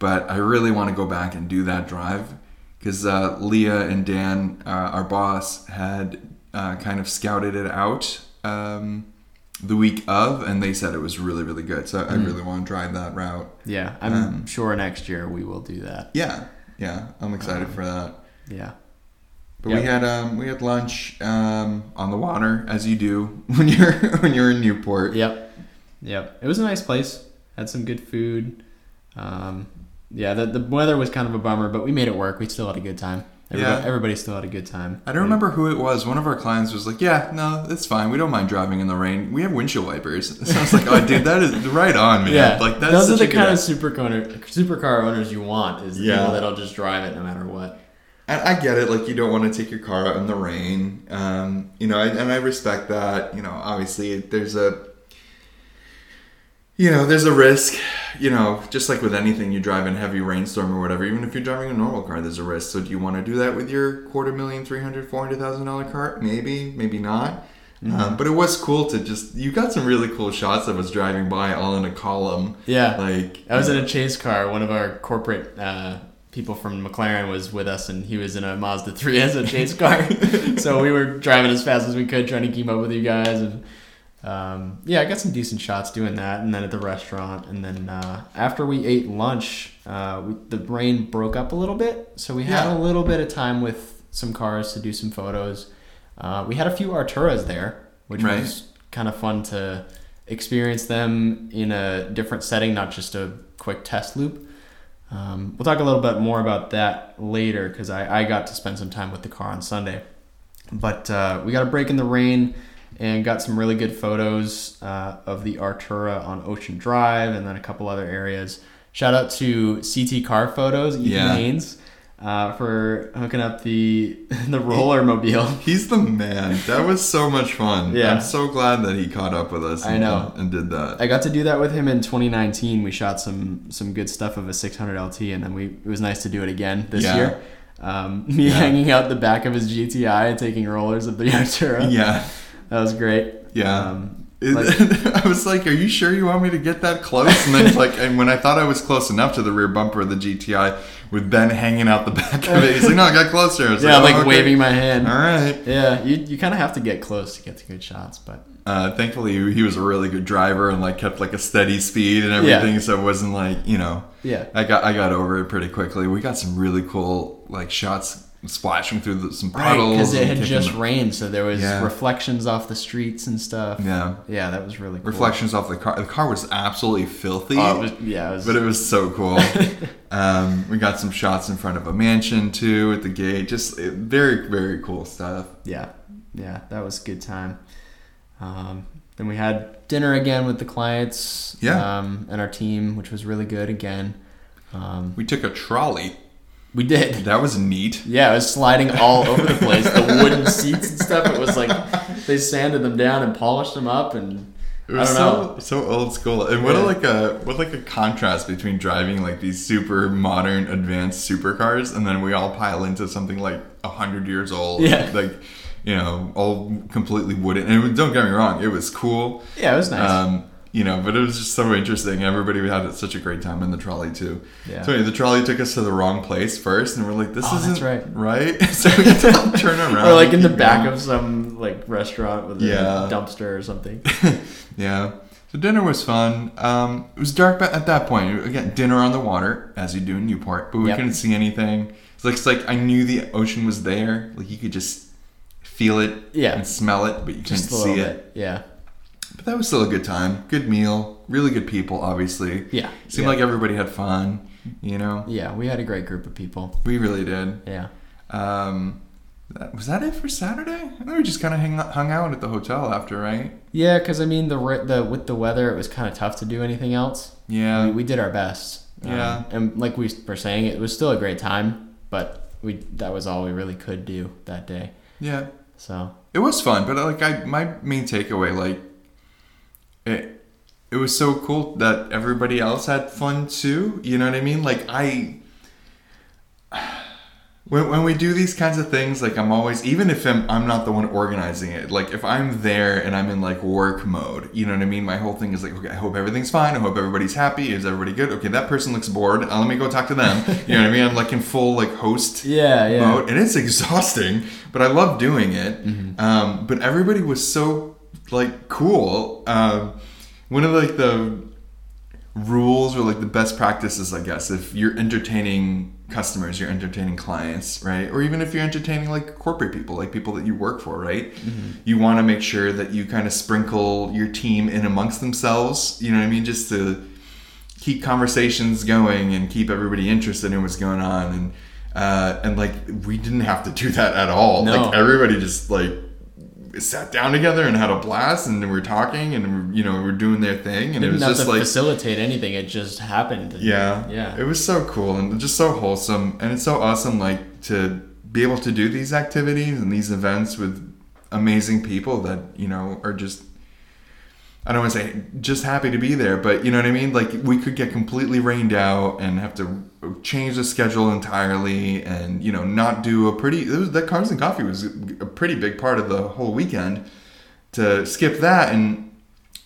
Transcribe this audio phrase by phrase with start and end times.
[0.00, 2.34] but I really want to go back and do that drive
[2.80, 6.20] because uh, Leah and Dan, uh, our boss, had
[6.52, 9.13] uh, kind of scouted it out um,
[9.62, 11.88] the week of, and they said it was really really good.
[11.88, 13.48] So I really want to drive that route.
[13.64, 13.96] Yeah.
[14.00, 16.10] I'm Um, sure next year we will do that.
[16.14, 16.46] Yeah,
[16.78, 18.14] yeah, I'm excited for that.
[18.48, 18.72] Yeah.
[19.62, 19.80] But Yep.
[19.80, 23.92] we had um, we had lunch um, on the water as you do when you're
[24.18, 25.14] when you're in Newport.
[25.14, 25.52] Yep.
[26.02, 26.38] Yep.
[26.42, 27.24] It was a nice place.
[27.56, 28.62] Had some good food.
[29.16, 29.68] Um,
[30.10, 32.38] yeah, the, the weather was kind of a bummer, but we made it work.
[32.40, 33.24] We still had a good time.
[33.54, 33.86] Everybody, Yeah.
[33.88, 35.00] everybody still had a good time.
[35.06, 36.06] I don't remember who it was.
[36.06, 38.10] One of our clients was like, "Yeah, no, it's fine.
[38.10, 39.32] We don't mind driving in the rain.
[39.32, 42.32] We have windshield wipers." So I was like, "Oh, dude, that is right on, man.
[42.34, 45.84] Yeah, like that's those are the kind of supercar supercar owners you want.
[45.86, 46.18] Is Yeah.
[46.18, 47.80] people that'll just drive it no matter what.
[48.26, 48.88] And I get it.
[48.90, 51.02] Like you don't want to take your car out in the rain.
[51.10, 53.34] Um, you know, and I respect that.
[53.36, 54.78] You know, obviously there's a,
[56.76, 57.74] you know, there's a risk.
[58.18, 61.04] You know, just like with anything, you drive in heavy rainstorm or whatever.
[61.04, 62.70] Even if you're driving a normal car, there's a risk.
[62.70, 65.40] So do you want to do that with your quarter million, three hundred, four hundred
[65.40, 66.18] thousand dollar car?
[66.22, 67.44] Maybe, maybe not.
[67.92, 70.90] Um, but it was cool to just you got some really cool shots of us
[70.90, 72.56] driving by all in a column.
[72.64, 74.48] Yeah, Like I was in a chase car.
[74.50, 75.98] One of our corporate uh,
[76.30, 79.46] people from McLaren was with us, and he was in a Mazda 3 as a
[79.46, 80.08] chase car.
[80.56, 83.02] so we were driving as fast as we could, trying to keep up with you
[83.02, 83.42] guys.
[83.42, 83.62] And
[84.24, 86.40] um, yeah, I got some decent shots doing that.
[86.40, 90.58] And then at the restaurant, and then uh, after we ate lunch, uh, we, the
[90.58, 92.76] rain broke up a little bit, so we had Yeah.
[92.76, 95.70] a little bit of time with some cars to do some photos.
[96.16, 98.40] Uh, we had a few Arturas there, which Right.
[98.40, 99.84] was kind of fun to
[100.26, 104.48] experience them in a different setting, not just a quick test loop.
[105.10, 108.54] Um, we'll talk a little bit more about that later because I, I got to
[108.54, 110.02] spend some time with the car on Sunday.
[110.72, 112.54] But uh, we got a break in the rain
[112.98, 117.56] and got some really good photos uh, of the Artura on Ocean Drive and then
[117.56, 118.60] a couple other areas.
[118.92, 121.34] Shout out to CT Car Photos, Ethan Yeah.
[121.34, 121.78] Haynes,
[122.22, 124.16] uh, for hooking up the
[124.48, 125.46] the roller mobile.
[125.62, 126.58] He's the man.
[126.68, 127.94] That was so much fun.
[127.96, 128.14] Yeah.
[128.14, 129.84] I'm so glad that he caught up with us.
[129.84, 130.32] I and, know.
[130.36, 131.00] and did that.
[131.00, 132.82] I got to do that with him in 2019.
[132.84, 136.00] We shot some some good stuff of a 600 LT, and then we it was
[136.00, 137.16] nice to do it again this Yeah.
[137.16, 137.40] year.
[137.80, 138.52] Um, me Yeah.
[138.52, 141.90] hanging out the back of his GTI and taking rollers of the Artura.
[141.92, 142.24] yeah.
[142.70, 143.34] That was great.
[143.52, 143.78] Yeah.
[143.90, 144.78] Um, Like-
[145.24, 147.74] I was like, "Are you sure you want me to get that close?" And then,
[147.76, 150.16] like, and when I thought I was close enough to the rear bumper of the
[150.16, 150.78] GTI,
[151.10, 153.76] with Ben hanging out the back of it, he's like, "No, I got closer." I
[153.78, 155.06] yeah, "Oh, like okay." waving my hand.
[155.08, 155.56] All right.
[155.64, 158.44] Yeah, you, you kind of have to get close to get to good shots, but
[158.66, 162.24] Uh, thankfully, he was a really good driver and like kept like a steady speed
[162.24, 162.56] and Yeah.
[162.56, 164.04] everything, so it wasn't like you know.
[164.22, 166.06] yeah, I got I got over it pretty quickly.
[166.06, 170.26] We got some really cool like shots splashing through the, some right, puddles because it
[170.28, 171.82] had just the- rained, so there was Yeah.
[171.82, 173.80] reflections off the streets and stuff.
[173.82, 175.10] yeah Yeah, that was really cool.
[175.10, 175.96] reflections off the car.
[175.96, 177.56] The car was absolutely filthy.
[177.58, 179.38] Oh, it was, yeah, it was, but it was so cool.
[180.10, 183.48] um, we got some shots in front of a mansion too at the gate.
[183.48, 185.46] Just eh, very, very cool stuff.
[185.64, 185.90] yeah,
[186.34, 187.58] yeah, that was a good time.
[188.40, 188.86] Um,
[189.16, 191.98] then we had dinner again with the clients, Yeah.
[191.98, 194.14] um, and our team, which was really good again.
[194.72, 196.16] Um, We took a trolley.
[196.74, 197.24] We did.
[197.24, 198.04] That was neat.
[198.06, 199.84] Yeah, it was sliding all over the place.
[199.84, 201.26] The wooden seats and stuff.
[201.32, 201.70] It was like
[202.26, 204.52] they sanded them down and polished them up, and
[204.88, 205.58] It I was don't know.
[205.60, 206.46] so so old school.
[206.46, 210.66] And what a, like a what like a contrast between driving like these super modern
[210.66, 214.82] advanced supercars and then we all pile into something like a hundred years old.
[214.82, 215.10] Yeah.
[215.14, 215.32] Like
[215.84, 217.66] you know, all completely wooden.
[217.70, 219.42] And don't get me wrong, it was cool.
[219.56, 220.10] Yeah, it was nice.
[220.10, 222.24] Um, you know, but it was just so interesting.
[222.24, 224.40] Everybody had such a great time in the trolley too.
[224.68, 224.82] Yeah.
[224.82, 227.44] So anyway, the trolley took us to the wrong place first, and we're like, "This
[227.48, 228.02] Oh, isn't right.
[228.12, 230.08] right." so we had to turn around.
[230.08, 230.92] or like in the back going.
[230.94, 233.06] of some like restaurant with Yeah.
[233.06, 234.02] a dumpster or something.
[234.76, 235.12] Yeah.
[235.52, 236.50] So dinner was fun.
[236.58, 238.44] Um, it was dark at that point.
[238.44, 240.96] Again, dinner on the water, as you do in Newport, but we Yep.
[240.96, 241.92] couldn't see anything.
[242.16, 244.32] It's like, it's like I knew the ocean was there.
[244.34, 245.06] Like you could just
[245.62, 246.54] feel it Yeah.
[246.56, 248.32] and smell it, but you Just couldn't see it.
[248.34, 248.62] Yeah.
[249.36, 250.44] But that was still a good time.
[250.48, 251.22] Good meal.
[251.28, 252.66] Really good people, obviously.
[252.70, 252.90] Yeah.
[253.08, 253.32] Seemed yeah.
[253.32, 254.48] like everybody had fun.
[254.80, 256.80] You know, Yeah, we had a great group of people.
[256.86, 257.60] we really did.
[257.66, 257.88] Yeah.
[258.30, 259.02] Um,
[259.50, 260.72] that, was that it for Saturday?
[260.72, 263.52] I think we just kind of hung, hung out at the hotel after, right?
[263.72, 266.46] Yeah, because I mean the the with the weather, it was kind of tough to
[266.46, 267.36] do anything else.
[267.46, 267.86] Yeah.
[267.86, 268.82] we, we did our best.
[269.04, 269.42] Um, Yeah.
[269.50, 273.26] and like we were saying, it was still a great time, but we that was
[273.26, 274.92] all we really could do that day.
[275.20, 275.48] yeah.
[275.76, 278.80] So It was fun, but like I, my main takeaway, like
[280.06, 280.44] it,
[280.90, 284.00] it was so cool that everybody else had fun too.
[284.04, 284.62] You know what I mean?
[284.62, 285.38] Like I,
[287.68, 290.66] when when we do these kinds of things, like I'm always, even if I'm I'm
[290.66, 294.54] not the one organizing it, like if I'm there and I'm in like work mode,
[294.54, 295.04] you know what I mean?
[295.04, 296.76] My whole thing is like, okay, I hope everything's fine.
[296.76, 297.72] I hope everybody's happy.
[297.72, 298.30] Is everybody good?
[298.30, 299.42] Okay, that person looks bored.
[299.42, 300.44] Uh, let me go talk to them.
[300.68, 301.04] You know what I mean?
[301.04, 305.18] I'm like in full like host yeah, yeah, mode, and it's exhausting, but I love
[305.18, 305.74] doing it.
[306.18, 307.93] Um, but everybody was so
[308.30, 309.42] like cool.
[309.46, 309.98] Um,
[310.48, 311.42] one of like the
[312.34, 317.82] rules or like the best practices, I guess, if you're entertaining customers, you're entertaining clients,
[317.82, 318.10] right?
[318.10, 321.32] Or even if you're entertaining like corporate people, like people that you work for, right?
[321.84, 325.98] You want to make sure that you kind of sprinkle your team in amongst themselves.
[326.02, 326.44] You know what I mean?
[326.44, 327.08] Just to
[327.80, 331.52] keep conversations going and keep everybody interested in what's going on and
[331.94, 332.72] uh, and like
[333.06, 334.86] we didn't have to do that at all No.
[334.86, 335.92] like everybody just like
[336.80, 340.02] sat down together and had a blast and we were talking and you know we
[340.02, 342.54] were doing their thing and Didn't it was just to like facilitate anything.
[342.54, 343.52] It just happened.
[343.54, 344.36] yeah yeah.
[344.38, 348.42] it was so cool and just so wholesome and it's so awesome like to be
[348.42, 350.92] able to do these activities and these events with
[351.30, 353.44] amazing people that you know are just
[354.66, 356.90] I don't want to say just happy to be there, but you know what I
[356.90, 357.12] mean?
[357.12, 359.84] Like we could get completely rained out and have to
[360.22, 364.30] change the schedule entirely and you know not do a pretty it was, that cars
[364.30, 367.04] and coffee was a pretty big part of the whole weekend
[367.72, 369.10] to skip that and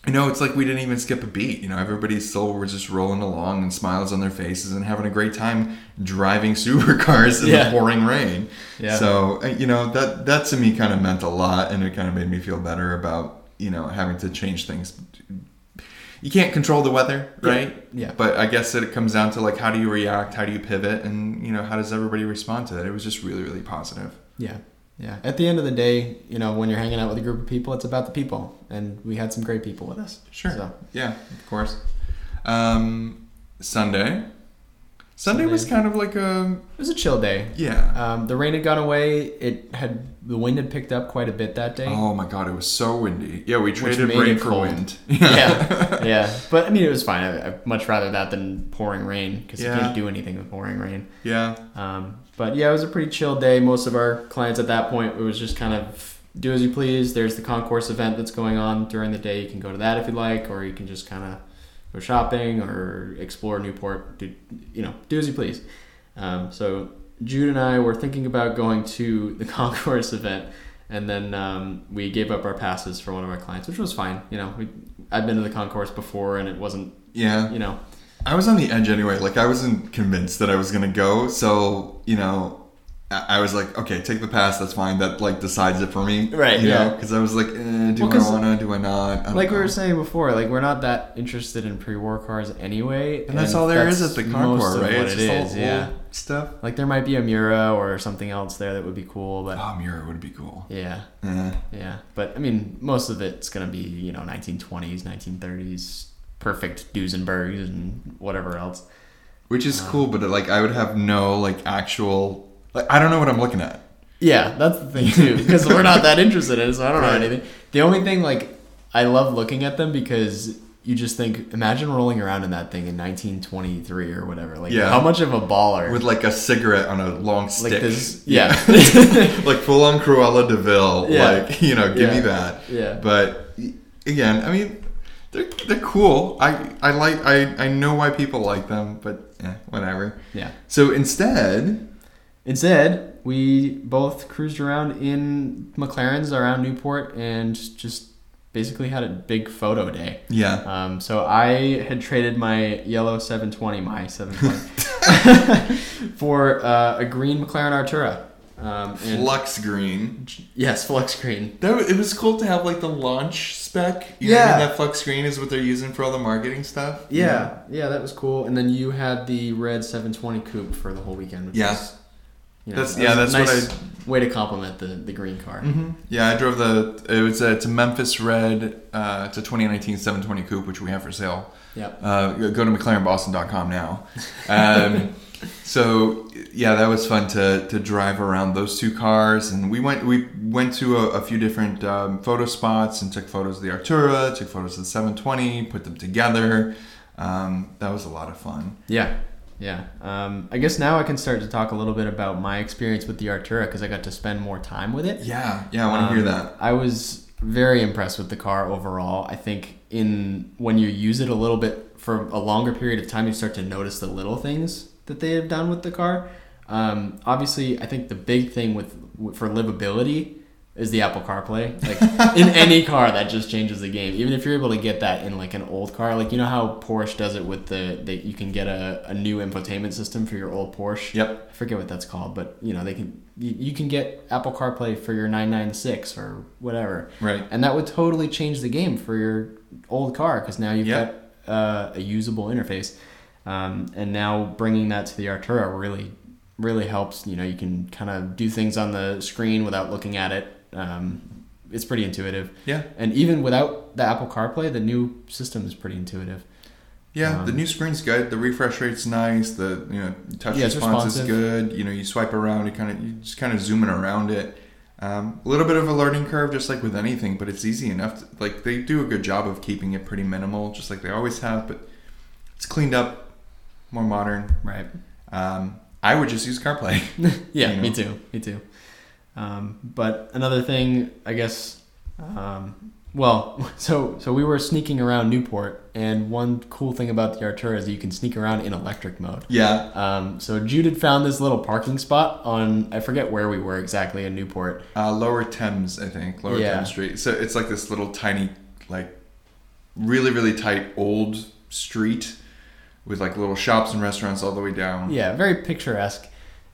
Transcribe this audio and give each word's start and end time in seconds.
you 0.07 0.13
know 0.13 0.29
it's 0.29 0.41
like 0.41 0.55
we 0.55 0.65
didn't 0.65 0.81
even 0.81 0.97
skip 0.99 1.23
a 1.23 1.27
beat 1.27 1.61
you 1.61 1.69
know 1.69 1.77
everybody 1.77 2.19
still 2.21 2.55
was 2.55 2.73
just 2.73 2.89
rolling 2.89 3.21
along 3.21 3.63
and 3.65 3.73
smiles 3.75 4.13
on 4.13 4.21
their 4.21 4.31
faces 4.31 4.73
and 4.73 4.85
having 4.85 5.05
a 5.07 5.11
great 5.11 5.35
time 5.35 5.77
driving 6.03 6.53
supercars 6.67 7.43
in 7.43 7.49
Yeah. 7.49 7.65
the 7.65 7.71
pouring 7.73 8.05
rain 8.05 8.49
Yeah. 8.79 8.97
so 8.97 9.43
uh, 9.43 9.47
you 9.49 9.67
know 9.67 9.87
that 9.91 10.25
that 10.27 10.47
to 10.47 10.57
me 10.57 10.77
kind 10.77 10.93
of 10.93 11.03
meant 11.03 11.23
a 11.23 11.29
lot 11.29 11.73
and 11.73 11.83
it 11.83 11.95
kind 11.95 12.09
of 12.09 12.15
made 12.15 12.31
me 12.31 12.39
feel 12.39 12.59
better 12.59 12.95
about 12.99 13.43
you 13.59 13.71
know 13.71 13.87
having 13.89 14.17
to 14.19 14.29
change 14.31 14.67
things 14.67 15.01
you 16.21 16.31
can't 16.31 16.53
control 16.53 16.83
the 16.83 16.91
weather 16.91 17.29
Yeah. 17.43 17.51
right 17.51 17.87
Yeah. 17.93 18.13
but 18.17 18.37
i 18.37 18.47
guess 18.47 18.75
it 18.75 18.93
comes 18.93 19.13
down 19.13 19.31
to 19.33 19.41
like 19.41 19.57
how 19.59 19.71
do 19.71 19.79
you 19.81 19.91
react 19.91 20.35
how 20.35 20.45
do 20.45 20.53
you 20.53 20.61
pivot 20.61 21.05
and 21.05 21.47
you 21.47 21.53
know 21.53 21.63
how 21.63 21.77
does 21.77 21.93
everybody 21.93 22.25
respond 22.25 22.67
to 22.69 22.75
that 22.75 22.87
it 22.87 22.93
was 22.93 23.05
just 23.05 23.23
really 23.23 23.43
really 23.43 23.61
positive 23.63 24.11
Yeah. 24.39 24.59
yeah. 24.99 25.17
At 25.25 25.37
the 25.37 25.47
end 25.49 25.59
of 25.59 25.65
the 25.65 25.77
day, 25.87 26.17
you 26.29 26.39
know, 26.39 26.51
when 26.59 26.69
you're 26.69 26.79
hanging 26.85 26.99
out 27.01 27.09
with 27.09 27.19
a 27.19 27.27
group 27.27 27.41
of 27.43 27.47
people, 27.47 27.73
it's 27.77 27.85
about 27.85 28.05
the 28.07 28.13
people, 28.21 28.43
and 28.71 28.85
we 29.05 29.15
had 29.17 29.33
some 29.33 29.45
great 29.45 29.63
people 29.69 29.87
with 29.87 29.99
us. 30.07 30.13
Sure. 30.31 30.51
So 30.53 30.65
Yeah, 30.93 31.11
of 31.39 31.43
course. 31.53 31.73
Um, 32.45 33.29
Sunday. 33.61 34.25
Sunday 35.21 35.47
was 35.47 35.65
kind 35.65 35.85
of 35.85 35.97
like 35.97 36.15
a 36.15 36.53
it 36.75 36.79
was 36.79 36.89
a 36.89 36.95
chill 36.95 37.21
day. 37.21 37.49
yeah. 37.57 37.91
Um, 38.01 38.29
the 38.29 38.37
rain 38.37 38.55
had 38.55 38.63
gone 38.63 38.79
away. 38.79 39.23
It 39.27 39.75
had 39.75 40.07
the 40.23 40.37
wind 40.39 40.59
had 40.59 40.71
picked 40.71 40.93
up 40.93 41.09
quite 41.09 41.29
a 41.29 41.33
bit 41.33 41.57
that 41.57 41.75
day. 41.75 41.87
Oh 41.89 42.15
my 42.15 42.25
god, 42.25 42.47
it 42.47 42.53
was 42.53 42.71
so 42.71 42.97
windy. 42.99 43.43
Yeah, 43.45 43.59
we 43.59 43.73
traded 43.73 44.11
rain 44.11 44.39
for 44.39 44.51
wind. 44.61 44.97
yeah, 45.09 46.05
yeah. 46.05 46.39
But 46.53 46.67
I 46.67 46.71
mean, 46.71 46.85
it 46.85 46.89
was 46.89 47.03
fine. 47.03 47.25
I, 47.25 47.49
I'd 47.49 47.67
much 47.67 47.89
rather 47.89 48.13
that 48.13 48.31
than 48.31 48.69
pouring 48.71 49.05
rain 49.07 49.41
because 49.41 49.61
Yeah. 49.61 49.75
you 49.75 49.81
can't 49.81 49.95
do 49.97 50.07
anything 50.07 50.37
with 50.39 50.49
pouring 50.51 50.79
rain. 50.79 51.09
yeah. 51.25 51.57
Um, 51.75 52.21
but 52.37 52.55
yeah, 52.55 52.69
it 52.69 52.73
was 52.73 52.85
a 52.85 52.89
pretty 52.89 53.11
chill 53.11 53.35
day. 53.41 53.59
Most 53.59 53.89
of 53.89 53.97
our 53.97 54.23
clients 54.27 54.61
at 54.61 54.69
that 54.69 54.91
point, 54.91 55.17
it 55.17 55.21
was 55.23 55.37
just 55.41 55.57
kind 55.57 55.75
of 55.75 56.21
do 56.39 56.53
as 56.53 56.63
you 56.63 56.71
please. 56.71 57.15
There's 57.15 57.35
the 57.35 57.43
concours 57.43 57.91
event 57.91 58.17
that's 58.19 58.31
going 58.31 58.57
on 58.57 58.87
during 58.87 59.11
the 59.11 59.19
day. 59.19 59.41
You 59.43 59.49
can 59.51 59.59
go 59.59 59.73
to 59.73 59.79
that 59.79 59.99
if 59.99 60.07
you 60.07 60.13
like, 60.13 60.49
or 60.49 60.63
you 60.63 60.73
can 60.73 60.87
just 60.87 61.09
kind 61.09 61.25
of 61.25 61.41
go 61.93 62.01
shopping 62.01 62.61
or 62.61 63.17
explore 63.19 63.59
Newport. 63.59 64.19
Do 64.19 64.35
you 64.73 64.83
know? 64.83 64.95
Do 65.09 65.19
as 65.19 65.27
you 65.27 65.35
please. 65.35 65.63
Um, 66.17 66.51
so 66.53 66.91
Jude 67.23 67.49
and 67.49 67.59
I 67.59 67.79
were 67.79 67.95
thinking 67.95 68.27
about 68.27 68.57
going 68.57 68.85
to 68.85 69.35
the 69.35 69.45
concours 69.57 70.13
event, 70.13 70.53
and 70.89 71.09
then 71.09 71.35
um, 71.35 71.85
we 71.91 72.11
gave 72.11 72.31
up 72.31 72.45
our 72.45 72.55
passes 72.55 73.01
for 73.01 73.13
one 73.13 73.25
of 73.25 73.31
our 73.31 73.37
clients, 73.37 73.69
which 73.69 73.79
was 73.79 73.93
fine. 73.93 74.23
You 74.31 74.39
know, 74.39 74.55
we 74.57 74.69
I'd 75.11 75.27
been 75.27 75.37
to 75.37 75.43
the 75.43 75.51
concours 75.51 75.91
before, 75.91 76.39
and 76.39 76.49
it 76.49 76.57
wasn't. 76.57 76.95
Yeah. 77.13 77.51
You 77.51 77.59
know, 77.59 77.79
I 78.27 78.35
was 78.35 78.49
on 78.49 78.57
the 78.57 78.71
edge 78.71 78.89
anyway. 78.89 79.19
Like 79.19 79.37
I 79.37 79.47
wasn't 79.47 79.93
convinced 79.93 80.39
that 80.41 80.51
I 80.51 80.57
was 80.57 80.71
gonna 80.71 80.89
go, 80.89 81.29
so 81.29 82.03
you 82.07 82.17
know, 82.17 82.68
I, 83.11 83.41
was 83.41 83.55
like, 83.55 83.79
okay, 83.79 84.03
take 84.03 84.21
the 84.21 84.29
pass. 84.29 84.59
That's 84.59 84.75
fine. 84.75 84.99
That 84.99 85.21
like 85.23 85.41
decides 85.41 85.81
it 85.81 85.91
for 85.91 86.05
me, 86.05 86.29
Right, 86.29 86.61
You 86.61 86.69
yeah. 86.69 86.85
know, 86.89 86.91
because 86.95 87.11
I 87.13 87.21
was 87.21 87.35
like, 87.35 87.47
eh, 87.47 87.93
do 87.93 88.07
Well, 88.07 88.27
I 88.27 88.31
wanna? 88.31 88.57
Do 88.59 88.75
I 88.75 88.79
not? 88.79 89.27
I 89.27 89.33
like 89.33 89.51
we 89.51 89.57
were 89.57 89.67
saying 89.67 89.97
before, 89.97 90.33
like 90.33 90.49
we're 90.51 90.61
not 90.61 90.83
that 90.83 91.15
interested 91.17 91.65
in 91.65 91.79
pre-war 91.79 92.19
cars 92.19 92.53
anyway, 92.61 93.27
and 93.27 93.39
that's 93.39 93.55
all 93.55 93.67
there 93.67 93.89
is 93.89 94.01
that's 94.01 94.19
at 94.19 94.25
the 94.27 94.31
of 94.39 94.83
right? 94.83 94.93
It's 94.93 95.13
it 95.15 95.21
is, 95.21 95.57
yeah. 95.57 95.89
stuff. 96.11 96.51
Like 96.63 96.77
there 96.77 96.87
might 96.87 97.07
be 97.07 97.17
a 97.17 97.23
Miura 97.23 97.73
or 97.75 97.99
something 97.99 98.29
else 98.29 98.59
there 98.59 98.75
that 98.75 98.85
would 98.85 98.95
be 98.95 99.05
cool, 99.09 99.43
but 99.43 99.57
Oh, 99.59 99.77
Miura 99.81 100.07
would 100.07 100.21
be 100.21 100.29
cool. 100.31 100.67
yeah, 100.69 101.01
yeah. 101.73 101.99
But 102.15 102.35
I 102.37 102.41
mean, 102.41 102.77
most 102.81 103.09
of 103.09 103.23
it's 103.23 103.49
gonna 103.49 103.67
be 103.69 103.79
you 103.79 104.13
know 104.13 104.21
1920s, 104.21 105.03
1930s, 105.05 106.09
perfect 106.41 106.93
Duesenbergs 106.93 107.65
and 107.65 108.17
whatever 108.19 108.59
else. 108.59 108.83
Which 109.49 109.65
is 109.65 109.81
Uh. 109.81 109.87
cool, 109.91 110.07
but 110.09 110.21
like 110.23 110.51
I 110.51 110.61
would 110.61 110.73
have 110.73 110.95
no 110.97 111.39
like 111.41 111.59
actual 111.65 112.48
like 112.79 112.91
I 112.93 112.99
don't 112.99 113.11
know 113.11 113.19
what 113.19 113.29
I'm 113.29 113.41
looking 113.41 113.61
at. 113.61 113.81
Yeah, 114.21 114.57
that's 114.59 114.79
the 114.81 114.91
thing 114.91 115.11
too, 115.13 115.37
because 115.43 115.67
we're 115.67 115.83
not 115.83 116.03
that 116.03 116.19
interested 116.19 116.59
in 116.59 116.71
it, 116.71 116.75
so 116.75 116.87
I 116.87 116.93
don't 116.93 117.03
know 117.03 117.11
anything. 117.11 117.43
The 117.73 117.83
only 117.83 118.03
thing, 118.03 118.21
like, 118.23 118.49
I 118.93 119.05
love 119.05 119.35
looking 119.35 119.63
at 119.65 119.77
them 119.77 119.93
because 119.93 120.59
you 120.83 120.95
just 120.97 121.17
think, 121.17 121.53
imagine 121.53 121.93
rolling 121.93 122.21
around 122.21 122.43
in 122.45 122.51
that 122.51 122.71
thing 122.73 122.87
in 122.89 122.97
1923 122.97 124.13
or 124.15 124.25
whatever. 124.27 124.57
Like, 124.57 124.73
Yeah. 124.73 124.89
how 124.89 125.01
much 125.01 125.21
of 125.21 125.35
a 125.35 125.41
baller. 125.41 125.93
With 125.93 126.03
like 126.03 126.25
a 126.25 126.33
cigarette 126.33 126.87
on 126.89 126.99
a 127.01 127.15
long 127.17 127.49
stick. 127.49 127.73
like 127.73 127.83
this, 127.83 128.23
yeah, 128.27 128.49
like 129.45 129.59
full 129.59 129.85
on 129.85 130.01
Cruella 130.01 130.49
de 130.49 130.57
Vil. 130.57 131.07
Yeah. 131.11 131.31
Like, 131.31 131.63
you 131.63 131.75
know, 131.77 131.93
give 131.95 132.11
me 132.13 132.21
that. 132.21 132.63
yeah, 132.71 132.95
But 133.03 133.55
again, 134.07 134.45
I 134.45 134.51
mean, 134.51 134.85
they're, 135.31 135.45
they're 135.69 135.81
cool. 135.81 136.39
I, 136.41 136.71
I 136.83 136.91
like 136.93 137.25
I, 137.25 137.55
I 137.67 137.69
know 137.69 137.95
why 137.95 138.11
people 138.11 138.41
like 138.41 138.67
them, 138.69 138.99
but 139.03 139.35
eh, 139.45 139.55
whatever. 139.69 140.19
yeah. 140.33 140.51
So 140.69 140.91
instead, 140.91 141.87
Instead, 142.49 143.19
we 143.25 143.71
both 143.71 144.27
cruised 144.29 144.59
around 144.59 145.03
in 145.03 145.73
McLarens 145.77 146.33
around 146.33 146.63
Newport 146.63 147.15
and 147.15 147.55
just 147.77 148.07
basically 148.55 148.89
had 148.89 149.05
a 149.05 149.09
big 149.09 149.49
photo 149.51 149.91
day. 149.91 150.21
yeah, 150.31 150.55
Um, 150.65 151.01
so 151.01 151.27
I 151.27 151.83
had 151.83 152.01
traded 152.01 152.39
my 152.39 152.81
yellow 152.83 153.19
720, 153.19 153.81
my 153.83 154.07
720, 154.07 155.77
for 156.17 156.65
uh, 156.65 156.97
a 156.99 157.05
green 157.05 157.45
McLaren 157.45 157.73
Artura. 157.73 158.25
Um, 158.59 158.97
flux 158.97 159.59
green. 159.61 160.27
yes, 160.57 160.85
flux 160.85 161.21
green. 161.21 161.57
That, 161.61 161.79
it 161.89 161.97
was 161.97 162.13
cool 162.13 162.39
to 162.39 162.47
have 162.47 162.65
like 162.65 162.81
the 162.81 162.89
launch 162.89 163.55
spec. 163.57 164.09
Yeah. 164.19 164.59
that 164.59 164.75
flux 164.75 165.05
green 165.05 165.25
is 165.25 165.39
what 165.39 165.49
they're 165.51 165.61
using 165.61 165.93
for 165.93 166.03
all 166.03 166.11
the 166.11 166.19
marketing 166.19 166.65
stuff. 166.65 167.05
Yeah, 167.09 167.59
yeah, 167.71 167.89
that 167.89 168.03
was 168.03 168.11
cool. 168.13 168.47
And 168.47 168.57
then 168.57 168.69
you 168.71 168.91
had 168.91 169.27
the 169.29 169.53
red 169.53 169.85
720 169.85 170.41
coupe 170.41 170.75
for 170.75 170.93
the 170.93 171.01
whole 171.03 171.15
weekend. 171.15 171.47
Which 171.47 171.57
Yeah. 171.57 171.71
was, 171.73 171.98
you 172.69 172.75
know, 172.75 172.83
That's- 172.85 172.95
that 172.97 173.03
yeah, 173.03 173.21
was 173.21 173.35
a 173.35 173.39
what 173.39 173.47
nice 173.47 174.07
way 174.07 174.21
to 174.21 174.31
compliment 174.31 174.79
the, 174.79 174.87
the 174.89 175.13
green 175.13 175.39
car. 175.39 175.61
hmm 175.61 175.91
Yeah, 176.09 176.29
I 176.29 176.37
drove 176.37 176.59
the. 176.59 177.03
It 177.09 177.23
was 177.23 177.41
a, 177.43 177.53
it's 177.53 177.65
a 177.65 177.69
Memphis 177.69 178.21
Red. 178.21 178.81
Uh, 178.93 179.25
it's 179.29 179.39
a 179.39 179.43
2019 179.43 179.97
720 179.97 180.43
coupe, 180.49 180.67
which 180.67 180.81
we 180.81 180.91
have 180.91 181.03
for 181.03 181.13
sale. 181.13 181.53
Yep. 181.75 182.01
Uh, 182.03 182.33
go 182.51 182.65
to 182.65 182.71
McLarenBoston.com 182.71 183.71
now. 183.71 184.07
Um, 184.49 185.15
so 185.63 186.29
yeah, 186.53 186.75
that 186.75 186.89
was 186.89 187.07
fun 187.07 187.29
to 187.29 187.67
to 187.69 187.79
drive 187.79 188.21
around 188.21 188.55
those 188.55 188.79
two 188.81 188.93
cars, 188.95 189.53
and 189.53 189.71
we 189.71 189.79
went 189.79 190.05
we 190.05 190.29
went 190.43 190.75
to 190.75 190.97
a, 190.97 191.09
a 191.11 191.21
few 191.21 191.39
different 191.39 191.85
um, 191.85 192.21
photo 192.23 192.45
spots 192.47 193.03
and 193.03 193.13
took 193.13 193.29
photos 193.29 193.59
of 193.59 193.63
the 193.63 193.69
Artura, 193.69 194.37
took 194.37 194.49
photos 194.49 194.73
of 194.79 194.85
the 194.85 194.91
720, 194.91 195.65
put 195.67 195.85
them 195.85 195.97
together. 195.97 196.75
Um, 197.19 197.77
that 197.79 197.93
was 197.93 198.05
a 198.05 198.09
lot 198.09 198.29
of 198.29 198.37
fun. 198.37 198.77
Yeah, 198.89 199.19
yeah. 199.59 199.87
Um, 200.01 200.49
I 200.53 200.59
guess 200.59 200.79
now 200.79 200.99
I 200.99 201.03
can 201.03 201.17
start 201.17 201.41
to 201.41 201.49
talk 201.49 201.73
a 201.73 201.75
little 201.75 201.95
bit 201.95 202.07
about 202.07 202.41
my 202.41 202.59
experience 202.59 203.07
with 203.07 203.19
the 203.19 203.27
Artura 203.27 203.67
because 203.67 203.83
I 203.83 203.89
got 203.89 204.03
to 204.05 204.11
spend 204.11 204.41
more 204.41 204.59
time 204.59 204.93
with 204.93 205.07
it. 205.07 205.21
Yeah, 205.21 205.65
yeah, 205.73 205.87
I 205.89 205.91
want 205.91 206.09
to 206.11 206.15
hear 206.17 206.27
Um, 206.29 206.33
that. 206.33 206.57
I 206.61 206.73
was 206.73 207.27
very 207.41 207.83
impressed 207.83 208.19
with 208.19 208.31
the 208.31 208.37
car 208.37 208.71
overall. 208.71 209.27
I 209.29 209.37
think 209.37 209.79
in 209.91 210.53
when 210.59 210.79
you 210.79 210.89
use 210.89 211.21
it 211.21 211.29
a 211.29 211.35
little 211.35 211.57
bit 211.57 211.95
for 211.97 212.29
a 212.29 212.39
longer 212.39 212.73
period 212.73 212.99
of 213.03 213.09
time, 213.11 213.27
you 213.27 213.33
start 213.33 213.55
to 213.55 213.63
notice 213.63 213.99
the 214.01 214.07
little 214.07 214.37
things 214.37 214.91
that 215.07 215.21
they 215.21 215.33
have 215.33 215.49
done 215.49 215.71
with 215.71 215.83
the 215.83 215.91
car. 215.91 216.29
Um, 216.69 217.19
obviously, 217.25 217.81
I 217.81 217.87
think 217.87 218.09
the 218.09 218.15
big 218.15 218.51
thing 218.53 218.75
with 218.75 218.93
for 219.35 219.49
livability 219.49 220.37
is 220.79 220.91
the 220.93 221.03
Apple 221.03 221.21
CarPlay. 221.23 221.75
Like 221.87 222.37
in 222.37 222.49
any 222.51 222.83
car, 222.93 223.11
that 223.11 223.29
just 223.29 223.51
changes 223.51 223.81
the 223.81 223.89
game. 223.91 224.15
Even 224.15 224.33
if 224.33 224.45
you're 224.45 224.55
able 224.55 224.71
to 224.71 224.77
get 224.77 225.01
that 225.01 225.25
in 225.27 225.37
like 225.37 225.53
an 225.55 225.63
old 225.63 225.93
car, 225.95 226.15
like 226.17 226.31
you 226.33 226.39
know 226.39 226.47
how 226.47 226.79
Porsche 226.81 227.17
does 227.17 227.35
it 227.35 227.45
with 227.45 227.67
the 227.67 228.01
that 228.05 228.25
you 228.25 228.33
can 228.33 228.53
get 228.53 228.67
a, 228.69 229.03
a 229.07 229.15
new 229.15 229.39
infotainment 229.39 229.93
system 229.93 230.25
for 230.25 230.37
your 230.37 230.53
old 230.53 230.77
Porsche. 230.77 231.15
Yep. 231.15 231.49
I 231.51 231.53
forget 231.53 231.79
what 231.79 231.89
that's 231.89 232.05
called, 232.05 232.35
but 232.35 232.57
you 232.63 232.73
know 232.73 232.85
they 232.85 232.95
can 232.95 233.23
you, 233.37 233.55
you 233.59 233.73
can 233.75 233.89
get 233.89 234.25
Apple 234.31 234.53
CarPlay 234.53 234.99
for 234.99 235.13
your 235.13 235.29
996 235.29 236.17
or 236.17 236.45
whatever, 236.61 237.11
Right. 237.21 237.45
and 237.51 237.63
that 237.65 237.75
would 237.75 237.87
totally 237.87 238.29
change 238.29 238.61
the 238.61 238.69
game 238.69 238.97
for 238.97 239.17
your 239.17 239.51
old 239.89 240.15
car 240.15 240.41
because 240.41 240.59
now 240.59 240.73
you've 240.73 240.87
Yep. 240.89 241.45
got 241.47 241.53
uh, 241.53 241.93
a 241.95 242.01
usable 242.01 242.47
interface, 242.47 242.97
um, 243.47 243.87
and 243.97 244.13
now 244.13 244.45
bringing 244.59 244.89
that 244.91 245.07
to 245.07 245.17
the 245.17 245.27
Artura 245.27 245.77
really 245.79 246.13
really 246.59 246.87
helps. 246.87 247.27
You 247.27 247.37
know 247.37 247.45
you 247.45 247.57
can 247.57 247.89
kind 247.91 248.11
of 248.11 248.37
do 248.37 248.49
things 248.51 248.77
on 248.77 248.93
the 248.93 249.21
screen 249.21 249.65
without 249.65 249.91
looking 249.91 250.17
at 250.17 250.31
it. 250.33 250.47
Um, 250.73 251.23
it's 251.71 251.85
pretty 251.85 252.05
intuitive, 252.05 252.51
Yeah. 252.65 252.85
and 252.97 253.13
even 253.13 253.43
without 253.43 253.97
the 253.97 254.03
Apple 254.03 254.27
CarPlay, 254.27 254.73
the 254.73 254.81
new 254.81 255.23
system 255.29 255.67
is 255.67 255.75
pretty 255.75 255.97
intuitive. 255.97 256.45
Yeah, 257.15 257.43
the 257.45 257.51
Um, 257.51 257.57
new 257.57 257.67
screen's 257.67 258.01
good. 258.01 258.31
The 258.31 258.37
refresh 258.37 258.81
rate's 258.81 259.05
nice. 259.07 259.51
The 259.53 259.87
you 259.91 259.99
know 260.01 260.15
touch 260.39 260.57
Yeah, 260.57 260.67
response 260.67 261.17
is 261.17 261.27
good. 261.27 261.73
You 261.73 261.85
know, 261.85 261.91
you 261.91 262.05
swipe 262.05 262.33
around, 262.33 262.67
you 262.67 262.73
kind 262.73 262.91
of 262.91 263.03
you 263.03 263.13
just 263.15 263.37
kind 263.39 263.53
of 263.53 263.61
zooming 263.61 263.91
around 263.91 264.31
it. 264.31 264.57
Um, 265.01 265.41
a 265.45 265.49
little 265.49 265.67
bit 265.67 265.77
of 265.77 265.89
a 265.89 265.93
learning 265.93 266.27
curve, 266.27 266.53
just 266.53 266.69
like 266.69 266.83
with 266.83 266.97
anything, 266.97 267.37
but 267.39 267.49
it's 267.49 267.65
easy 267.65 267.91
enough. 267.91 268.21
To, 268.21 268.27
like 268.41 268.63
they 268.65 268.83
do 268.83 269.01
a 269.01 269.05
good 269.05 269.23
job 269.23 269.47
of 269.47 269.61
keeping 269.63 269.93
it 269.93 270.05
pretty 270.05 270.23
minimal, 270.23 270.73
just 270.73 270.91
like 270.91 271.03
they 271.03 271.11
always 271.11 271.39
have. 271.41 271.67
But 271.69 271.89
it's 272.57 272.67
cleaned 272.67 272.95
up, 272.95 273.31
more 273.91 274.05
modern. 274.05 274.55
Right. 274.63 274.87
Um, 275.33 275.77
I 276.03 276.15
would 276.15 276.29
just 276.29 276.47
use 276.47 276.59
CarPlay. 276.59 277.01
Yeah, 277.53 277.73
You 277.77 277.83
me 277.83 277.91
too. 277.93 278.21
Me 278.33 278.41
too. 278.41 278.61
Um, 279.39 279.79
but 279.85 280.31
another 280.35 280.63
thing, 280.63 281.11
I 281.25 281.33
guess, 281.35 281.81
um, 282.19 282.93
well, 283.15 283.71
so 283.77 284.17
so 284.19 284.33
we 284.33 284.43
were 284.45 284.59
sneaking 284.59 285.01
around 285.01 285.31
Newport, 285.31 285.89
and 285.95 286.29
one 286.31 286.61
cool 286.71 286.93
thing 286.93 287.09
about 287.09 287.35
the 287.35 287.41
Artura 287.45 287.77
is 287.77 287.89
you 287.89 287.99
can 287.99 288.11
sneak 288.11 288.37
around 288.37 288.67
in 288.67 288.73
electric 288.73 289.21
mode. 289.21 289.45
yeah, 289.49 289.91
Um, 289.95 290.41
so 290.41 290.59
Jude 290.61 290.85
had 290.87 291.01
found 291.01 291.25
this 291.25 291.41
little 291.41 291.59
parking 291.59 291.99
spot 291.99 292.45
on 292.45 292.89
I 292.93 293.01
forget 293.01 293.31
where 293.31 293.49
we 293.49 293.59
were 293.59 293.79
exactly 293.79 294.25
in 294.25 294.35
Newport. 294.35 294.83
uh, 294.97 295.13
Lower 295.13 295.45
Thames, 295.45 296.01
I 296.01 296.09
think, 296.09 296.43
Lower 296.43 296.59
Yeah. 296.59 296.75
Thames 296.75 296.89
Street. 296.89 297.19
So 297.19 297.31
it's 297.31 297.55
like 297.55 297.69
this 297.69 297.91
little 297.91 298.11
tiny, 298.11 298.51
like, 298.89 299.15
really 299.97 300.31
really 300.31 300.55
tight 300.55 300.87
old 300.97 301.37
street 301.71 302.37
with 303.05 303.21
like 303.21 303.37
little 303.37 303.57
shops 303.57 303.93
and 303.93 304.03
restaurants 304.03 304.43
all 304.43 304.53
the 304.53 304.61
way 304.61 304.73
down. 304.73 305.11
Yeah, 305.11 305.35
very 305.37 305.57
picturesque. 305.63 306.27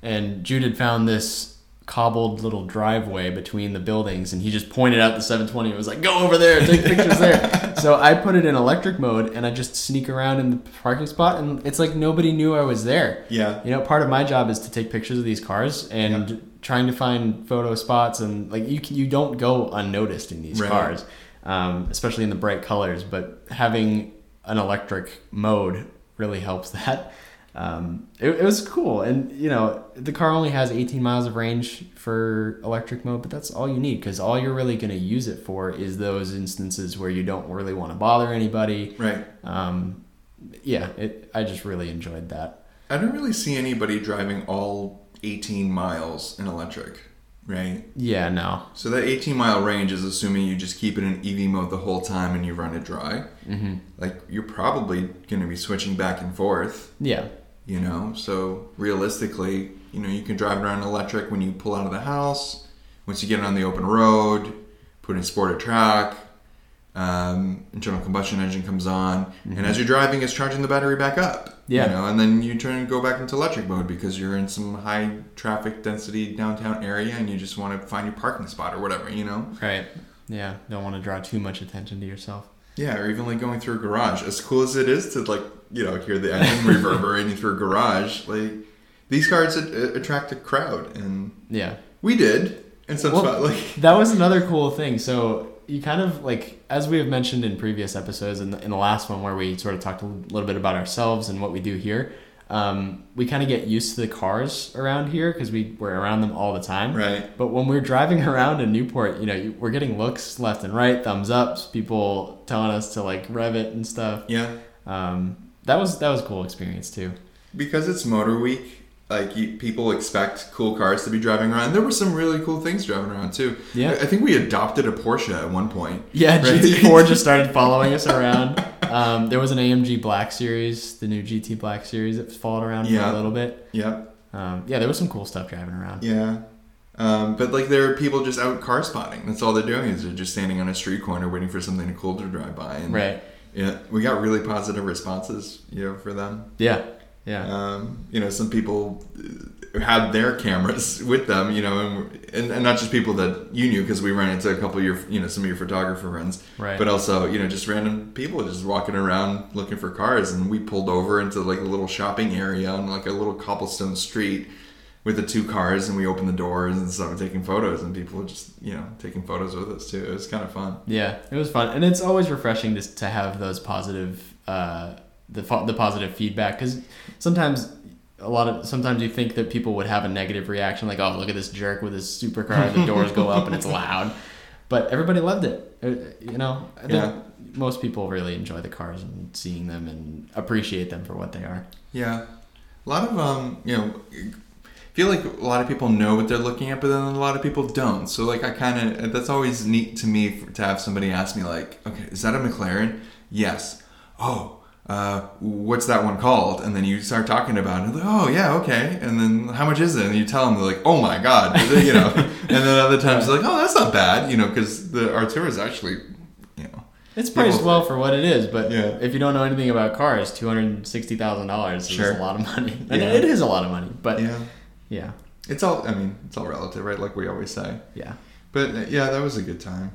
And 0.03 0.45
Jude 0.45 0.63
had 0.63 0.77
found 0.77 1.09
this 1.09 1.54
cobbled 1.87 2.41
little 2.43 2.65
driveway 2.65 3.29
between 3.31 3.75
the 3.75 3.79
buildings 3.79 4.33
and 4.33 4.41
he 4.41 4.51
just 4.51 4.71
pointed 4.71 5.01
out 5.01 5.15
the 5.15 5.21
720 5.21 5.69
and 5.69 5.77
was 5.77 5.87
like 5.87 6.01
go 6.01 6.19
over 6.21 6.39
there 6.39 6.61
take 6.67 6.83
pictures 6.83 7.19
there 7.19 7.75
so 7.79 7.95
i 7.97 8.15
put 8.15 8.35
it 8.35 8.47
in 8.47 8.55
electric 8.55 8.99
mode 8.99 9.35
and 9.35 9.45
i 9.45 9.51
just 9.51 9.77
sneak 9.77 10.09
around 10.09 10.41
in 10.41 10.49
the 10.49 10.57
parking 10.83 11.07
spot 11.07 11.39
and 11.39 11.65
it's 11.67 11.79
like 11.79 11.95
nobody 11.95 12.33
knew 12.33 12.55
i 12.55 12.63
was 12.63 12.85
there 12.85 13.27
Yeah. 13.29 13.63
you 13.65 13.71
know 13.71 13.83
part 13.83 14.01
of 14.01 14.09
my 14.09 14.25
job 14.25 14.49
is 14.49 14.59
to 14.61 14.71
take 14.71 14.91
pictures 14.91 15.19
of 15.19 15.25
these 15.25 15.41
cars 15.41 15.87
and 15.91 16.31
Yeah. 16.31 16.37
trying 16.63 16.87
to 16.87 16.93
find 16.95 17.47
photo 17.47 17.75
spots 17.75 18.21
and 18.21 18.51
like 18.51 18.67
you 18.67 18.81
you 18.89 19.07
don't 19.07 19.37
go 19.37 19.69
unnoticed 19.69 20.33
in 20.33 20.41
these 20.43 20.61
Right. 20.63 20.71
cars 20.71 21.05
um, 21.45 21.89
especially 21.91 22.25
in 22.25 22.31
the 22.31 22.37
bright 22.37 22.63
colors 22.63 23.05
but 23.05 23.45
having 23.51 24.13
an 24.47 24.57
electric 24.57 25.21
mode 25.31 25.87
really 26.17 26.41
helps 26.41 26.71
that 26.87 27.13
um, 27.57 28.09
it, 28.19 28.31
it 28.31 28.43
was 28.43 28.67
cool 28.67 29.03
and 29.03 29.31
you 29.33 29.49
know 29.49 29.85
the 29.95 30.13
car 30.13 30.31
only 30.31 30.51
has 30.51 30.71
18 30.73 31.03
miles 31.03 31.27
of 31.27 31.37
range 31.37 31.85
for 31.95 32.61
electric 32.65 33.05
mode 33.05 33.23
but 33.23 33.31
that's 33.31 33.51
all 33.51 33.69
you 33.69 33.79
need 33.79 33.97
because 34.01 34.19
all 34.19 34.39
you're 34.39 34.53
really 34.55 34.77
going 34.77 34.91
to 34.91 34.97
use 34.97 35.29
it 35.29 35.39
for 35.45 35.71
is 35.71 35.99
those 35.99 36.35
instances 36.35 36.99
where 36.99 37.11
you 37.11 37.23
don't 37.23 37.49
really 37.49 37.73
want 37.75 37.93
to 37.93 37.97
bother 37.97 38.33
anybody 38.33 38.95
Right. 38.99 39.25
um, 39.45 40.05
yeah 40.65 40.89
it, 40.97 41.31
i 41.35 41.45
just 41.45 41.65
really 41.65 41.91
enjoyed 41.91 42.29
that 42.31 42.61
I 42.91 42.99
don't 42.99 43.13
really 43.13 43.33
see 43.33 43.57
anybody 43.57 43.99
driving 43.99 44.45
all 44.47 45.07
18 45.23 45.71
miles 45.71 46.39
in 46.39 46.47
electric, 46.47 47.01
right? 47.47 47.83
yeah 47.97 48.29
no 48.29 48.63
So 48.75 48.91
that 48.91 49.05
18 49.05 49.35
mile 49.37 49.63
range 49.63 49.91
is 49.91 50.05
assuming 50.05 50.47
you 50.47 50.55
just 50.55 50.79
keep 50.79 50.99
it 50.99 51.03
in 51.05 51.15
EV 51.27 51.49
mode 51.51 51.71
the 51.71 51.79
whole 51.79 52.03
time 52.03 52.35
and 52.37 52.45
you 52.45 52.53
run 52.53 52.75
it 52.77 52.85
dry. 52.85 53.25
mm-hmm. 53.49 53.77
Like 53.97 54.21
you're 54.29 54.43
probably 54.43 55.03
going 55.31 55.41
to 55.41 55.47
be 55.49 55.57
switching 55.57 55.95
back 55.95 56.21
and 56.21 56.35
forth, 56.37 56.93
yeah 57.01 57.29
you 57.67 57.81
know. 57.81 58.13
So 58.15 58.69
realistically, 58.77 59.71
you 59.93 60.01
know, 60.01 60.09
you 60.09 60.23
can 60.23 60.37
drive 60.37 60.63
around 60.63 60.83
electric 60.83 61.31
when 61.31 61.41
you 61.41 61.53
pull 61.53 61.75
out 61.75 61.87
of 61.87 61.93
the 61.93 62.01
house. 62.01 62.67
Once 63.07 63.23
you 63.23 63.29
get 63.29 63.41
on 63.41 63.55
the 63.55 63.65
open 63.65 63.85
road, 63.85 64.53
put 65.03 65.17
in 65.17 65.23
sport 65.23 65.53
or 65.53 65.59
track, 65.59 66.17
um, 66.95 67.67
internal 67.73 68.01
combustion 68.01 68.41
engine 68.41 68.63
comes 68.63 68.87
on, 68.87 69.33
and 69.45 69.67
as 69.67 69.77
you're 69.77 69.87
driving, 69.87 70.23
it's 70.23 70.33
charging 70.33 70.63
the 70.63 70.69
battery 70.69 70.97
back 70.97 71.19
up. 71.19 71.55
Yeah. 71.67 71.87
You 71.87 71.91
know, 71.91 72.07
and 72.07 72.21
then 72.21 72.43
you 72.43 72.55
turn 72.57 72.77
and 72.77 72.89
go 72.89 73.03
back 73.03 73.21
into 73.21 73.35
electric 73.35 73.67
mode 73.67 73.87
because 73.87 74.19
you're 74.19 74.37
in 74.37 74.49
some 74.49 74.75
high 74.75 75.19
traffic 75.35 75.83
density 75.83 76.35
downtown 76.37 76.85
area 76.85 77.15
and 77.15 77.29
you 77.29 77.39
just 77.39 77.57
want 77.57 77.81
to 77.81 77.87
find 77.87 78.07
your 78.07 78.15
parking 78.15 78.47
spot 78.47 78.75
or 78.75 78.81
whatever, 78.81 79.09
you 79.09 79.25
know? 79.25 79.49
Right. 79.63 79.87
Yeah. 80.29 80.57
Don't 80.69 80.85
want 80.85 80.97
to 80.97 81.03
draw 81.03 81.21
too 81.21 81.41
much 81.41 81.63
attention 81.63 82.01
to 82.01 82.07
yourself. 82.07 82.49
Yeah, 82.77 82.99
or 82.99 83.09
even 83.09 83.25
like 83.25 83.39
going 83.39 83.61
through 83.61 83.77
a 83.77 83.79
garage. 83.79 84.23
As 84.23 84.41
cool 84.41 84.63
as 84.63 84.77
it 84.77 84.89
is 84.89 85.13
to 85.15 85.23
like, 85.23 85.43
you 85.75 85.85
know, 85.85 85.97
hear 85.97 86.19
the 86.19 86.33
engine 86.35 86.67
reverberating 86.75 87.37
through 87.37 87.55
a 87.55 87.59
garage, 87.59 88.27
like 88.29 88.53
these 89.09 89.27
cars 89.29 89.57
a- 89.57 89.93
attract 89.95 90.33
a 90.33 90.37
crowd, 90.37 90.97
and 90.97 91.31
Yeah. 91.51 91.77
we 92.01 92.17
did 92.17 92.65
in 92.89 92.97
some 92.97 93.13
Well, 93.13 93.23
spot. 93.25 93.43
Like, 93.43 93.75
That 93.79 93.93
was 93.99 94.13
another 94.13 94.41
cool 94.47 94.71
thing. 94.71 94.99
So 94.99 95.49
you 95.67 95.83
kind 95.83 96.01
of 96.01 96.25
like, 96.25 96.63
as 96.71 96.89
we 96.89 96.99
have 96.99 97.07
mentioned 97.09 97.45
in 97.45 97.57
previous 97.57 97.97
episodes, 97.97 98.41
in 98.41 98.51
the, 98.51 98.63
in 98.65 98.71
the 98.71 98.77
last 98.77 99.11
one 99.11 99.23
where 99.23 99.35
we 99.37 99.57
sort 99.59 99.75
of 99.75 99.81
talked 99.81 100.03
a 100.03 100.07
little 100.07 100.47
bit 100.47 100.57
about 100.57 100.75
ourselves 100.77 101.29
and 101.29 101.41
what 101.41 101.53
we 101.53 101.61
do 101.61 101.75
here, 101.77 102.13
um, 102.51 103.05
we 103.17 103.25
kind 103.27 103.43
of 103.43 103.49
get 103.49 103.67
used 103.67 103.95
to 103.95 104.03
the 104.03 104.09
cars 104.09 104.75
around 104.77 105.11
here 105.11 105.33
because 105.33 105.51
we 105.51 105.75
we're 105.79 105.95
around 105.95 106.21
them 106.21 106.33
all 106.37 106.53
the 106.53 106.61
time. 106.61 106.95
right? 106.95 107.37
But 107.39 107.47
when 107.49 107.67
we're 107.67 107.81
driving 107.81 108.23
around 108.31 108.61
in 108.61 108.71
Newport, 108.73 109.19
you 109.19 109.27
know, 109.27 109.35
you- 109.35 109.55
we're 109.59 109.71
getting 109.71 109.97
looks 109.99 110.39
left 110.39 110.63
and 110.63 110.75
right, 110.75 111.03
thumbs 111.03 111.31
ups, 111.31 111.65
people 111.67 112.43
telling 112.47 112.71
us 112.71 112.93
to 112.95 113.03
like 113.03 113.25
rev 113.31 113.57
it 113.57 113.73
and 113.73 113.87
stuff. 113.87 114.25
Yeah, 114.29 114.51
Um, 114.87 115.37
that 115.65 115.77
was 115.77 115.99
that 115.99 116.09
was 116.09 116.21
a 116.21 116.25
cool 116.25 116.45
experience 116.45 116.91
too. 116.91 117.13
because 117.57 117.89
it's 117.89 118.05
Motor 118.05 118.39
Week. 118.39 118.81
Like 119.11 119.37
you, 119.37 119.59
people 119.59 119.93
expect 119.93 120.51
cool 120.53 120.77
cars 120.79 121.05
to 121.05 121.11
be 121.11 121.21
driving 121.21 121.53
around. 121.53 121.75
There 121.75 121.83
were 121.83 121.91
some 121.93 122.15
really 122.15 122.41
cool 122.43 122.61
things 122.63 122.87
driving 122.87 123.11
around 123.11 123.35
too. 123.35 123.57
Yeah. 123.75 123.91
I, 123.93 124.07
think 124.07 124.23
we 124.23 124.35
adopted 124.35 124.87
a 124.89 124.93
Porsche 124.93 125.35
at 125.41 125.51
one 125.51 125.69
point. 125.69 126.03
Yeah, 126.13 126.37
Right. 126.43 126.59
GT4 126.61 127.07
just 127.07 127.21
started 127.21 127.53
following 127.53 127.93
us 127.93 128.07
around. 128.07 128.65
Um, 128.83 129.29
there 129.29 129.39
was 129.39 129.51
an 129.51 129.59
AMG 129.59 130.01
Black 130.01 130.33
Series, 130.33 130.99
the 131.01 131.07
new 131.07 131.23
GT 131.23 131.59
Black 131.59 131.85
Series 131.85 132.17
that 132.17 132.33
followed 132.33 132.65
around 132.65 132.87
Yeah. 132.89 133.05
for 133.07 133.13
a 133.13 133.17
little 133.17 133.31
bit. 133.31 133.69
Yep. 133.73 134.17
Um, 134.33 134.65
yeah, 134.67 134.79
there 134.79 134.89
was 134.89 134.97
some 134.99 135.09
cool 135.09 135.27
stuff 135.27 135.51
driving 135.51 135.75
around. 135.75 136.03
Yeah. 136.03 136.39
Um, 136.97 137.37
but 137.37 137.53
like 137.53 137.69
there 137.69 137.91
are 137.91 137.97
people 137.97 138.25
just 138.25 138.39
out 138.39 138.63
car 138.63 138.83
spotting. 138.83 139.27
That's 139.27 139.43
all 139.43 139.53
they're 139.53 139.67
doing 139.67 139.91
is 139.91 140.03
they're 140.05 140.13
just 140.15 140.33
standing 140.33 140.61
on 140.63 140.69
a 140.69 140.75
street 140.75 141.03
corner 141.03 141.29
waiting 141.29 141.51
for 141.51 141.61
something 141.61 141.95
cool 141.97 142.17
to 142.17 142.25
drive 142.25 142.57
by. 142.57 142.77
And 142.77 142.95
Right. 142.95 143.23
Yeah, 143.55 143.79
we 143.91 144.03
got 144.03 144.21
really 144.21 144.41
positive 144.41 144.85
responses, 144.85 145.63
you 145.71 145.85
know, 145.85 145.97
for 145.97 146.13
them. 146.13 146.53
Yeah. 146.59 146.85
Yeah. 147.25 147.47
Um, 147.47 148.07
you 148.11 148.21
know, 148.21 148.29
some 148.31 148.51
people 148.51 149.03
had 149.81 150.13
their 150.13 150.37
cameras 150.37 151.03
with 151.13 151.27
them, 151.27 151.53
you 151.53 151.63
know, 151.63 151.79
and, 151.81 152.25
and, 152.35 152.51
and 152.51 152.63
not 152.63 152.79
just 152.79 152.91
people 152.93 153.15
that 153.15 153.49
you 153.53 153.71
knew 153.71 153.81
because 153.83 154.03
we 154.03 154.11
ran 154.13 154.29
into 154.31 154.51
a 154.51 154.57
couple 154.57 154.79
of 154.79 154.85
your, 154.85 154.99
you 155.09 155.21
know, 155.21 155.27
some 155.29 155.43
of 155.43 155.49
your 155.49 155.57
photographer 155.57 156.11
friends, 156.11 156.43
Right. 156.59 156.77
but 156.79 156.87
also, 156.89 157.27
you 157.27 157.39
know, 157.39 157.49
just 157.49 157.67
random 157.67 158.13
people 158.15 158.45
just 158.45 158.65
walking 158.65 158.95
around 158.95 159.55
looking 159.55 159.79
for 159.79 159.91
cars. 159.91 160.33
And 160.33 160.51
we 160.51 160.59
pulled 160.59 160.89
over 160.91 161.21
into 161.21 161.41
like 161.41 161.59
a 161.61 161.63
little 161.63 161.89
shopping 161.89 162.35
area 162.37 162.69
on 162.71 162.89
like 162.91 163.07
a 163.07 163.11
little 163.13 163.35
cobblestone 163.35 163.97
street 163.97 164.49
with 165.05 165.17
the 165.17 165.23
two 165.23 165.45
cars 165.47 165.89
and 165.89 165.97
we 165.99 166.07
opened 166.07 166.29
the 166.29 166.33
doors 166.33 166.77
and 166.79 166.91
started 166.91 167.19
taking 167.19 167.43
photos 167.43 167.83
and 167.83 167.95
people 167.95 168.19
were 168.19 168.25
just, 168.25 168.51
you 168.63 168.73
know, 168.73 168.87
taking 168.99 169.23
photos 169.23 169.55
with 169.55 169.71
us 169.71 169.91
too. 169.91 170.03
It 170.05 170.11
was 170.11 170.27
kind 170.27 170.43
of 170.43 170.51
fun. 170.51 170.79
Yeah, 170.87 171.19
it 171.31 171.37
was 171.37 171.51
fun, 171.51 171.69
and 171.75 171.85
it's 171.85 172.01
always 172.01 172.31
refreshing 172.31 172.75
to 172.77 172.83
to 172.97 173.07
have 173.07 173.39
those 173.39 173.61
positive, 173.61 174.33
uh, 174.49 174.97
the 175.29 175.43
the 175.43 175.75
positive 175.75 176.15
feedback 176.15 176.59
because 176.59 176.81
sometimes 177.19 177.71
a 178.19 178.29
lot 178.29 178.49
of 178.49 178.67
sometimes 178.67 179.03
you 179.03 179.09
think 179.11 179.35
that 179.35 179.51
people 179.51 179.75
would 179.75 179.87
have 179.87 180.05
a 180.05 180.09
negative 180.09 180.49
reaction, 180.49 180.89
like 180.89 180.99
oh 181.01 181.17
look 181.19 181.29
at 181.29 181.35
this 181.35 181.51
jerk 181.51 181.83
with 181.83 181.93
his 181.93 182.07
supercar, 182.07 182.73
the 182.75 182.87
doors 182.87 183.13
go 183.13 183.29
up 183.29 183.47
and 183.47 183.55
it's 183.55 183.67
loud, 183.81 184.11
but 184.71 184.91
everybody 184.91 185.21
loved 185.21 185.45
it. 185.45 185.77
Uh, 185.83 185.89
You 186.21 186.39
know, 186.39 186.67
Yeah. 186.89 187.21
most 187.55 187.83
people 187.83 188.09
really 188.09 188.35
enjoy 188.35 188.63
the 188.63 188.69
cars 188.71 189.03
and 189.03 189.37
seeing 189.37 189.67
them 189.67 189.87
and 189.87 190.31
appreciate 190.35 190.89
them 190.89 191.05
for 191.05 191.15
what 191.15 191.33
they 191.33 191.45
are. 191.45 191.67
Yeah, 191.93 192.23
a 192.87 192.89
lot 192.89 193.09
of 193.09 193.19
um, 193.19 193.59
you 193.67 193.77
know, 193.77 194.01
feel 194.95 195.09
like 195.09 195.23
a 195.25 195.45
lot 195.45 195.61
of 195.61 195.69
people 195.69 195.89
know 195.91 196.15
what 196.17 196.29
they're 196.29 196.39
looking 196.39 196.71
at, 196.71 196.81
but 196.81 196.89
then 196.89 197.03
a 197.03 197.19
lot 197.19 197.37
of 197.37 197.43
people 197.43 197.67
don't. 197.69 198.07
So 198.09 198.25
like, 198.25 198.43
I 198.43 198.51
kind 198.51 198.97
of 198.97 199.13
that's 199.13 199.29
always 199.29 199.67
neat 199.67 199.97
to 199.99 200.07
me 200.07 200.31
for, 200.39 200.51
to 200.53 200.65
have 200.65 200.81
somebody 200.81 201.11
ask 201.11 201.37
me 201.37 201.43
like, 201.45 201.87
okay, 201.87 202.05
is 202.11 202.23
that 202.23 202.35
a 202.35 202.39
McLaren? 202.39 203.01
Yes. 203.31 203.83
Oh. 204.19 204.61
Uh, 204.87 205.23
what's 205.41 205.87
that 205.87 206.05
one 206.05 206.19
called? 206.19 206.61
And 206.61 206.77
then 206.77 206.85
you 206.85 207.01
start 207.01 207.27
talking 207.27 207.57
about 207.57 207.89
it. 207.89 207.95
Like, 207.95 208.05
oh 208.07 208.29
yeah, 208.29 208.53
okay. 208.57 208.99
And 209.01 209.19
then 209.19 209.49
how 209.49 209.65
much 209.65 209.81
is 209.81 209.97
it? 209.97 210.05
And 210.07 210.15
you 210.15 210.27
tell 210.27 210.45
them, 210.45 210.57
they're 210.57 210.65
like, 210.75 210.83
oh 210.85 211.01
my 211.01 211.19
god, 211.23 211.59
you 211.83 211.95
know. 211.95 212.13
and 212.15 212.49
then 212.51 212.79
other 212.79 213.01
times, 213.01 213.27
they're 213.27 213.37
like, 213.37 213.47
oh, 213.47 213.57
that's 213.57 213.75
not 213.75 213.95
bad, 213.95 214.31
you 214.31 214.37
know, 214.37 214.47
because 214.49 214.91
the 214.91 215.09
Artura 215.09 215.47
is 215.47 215.57
actually, 215.59 215.95
you 216.59 216.65
know, 216.65 216.85
It's 217.17 217.31
priced 217.31 217.63
well 217.63 217.83
for 217.83 217.97
what 217.97 218.13
it 218.13 218.25
is, 218.25 218.47
but 218.47 218.71
Yeah. 218.71 218.99
if 219.01 219.15
you 219.15 219.19
don't 219.19 219.33
know 219.33 219.43
anything 219.45 219.71
about 219.71 219.95
cars, 219.97 220.31
two 220.35 220.49
hundred 220.49 220.87
sixty 220.87 221.17
thousand 221.17 221.47
dollars 221.47 221.89
Sure. 221.89 222.13
is 222.13 222.19
a 222.19 222.21
lot 222.21 222.39
of 222.39 222.43
money, 222.43 222.73
and 222.91 223.01
Yeah. 223.03 223.13
it 223.15 223.25
is 223.25 223.41
a 223.41 223.47
lot 223.47 223.65
of 223.65 223.71
money. 223.71 223.89
But 224.03 224.21
yeah, 224.21 224.39
yeah, 224.99 225.11
it's 225.49 225.63
all. 225.63 225.87
I 225.87 225.93
mean, 225.95 226.17
it's 226.27 226.37
all 226.37 226.47
relative, 226.47 226.85
right? 226.85 226.99
Like 226.99 227.15
we 227.17 227.27
always 227.29 227.51
say. 227.51 227.79
yeah. 227.95 228.15
But 228.53 228.67
uh, 228.75 228.85
yeah, 228.89 229.11
that 229.11 229.21
was 229.23 229.37
a 229.37 229.43
good 229.43 229.61
time. 229.61 229.91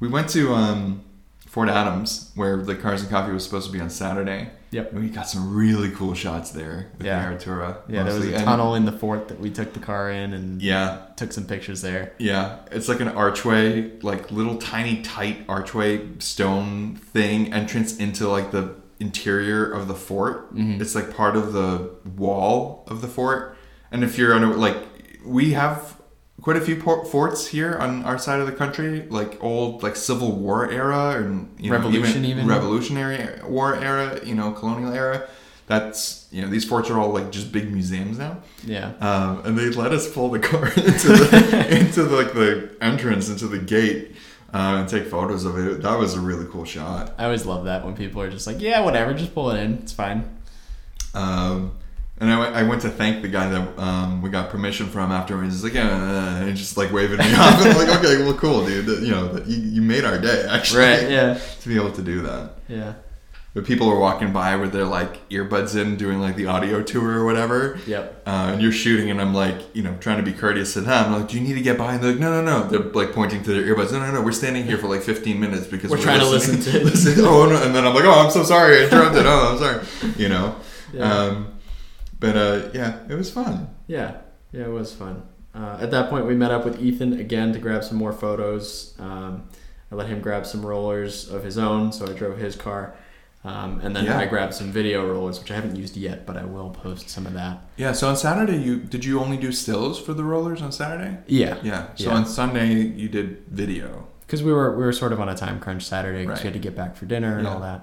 We 0.00 0.08
went 0.08 0.28
to 0.30 0.52
um, 0.52 1.02
Fort 1.46 1.68
Adams, 1.68 2.32
where 2.34 2.56
the 2.70 2.74
Cars 2.74 3.00
and 3.02 3.10
Coffee 3.10 3.32
was 3.32 3.44
supposed 3.44 3.66
to 3.68 3.72
be 3.72 3.80
on 3.80 3.90
Saturday. 3.90 4.50
Yep. 4.72 4.92
And 4.92 5.02
we 5.02 5.08
got 5.10 5.28
some 5.28 5.54
really 5.54 5.90
cool 5.90 6.14
shots 6.14 6.50
there 6.50 6.90
with 6.96 7.06
Yeah. 7.06 7.28
the 7.28 7.36
Artura. 7.36 7.76
Yeah, 7.88 8.02
there 8.02 8.04
was 8.06 8.14
mostly. 8.16 8.32
a 8.32 8.36
And- 8.38 8.44
tunnel 8.46 8.74
in 8.74 8.84
the 8.86 8.92
fort 9.02 9.28
that 9.28 9.38
we 9.38 9.50
took 9.50 9.72
the 9.74 9.78
car 9.80 10.10
in 10.10 10.32
and 10.32 10.60
Yeah, 10.62 10.98
took 11.16 11.30
some 11.32 11.44
pictures 11.44 11.82
there. 11.82 12.12
yeah. 12.18 12.56
It's 12.72 12.88
like 12.88 13.00
an 13.00 13.08
archway, 13.08 13.92
like 14.00 14.32
little 14.32 14.56
tiny 14.56 15.02
tight 15.02 15.44
archway 15.48 16.18
stone 16.20 16.96
thing 16.96 17.52
entrance 17.52 17.96
into 17.98 18.28
like 18.28 18.50
the 18.50 18.64
interior 18.98 19.70
of 19.70 19.88
the 19.88 19.94
fort. 19.94 20.54
Mhm. 20.56 20.80
It's 20.80 20.94
like 20.94 21.14
part 21.14 21.36
of 21.36 21.52
the 21.52 21.90
wall 22.16 22.84
of 22.88 23.00
the 23.02 23.08
fort. 23.08 23.56
And 23.92 24.02
if 24.02 24.18
you're 24.18 24.34
on 24.34 24.42
a 24.42 24.52
like, 24.52 24.76
we 25.24 25.52
have 25.52 26.00
quite 26.40 26.56
a 26.56 26.60
few 26.60 26.76
port 26.76 27.06
forts 27.06 27.46
here 27.46 27.76
on 27.76 28.04
our 28.04 28.18
side 28.18 28.40
of 28.40 28.46
the 28.46 28.52
country, 28.52 29.06
like 29.08 29.42
old 29.42 29.82
like 29.82 29.94
Civil 29.94 30.32
War 30.32 30.70
era 30.70 31.22
and 31.22 31.54
you 31.60 31.70
know, 31.70 31.76
Revolution 31.76 32.24
even. 32.24 32.46
Revolutionary 32.46 33.40
War 33.44 33.76
era, 33.76 34.20
you 34.24 34.34
know, 34.34 34.52
colonial 34.52 34.92
era. 34.92 35.28
That's 35.68 36.26
you 36.32 36.42
know 36.42 36.48
these 36.48 36.64
forts 36.64 36.90
are 36.90 36.98
all 36.98 37.10
like 37.10 37.30
just 37.30 37.52
big 37.52 37.70
museums 37.70 38.18
now. 38.18 38.38
Yeah. 38.64 38.92
Um, 39.00 39.44
and 39.44 39.56
they 39.56 39.70
let 39.70 39.92
us 39.92 40.12
pull 40.12 40.28
the 40.28 40.40
car 40.40 40.66
into 40.76 41.08
the 41.08 41.66
into 41.80 42.02
like 42.04 42.32
the 42.32 42.76
entrance 42.80 43.28
into 43.28 43.46
the 43.46 43.58
gate 43.58 44.16
uh, 44.52 44.78
and 44.80 44.88
take 44.88 45.06
photos 45.06 45.44
of 45.44 45.56
it. 45.58 45.82
That 45.82 45.98
was 45.98 46.14
a 46.14 46.20
really 46.20 46.46
cool 46.46 46.64
shot. 46.64 47.14
I 47.18 47.24
always 47.24 47.46
love 47.46 47.64
that 47.66 47.84
when 47.84 47.94
people 47.94 48.20
are 48.20 48.30
just 48.30 48.46
like, 48.46 48.60
yeah, 48.60 48.80
whatever, 48.80 49.14
just 49.14 49.34
pull 49.34 49.50
it 49.50 49.60
in. 49.60 49.74
It's 49.78 49.92
fine. 49.92 50.38
Um, 51.14 51.78
and 52.22 52.32
I 52.32 52.62
went, 52.62 52.82
to 52.82 52.88
thank 52.88 53.20
the 53.22 53.28
guy 53.28 53.48
that 53.50 53.78
um, 53.78 54.22
we 54.22 54.30
got 54.30 54.48
permission 54.50 54.86
from 54.88 55.12
afterwards. 55.12 55.54
He's 55.54 55.64
like, 55.64 55.74
yeah, 55.74 56.36
and 56.42 56.56
just 56.56 56.76
like 56.76 56.90
waving 56.92 57.18
me 57.18 57.24
off. 57.34 57.60
And 57.60 57.70
I'm 57.72 57.76
like, 57.76 57.96
okay, 57.98 58.22
well, 58.22 58.34
cool, 58.34 58.64
dude. 58.64 58.86
That, 58.86 59.00
you 59.02 59.10
know, 59.10 59.28
that 59.28 59.46
you, 59.46 59.58
you 59.58 59.82
made 59.82 60.04
our 60.04 60.18
day 60.18 60.46
actually. 60.50 60.80
Right. 60.80 61.10
Yeah. 61.10 61.38
To 61.60 61.68
be 61.68 61.76
able 61.76 61.92
to 61.92 62.02
do 62.02 62.22
that. 62.22 62.52
Yeah. 62.68 62.94
but 63.54 63.64
people 63.66 63.88
are 63.90 63.98
walking 63.98 64.32
by 64.32 64.56
with 64.56 64.72
their 64.72 64.86
like 64.86 65.28
earbuds 65.28 65.76
in, 65.80 65.96
doing 65.96 66.20
like 66.20 66.36
the 66.36 66.46
audio 66.46 66.82
tour 66.82 67.10
or 67.18 67.24
whatever. 67.26 67.78
Yep. 67.86 68.22
Uh, 68.26 68.50
and 68.52 68.62
you're 68.62 68.72
shooting, 68.72 69.10
and 69.10 69.20
I'm 69.20 69.34
like, 69.34 69.58
you 69.74 69.82
know, 69.82 69.94
trying 70.00 70.16
to 70.16 70.22
be 70.22 70.32
courteous 70.32 70.72
to 70.74 70.80
them. 70.80 71.12
I'm 71.12 71.20
like, 71.20 71.28
do 71.30 71.36
you 71.38 71.42
need 71.46 71.54
to 71.54 71.60
get 71.62 71.76
by? 71.76 71.94
And 71.94 72.02
they're 72.02 72.12
like, 72.12 72.20
no, 72.20 72.40
no, 72.40 72.42
no. 72.62 72.68
They're 72.68 72.90
like 72.92 73.12
pointing 73.12 73.42
to 73.42 73.50
their 73.52 73.62
earbuds. 73.64 73.92
No, 73.92 73.98
no, 74.00 74.10
no. 74.12 74.22
We're 74.22 74.32
standing 74.32 74.64
here 74.64 74.78
for 74.78 74.86
like 74.88 75.02
15 75.02 75.38
minutes 75.38 75.66
because 75.66 75.90
We're 75.90 75.98
trying 75.98 76.20
to 76.20 76.28
listen 76.28 76.60
to- 76.60 76.84
listen- 76.84 77.24
oh, 77.24 77.46
no. 77.46 77.62
And 77.62 77.74
then 77.74 77.84
I'm 77.86 77.94
like, 77.94 78.04
oh, 78.04 78.12
I'm 78.24 78.30
so 78.30 78.42
sorry, 78.44 78.78
I 78.80 78.84
interrupted. 78.84 79.26
oh, 79.26 79.52
I'm 79.52 79.58
sorry. 79.58 80.12
You 80.16 80.28
know. 80.30 80.56
Yeah. 80.94 81.12
Um, 81.12 81.48
but 82.22 82.36
uh, 82.36 82.68
yeah, 82.72 83.00
it 83.10 83.14
was 83.14 83.30
fun. 83.30 83.68
Yeah, 83.86 84.14
yeah, 84.52 84.62
it 84.62 84.70
was 84.70 84.94
fun. 84.94 85.22
Uh, 85.54 85.76
at 85.80 85.90
that 85.90 86.08
point, 86.08 86.24
we 86.26 86.34
met 86.34 86.50
up 86.50 86.64
with 86.64 86.80
Ethan 86.80 87.20
again 87.20 87.52
to 87.52 87.58
grab 87.58 87.84
some 87.84 87.98
more 87.98 88.12
photos. 88.12 88.94
Um, 88.98 89.48
I 89.90 89.96
let 89.96 90.06
him 90.06 90.20
grab 90.22 90.46
some 90.46 90.64
rollers 90.64 91.28
of 91.30 91.44
his 91.44 91.58
own, 91.58 91.92
so 91.92 92.06
I 92.06 92.14
drove 92.14 92.38
his 92.38 92.56
car. 92.56 92.94
Um, 93.44 93.80
and 93.82 93.94
then 93.94 94.04
Yeah. 94.04 94.18
I 94.18 94.26
grabbed 94.26 94.54
some 94.54 94.70
video 94.70 95.04
rollers, 95.06 95.40
which 95.40 95.50
I 95.50 95.56
haven't 95.56 95.74
used 95.76 95.96
yet, 95.96 96.24
but 96.26 96.36
I 96.36 96.44
will 96.44 96.70
post 96.70 97.10
some 97.10 97.26
of 97.26 97.34
that. 97.34 97.58
Yeah. 97.76 97.90
So 97.92 98.08
on 98.08 98.16
Saturday, 98.16 98.56
you 98.56 98.76
did 98.76 99.04
you 99.04 99.18
only 99.20 99.36
do 99.36 99.50
stills 99.52 99.98
for 100.00 100.14
the 100.14 100.22
rollers 100.24 100.62
on 100.62 100.70
Saturday? 100.72 101.18
Yeah, 101.26 101.56
Yeah. 101.62 101.88
So 101.96 102.04
Yeah. 102.10 102.16
on 102.16 102.24
Sunday, 102.26 102.72
you 103.02 103.08
did 103.08 103.42
video. 103.50 104.06
because 104.24 104.42
we 104.42 104.50
were 104.52 104.70
we 104.78 104.82
were 104.82 104.92
sort 104.94 105.12
of 105.12 105.20
on 105.20 105.28
a 105.28 105.34
time 105.34 105.60
crunch 105.60 105.84
Saturday 105.84 106.20
because 106.22 106.38
Right. 106.38 106.44
we 106.44 106.46
had 106.52 106.54
to 106.54 106.58
get 106.68 106.74
back 106.74 106.96
for 106.96 107.04
dinner 107.04 107.36
and 107.36 107.44
Yeah. 107.46 107.52
all 107.52 107.60
that. 107.60 107.80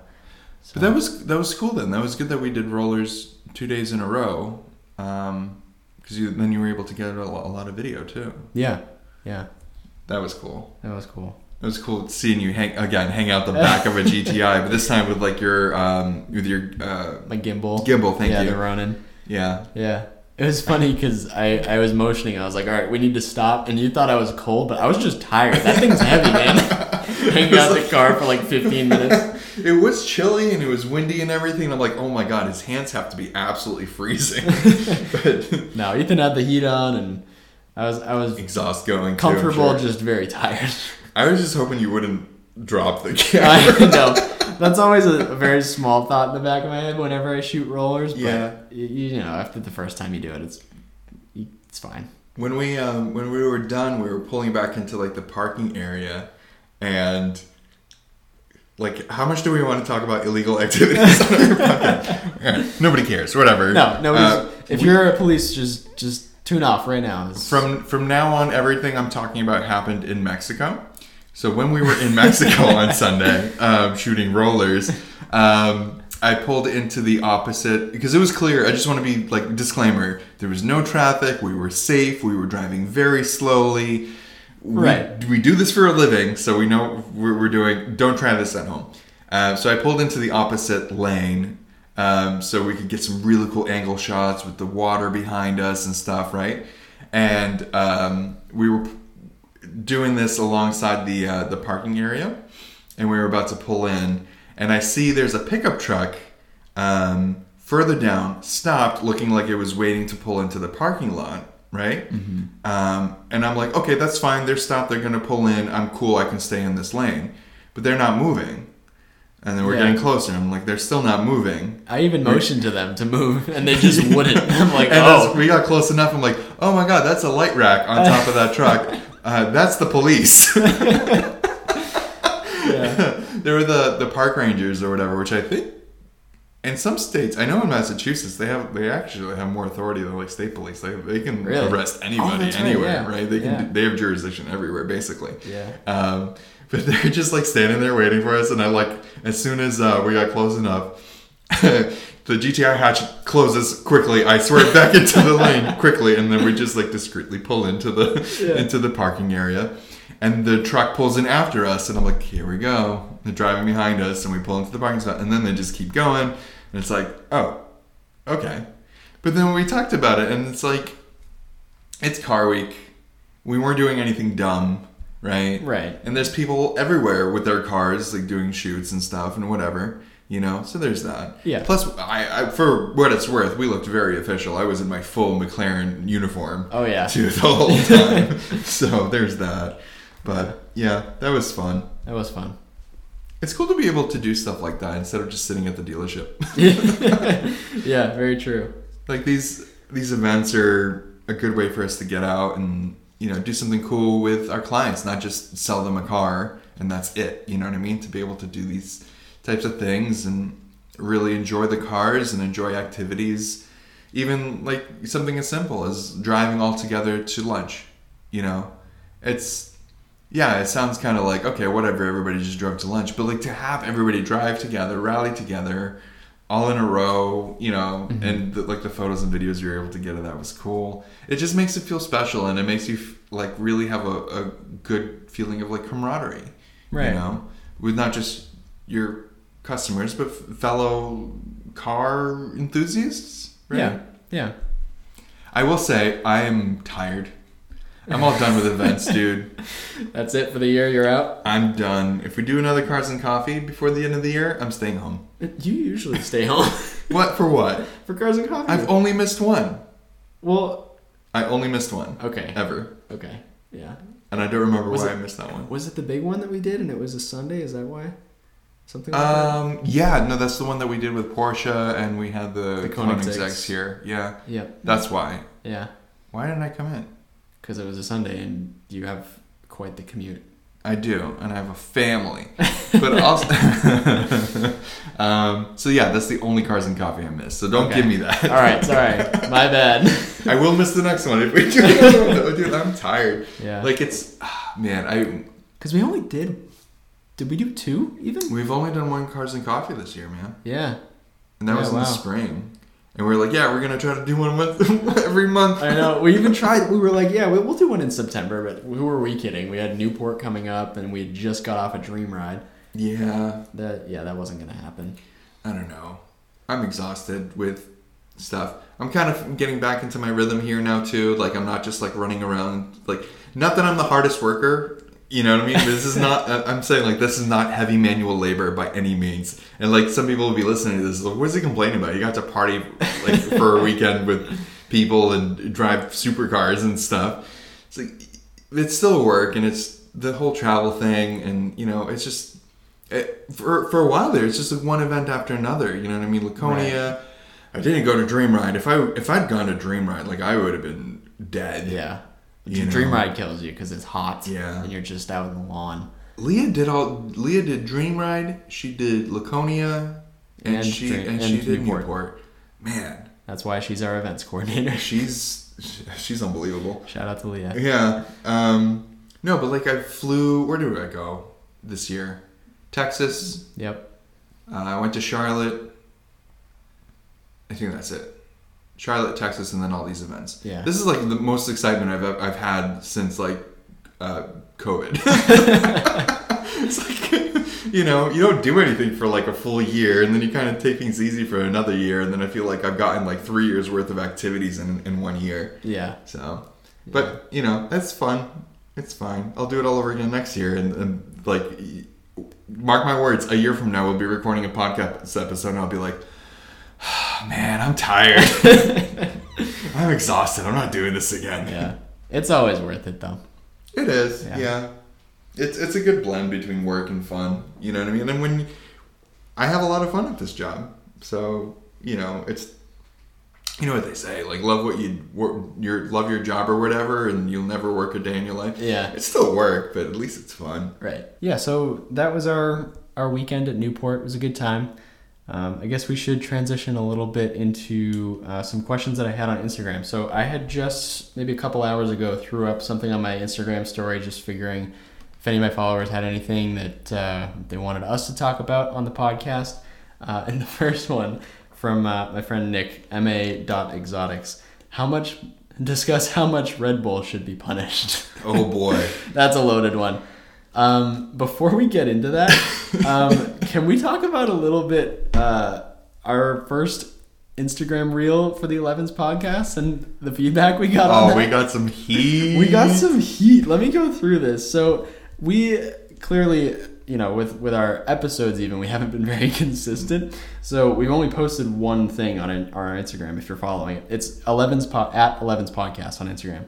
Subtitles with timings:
[0.62, 1.92] So, But that was that was cool then.
[1.92, 4.64] That was good that we did rollers two days in a row.
[4.98, 5.62] Um,
[6.02, 8.34] because you then you were able to get a lot, a lot of video too.
[8.54, 8.80] yeah,
[9.24, 9.46] yeah,
[10.08, 10.76] That was cool.
[10.84, 11.40] that was cool.
[11.62, 14.72] It was cool seeing you hang again, hang out the back of a GTI, but
[14.72, 18.18] this time with like your um with your uh My gimbal, gimbal.
[18.18, 18.50] Thank yeah, you.
[18.52, 19.04] the Ronin.
[19.28, 19.66] Yeah.
[19.76, 20.06] Yeah.
[20.38, 22.40] It was funny because I, I was motioning.
[22.40, 23.68] I was like, all right, we need to stop.
[23.68, 25.56] And you thought I was cold, but I was just tired.
[25.56, 26.58] That thing's heavy, man.
[27.34, 29.29] Hanging out the car for like 15 minutes.
[29.66, 31.72] It was chilly and it was windy and everything.
[31.72, 34.46] I'm like, oh my god, his hands have to be absolutely freezing.
[34.46, 37.24] but No, Ethan had the heat on, and
[37.76, 39.16] I was I was exhaust going.
[39.16, 39.80] too, comfortable, sure.
[39.80, 40.70] just very tired.
[41.16, 42.28] I was just hoping you wouldn't
[42.66, 43.88] drop the camera.
[43.88, 44.14] I know.
[44.60, 47.40] That's always a, a very small thought in the back of my head whenever I
[47.42, 48.14] shoot rollers.
[48.14, 48.56] But Yeah.
[48.72, 50.62] you, you know, after the first time you do it, it's
[51.36, 52.10] it's fine.
[52.36, 55.78] When we um, when we were done, we were pulling back into like the parking
[55.78, 56.30] area,
[56.82, 57.42] and
[58.80, 61.22] like, how much do we want to talk about illegal activities?
[61.22, 61.58] on our
[62.40, 62.82] podcast?
[62.82, 63.36] Nobody cares.
[63.36, 63.74] Whatever.
[63.74, 64.16] No, no.
[64.16, 67.26] Uh, if you're a police, just just tune off right now.
[67.30, 70.84] It's- from from now on, everything I'm talking about happened in Mexico.
[71.34, 74.90] So when we were in Mexico on Sunday, um, shooting rollers,
[75.32, 78.68] um, I pulled into the opposite because it was clear.
[78.68, 81.42] I just want to be like disclaimer: there was no traffic.
[81.42, 82.24] We were safe.
[82.24, 84.10] We were driving very slowly.
[84.62, 85.26] We, Right.
[85.26, 87.96] We do this for a living, so we know we're, we're doing.
[87.96, 88.92] Don't try this at home.
[89.32, 91.60] Uh, so I pulled into the opposite lane
[91.98, 95.86] um, so we could get some really cool angle shots with the water behind us
[95.86, 96.66] and stuff, right?
[97.12, 98.88] And um, we were
[99.84, 102.42] doing this alongside the uh, the parking area,
[102.98, 104.26] and we were about to pull in,
[104.58, 106.16] and I see there's a pickup truck
[106.76, 111.49] um, further down, stopped, looking like it was waiting to pull into the parking lot,
[111.72, 112.10] right?
[112.64, 114.46] Um, and I'm like, okay, that's fine.
[114.46, 114.90] They're stopped.
[114.90, 115.70] They're gonna pull in.
[115.70, 116.18] I'm cool.
[116.18, 117.34] I can stay in this lane,
[117.74, 118.68] but they're not moving.
[119.42, 119.86] And then we're Yeah.
[119.88, 120.34] getting closer.
[120.34, 121.82] I'm like, they're still not moving.
[121.88, 124.38] I even motioned to them to move, and they just wouldn't.
[124.38, 127.24] I'm like, And oh, as we got close enough, I'm like, oh my god, that's
[127.24, 128.96] a light rack on top of that truck.
[129.22, 130.56] Uh, that's the police.
[130.60, 131.36] yeah.
[133.36, 135.74] they were the the park rangers or whatever, which I think
[136.64, 140.18] in some states, I know in Massachusetts they have they actually have more authority than
[140.18, 140.82] like state police.
[140.82, 141.68] They they can Really?
[141.72, 143.08] arrest Oh, anybody right, anywhere, yeah.
[143.08, 143.30] right?
[143.30, 143.62] They can Yeah.
[143.64, 145.34] do, they have jurisdiction everywhere basically.
[145.46, 145.72] yeah.
[145.88, 146.36] Um,
[146.70, 148.90] but they're just like standing there waiting for us, and I like
[149.24, 150.86] as soon as uh, we got close enough.
[152.26, 154.24] The GTI hatch closes quickly.
[154.24, 157.90] I swerve back into the lane quickly, and then we just like discreetly pull into
[157.92, 158.08] the
[158.40, 158.62] Yeah.
[158.62, 159.72] into the parking area.
[160.22, 163.66] And the truck pulls in after us, and I'm like, "Here we go!" They're driving
[163.66, 166.30] behind us, and we pull into the parking spot, and then they just keep going,
[166.30, 166.36] and
[166.74, 167.62] it's like, "Oh,
[168.28, 168.66] okay."
[169.22, 170.96] But then we talked about it, and it's like,
[172.02, 172.76] it's car week.
[173.44, 174.88] We weren't doing anything dumb,
[175.22, 175.62] right?
[175.62, 176.00] Right.
[176.04, 180.40] And there's people everywhere with their cars, like doing shoots and stuff and whatever, you
[180.40, 180.64] know.
[180.64, 181.38] So there's that.
[181.44, 181.64] Yeah.
[181.64, 184.58] Plus, I, I for what it's worth, we looked very official.
[184.58, 187.08] I was in my full McLaren uniform Oh yeah.
[187.08, 188.40] too the whole time.
[188.64, 189.82] so there's that.
[190.24, 191.84] But yeah, that was fun.
[192.06, 192.58] That was fun.
[193.42, 195.78] It's cool to be able to do stuff like that instead of just sitting at
[195.78, 196.28] the dealership.
[197.86, 198.14] yeah.
[198.14, 198.74] Very true.
[199.08, 203.30] like these these events are a good way for us to get out and you
[203.30, 207.16] know do something cool with our clients not just sell them a car and that's
[207.16, 209.08] it you know what i mean to be able to do these
[209.44, 210.60] types of things and
[210.98, 213.68] really enjoy the cars and enjoy activities
[214.14, 217.86] even like something as simple as driving all together to lunch
[218.32, 218.72] you know
[219.22, 219.69] it's
[220.32, 223.42] yeah it sounds kind of like okay whatever everybody just drove to lunch but like
[223.42, 226.02] to have everybody drive together rally together
[226.52, 228.24] all in a row, you know, Mm-hmm.
[228.24, 230.52] and the, like the photos and videos you were able to get of that was
[230.52, 231.06] cool.
[231.28, 234.18] It just makes it feel special, and it makes you f- like really have a,
[234.26, 234.44] a
[234.82, 236.42] good feeling of like camaraderie,
[236.90, 237.10] Right.
[237.10, 237.48] You know,
[237.80, 238.48] with not just
[238.88, 239.26] your
[239.62, 241.34] customers but f- fellow
[241.76, 243.56] car enthusiasts.
[243.68, 243.78] Right?
[243.78, 244.00] Yeah.
[244.32, 244.52] Yeah.
[245.54, 247.30] I will say I am tired.
[248.10, 249.62] I'm all done with events, dude.
[250.14, 250.90] That's it for the year.
[250.90, 251.42] You're out.
[251.46, 252.22] I'm done.
[252.26, 254.98] If we do another Cars and Coffee before the end of the year, I'm staying
[254.98, 255.28] home.
[255.40, 256.70] You usually stay home
[257.10, 257.86] What for what?
[258.06, 258.70] for cars and coffee.
[258.72, 259.80] I've only missed one.
[260.42, 260.98] well,
[261.34, 263.42] I only missed one okay, ever, okay,
[263.72, 263.96] yeah.
[264.32, 265.70] and I don't remember Was why I missed that one.
[265.70, 267.62] Was it the big one that we did, and it was a Sunday?
[267.62, 268.14] Is that why?
[268.88, 269.46] Something like that.
[269.56, 272.82] Um, yeah, no, that's the one that we did with Porsche, and we had the,
[272.82, 273.66] The Koenigsegg's Koenigseggs.
[273.68, 274.02] here.
[274.04, 274.80] Yeah, Yep.
[274.84, 275.42] that's why.
[275.64, 275.88] Yeah,
[276.32, 277.06] Why didn't I come in?
[277.70, 279.28] Because it was a Sunday, and you have
[279.68, 280.42] quite the commute.
[280.84, 282.48] I do, and I have a family.
[282.92, 283.46] But also,
[285.20, 287.60] um, so yeah, that's the only cars and coffee I missed.
[287.60, 287.98] So don't Okay.
[287.98, 288.44] give me that.
[288.46, 289.18] All right, sorry,
[289.52, 290.08] my bad.
[290.48, 293.46] I will miss the next one if we do another Dude, I'm tired.
[293.64, 295.44] yeah, Like it's, ah, man, I
[295.78, 296.68] because we only did.
[297.38, 298.52] Did we do two even?
[298.52, 300.96] we've only done one cars and coffee this year, man, Yeah,
[301.60, 302.00] and that Yeah, was in wow.
[302.02, 302.72] the spring.
[303.20, 304.80] And we are like, yeah, we're gonna try to do one month
[305.18, 305.84] every month.
[305.84, 306.22] I know.
[306.22, 306.90] We even tried.
[306.90, 309.70] We were like, yeah, we- we'll do one in September, but who were we kidding?
[309.70, 312.62] We had Newport coming up, and we had just got off a dream ride.
[312.96, 315.18] Yeah, That yeah, that wasn't gonna happen.
[315.66, 316.20] I don't know.
[316.70, 317.90] I'm exhausted with
[318.38, 318.76] stuff.
[319.02, 321.36] I'm kind of getting back into my rhythm here now too.
[321.36, 322.96] Like I'm not just like running around.
[323.06, 324.99] Like not that I'm the hardest worker.
[325.30, 325.86] You know what I mean?
[325.86, 326.50] This is not.
[326.68, 329.62] I'm saying like this is not heavy manual labor by any means.
[329.80, 331.22] And like some people will be listening to this.
[331.22, 332.16] Like, what's he complaining about?
[332.16, 334.60] You got to party like for a weekend with
[334.90, 337.48] people and drive supercars and stuff.
[337.88, 338.12] It's like
[338.72, 342.58] it's still work and it's the whole travel thing and you know it's just
[343.12, 345.96] it, for for a while there, it's just like one event after another.
[345.96, 346.46] You know what I mean?
[346.46, 347.22] Laconia.
[347.74, 348.76] I didn't go to Dream Ride.
[348.76, 351.88] If I if I'd gone to Dream Ride, like I would have been dead.
[351.88, 352.22] Yeah,
[352.66, 353.16] You dream know.
[353.16, 354.46] ride kills you because it's hot.
[354.48, 354.84] Yeah.
[354.84, 356.12] and you're just out in the lawn.
[356.38, 357.24] Leah did all.
[357.36, 358.62] Leah did Dream Ride.
[358.70, 360.22] She did Laconia,
[360.64, 362.02] and, And she Dream- and, and she did Newport.
[362.02, 362.42] Newport.
[362.82, 364.96] Man, That's why she's our events coordinator.
[364.98, 365.74] she's
[366.18, 367.04] she's unbelievable.
[367.08, 367.74] Shout out to Leah.
[367.78, 368.24] Yeah.
[368.46, 369.06] Um.
[369.44, 370.66] No, but like I flew.
[370.66, 371.46] Where did I go
[371.84, 372.44] this year?
[372.92, 373.70] Texas.
[373.78, 374.10] Yep.
[374.72, 375.94] Uh, I went to Charlotte.
[377.70, 378.39] I think that's it.
[379.00, 380.60] Charlotte, Texas, and then all these events.
[380.62, 380.82] Yeah.
[380.82, 383.58] This is like the most excitement I've I've had since like
[384.20, 384.48] uh,
[384.78, 385.22] COVID.
[386.84, 390.42] it's like you know you don't do anything for like a full year, and then
[390.42, 392.98] you kind of take things easy for another year, and then I feel like I've
[392.98, 395.80] gotten like three years worth of activities in in one year.
[395.82, 396.16] Yeah.
[396.26, 396.70] So,
[397.08, 398.50] but you know that's fun.
[398.98, 399.54] It's fine.
[399.56, 401.64] I'll do it all over again next year, and, and like
[402.68, 405.88] mark my words, a year from now we'll be recording a podcast episode, and I'll
[405.88, 406.16] be like,
[407.48, 408.44] man, I'm tired.
[409.96, 410.66] I'm exhausted.
[410.66, 411.68] I'm not doing this again.
[411.68, 411.96] Yeah.
[412.30, 413.40] It's always worth it though.
[413.94, 414.46] It is.
[414.46, 414.58] Yeah.
[414.58, 414.90] Yeah.
[415.56, 417.64] It's it's a good blend between work and fun.
[417.80, 418.30] You know what I mean?
[418.30, 418.68] And when
[419.58, 422.76] I have a lot of fun at this job, so you know it's.
[423.80, 426.78] You know what they say, like love what you work, your love your job or
[426.82, 428.78] whatever, and you'll never work a day in your life.
[428.78, 429.14] Yeah.
[429.14, 430.96] It's still work, but at least it's fun.
[431.00, 431.26] Right.
[431.40, 431.56] Yeah.
[431.56, 434.20] So that was our our weekend at Newport.
[434.20, 434.98] It was a good time.
[435.52, 439.32] Um, I guess we should transition a little bit into uh, some questions that I
[439.32, 440.06] had on Instagram.
[440.06, 443.88] So I had just maybe a couple hours ago threw up something on my Instagram
[443.88, 444.94] story, just figuring
[445.40, 448.92] if any of my followers had anything that uh, they wanted us to talk about
[448.92, 449.80] on the podcast.
[450.22, 451.42] Uh, and the first one
[451.72, 454.62] from uh, my friend Nick, ma.exotics.
[454.90, 455.38] How much
[455.82, 458.26] discuss how much Red Bull should be punished.
[458.44, 459.08] Oh boy.
[459.34, 460.22] That's a loaded one.
[460.76, 462.52] Um, before we get into that,
[463.06, 465.84] um, can we talk about a little bit uh,
[466.24, 467.08] our first
[467.60, 471.70] Instagram reel for the 11s podcast and the feedback we got on oh, we got
[471.70, 472.58] some heat.
[472.60, 473.68] We got some heat.
[473.68, 474.70] Let me go through this.
[474.70, 475.08] So
[475.40, 475.92] we
[476.22, 480.40] clearly, you know, with with our episodes, even we haven't been very consistent.
[480.62, 483.38] So we've only posted one thing on our Instagram.
[483.38, 486.66] If you're following it, it's 11s po- at 11s podcast on Instagram.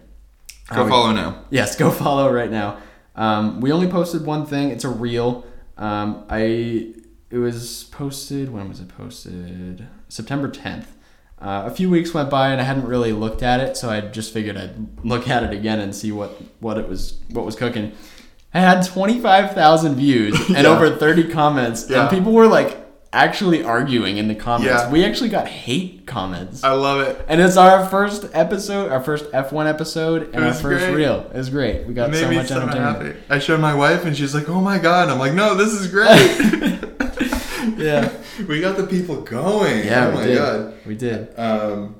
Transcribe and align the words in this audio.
Go 0.75 0.87
follow 0.87 1.11
now. 1.11 1.45
Yes, 1.49 1.75
go 1.75 1.91
follow 1.91 2.31
right 2.31 2.51
now. 2.51 2.77
Um, 3.15 3.59
we 3.61 3.71
only 3.71 3.87
posted 3.87 4.25
one 4.25 4.45
thing. 4.45 4.69
It's 4.69 4.83
a 4.83 4.89
reel. 4.89 5.45
Um, 5.77 6.25
I 6.29 6.93
it 7.29 7.37
was 7.37 7.85
posted. 7.91 8.51
When 8.53 8.67
was 8.69 8.79
it 8.79 8.87
posted? 8.89 9.87
September 10.09 10.49
tenth. 10.49 10.95
Uh, 11.39 11.63
a 11.65 11.71
few 11.71 11.89
weeks 11.89 12.13
went 12.13 12.29
by 12.29 12.49
and 12.49 12.61
I 12.61 12.63
hadn't 12.63 12.85
really 12.85 13.13
looked 13.13 13.41
at 13.41 13.59
it, 13.61 13.75
so 13.75 13.89
I 13.89 14.01
just 14.01 14.31
figured 14.31 14.57
I'd 14.57 15.03
look 15.03 15.27
at 15.27 15.43
it 15.43 15.51
again 15.51 15.79
and 15.79 15.95
see 15.95 16.11
what 16.11 16.31
what 16.59 16.77
it 16.77 16.87
was 16.87 17.19
what 17.29 17.45
was 17.45 17.55
cooking. 17.55 17.93
I 18.53 18.59
had 18.59 18.85
twenty 18.85 19.19
five 19.19 19.53
thousand 19.53 19.95
views 19.95 20.37
and 20.49 20.57
Yeah. 20.57 20.67
over 20.67 20.95
thirty 20.95 21.23
comments, 21.27 21.89
Yeah. 21.89 22.01
and 22.01 22.09
people 22.09 22.31
were 22.33 22.47
like 22.47 22.77
actually 23.13 23.63
arguing 23.63 24.17
in 24.17 24.27
the 24.27 24.35
comments. 24.35 24.83
Yeah. 24.83 24.91
We 24.91 25.03
actually 25.05 25.29
got 25.29 25.47
hate 25.47 26.05
comments. 26.07 26.63
I 26.63 26.71
love 26.71 27.01
it. 27.01 27.23
And 27.27 27.41
it's 27.41 27.57
our 27.57 27.87
first 27.89 28.25
episode, 28.33 28.91
our 28.91 29.01
first 29.03 29.25
F1 29.31 29.67
episode, 29.67 30.33
and 30.33 30.43
our 30.43 30.53
first 30.53 30.85
great. 30.85 30.95
reel. 30.95 31.29
It 31.33 31.37
was 31.37 31.49
great. 31.49 31.85
We 31.85 31.93
got 31.93 32.13
so 32.13 32.31
much 32.31 32.47
so 32.47 32.61
entertainment. 32.61 33.15
happy. 33.15 33.19
I 33.29 33.39
showed 33.39 33.59
my 33.59 33.73
wife, 33.75 34.05
and 34.05 34.15
she's 34.15 34.33
like, 34.33 34.47
"Oh 34.49 34.61
my 34.61 34.77
god!" 34.79 35.09
I'm 35.09 35.19
like, 35.19 35.33
"No, 35.33 35.55
this 35.55 35.73
is 35.73 35.87
great." 35.87 36.79
Yeah, 37.77 38.11
we 38.47 38.59
got 38.59 38.75
the 38.77 38.85
people 38.87 39.21
going. 39.21 39.85
yeah, 39.85 40.07
oh 40.07 40.09
we 40.09 40.15
my 40.15 40.23
did. 40.25 40.37
god. 40.37 40.73
We 40.85 40.95
did. 40.95 41.39
Um. 41.39 41.95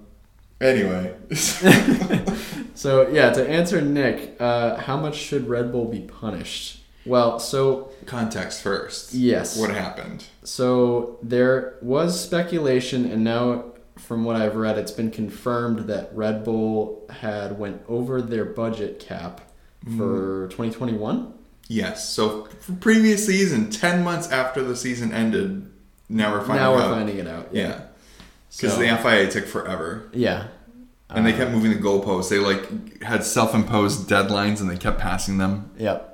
Anyway. 0.59 1.16
So 2.74 3.07
yeah, 3.09 3.32
to 3.32 3.47
answer 3.47 3.80
Nick, 3.80 4.38
uh, 4.39 4.76
how 4.78 4.97
much 4.97 5.16
should 5.16 5.47
Red 5.47 5.72
Bull 5.72 5.86
be 5.86 5.99
punished? 5.99 6.81
Well, 7.06 7.39
so 7.39 7.89
Context 8.06 8.62
first. 8.62 9.14
yes, 9.14 9.58
What 9.58 9.72
happened? 9.72 10.26
so 10.43 11.18
there 11.24 11.76
was 11.82 12.20
speculation, 12.22 13.06
and 13.12 13.24
now 13.24 13.66
from 13.97 14.24
what 14.24 14.36
I've 14.36 14.56
read, 14.56 14.78
it's 14.78 14.91
been 14.91 15.12
confirmed 15.12 15.88
that 15.88 16.10
Red 16.16 16.43
Bull 16.43 17.06
had 17.10 17.58
went 17.60 17.82
over 17.88 18.22
their 18.22 18.45
budget 18.45 18.99
cap 18.99 19.41
for 19.97 20.47
2021. 20.49 21.34
Yes. 21.68 22.10
So 22.10 22.45
for 22.60 22.74
previous 22.74 23.26
season, 23.26 23.70
ten 23.70 24.04
months 24.04 24.30
after 24.30 24.64
the 24.64 24.76
season 24.76 25.12
ended, 25.14 25.72
now 26.10 26.32
we're 26.34 26.41
finding 26.41 26.58
out. 26.66 26.72
now 26.72 26.76
we're 26.76 26.82
out. 26.84 26.91
finding 26.95 27.18
it 27.18 27.28
out. 27.28 27.49
Yeah. 27.52 27.82
Because 28.56 28.74
So- 28.74 28.80
the 28.80 28.89
FIA 28.89 29.30
took 29.32 29.45
forever. 29.47 30.04
Yeah. 30.14 30.47
And 31.10 31.26
they 31.26 31.34
Uh, 31.34 31.38
kept 31.38 31.52
moving 31.52 31.72
the 31.72 31.78
goalposts. 31.80 32.30
They 32.30 32.39
like 32.39 33.02
had 33.04 33.24
self-imposed 33.24 34.08
deadlines, 34.10 34.60
and 34.62 34.70
they 34.70 34.78
kept 34.78 34.99
passing 34.99 35.38
them. 35.39 35.72
Yep. 35.78 36.11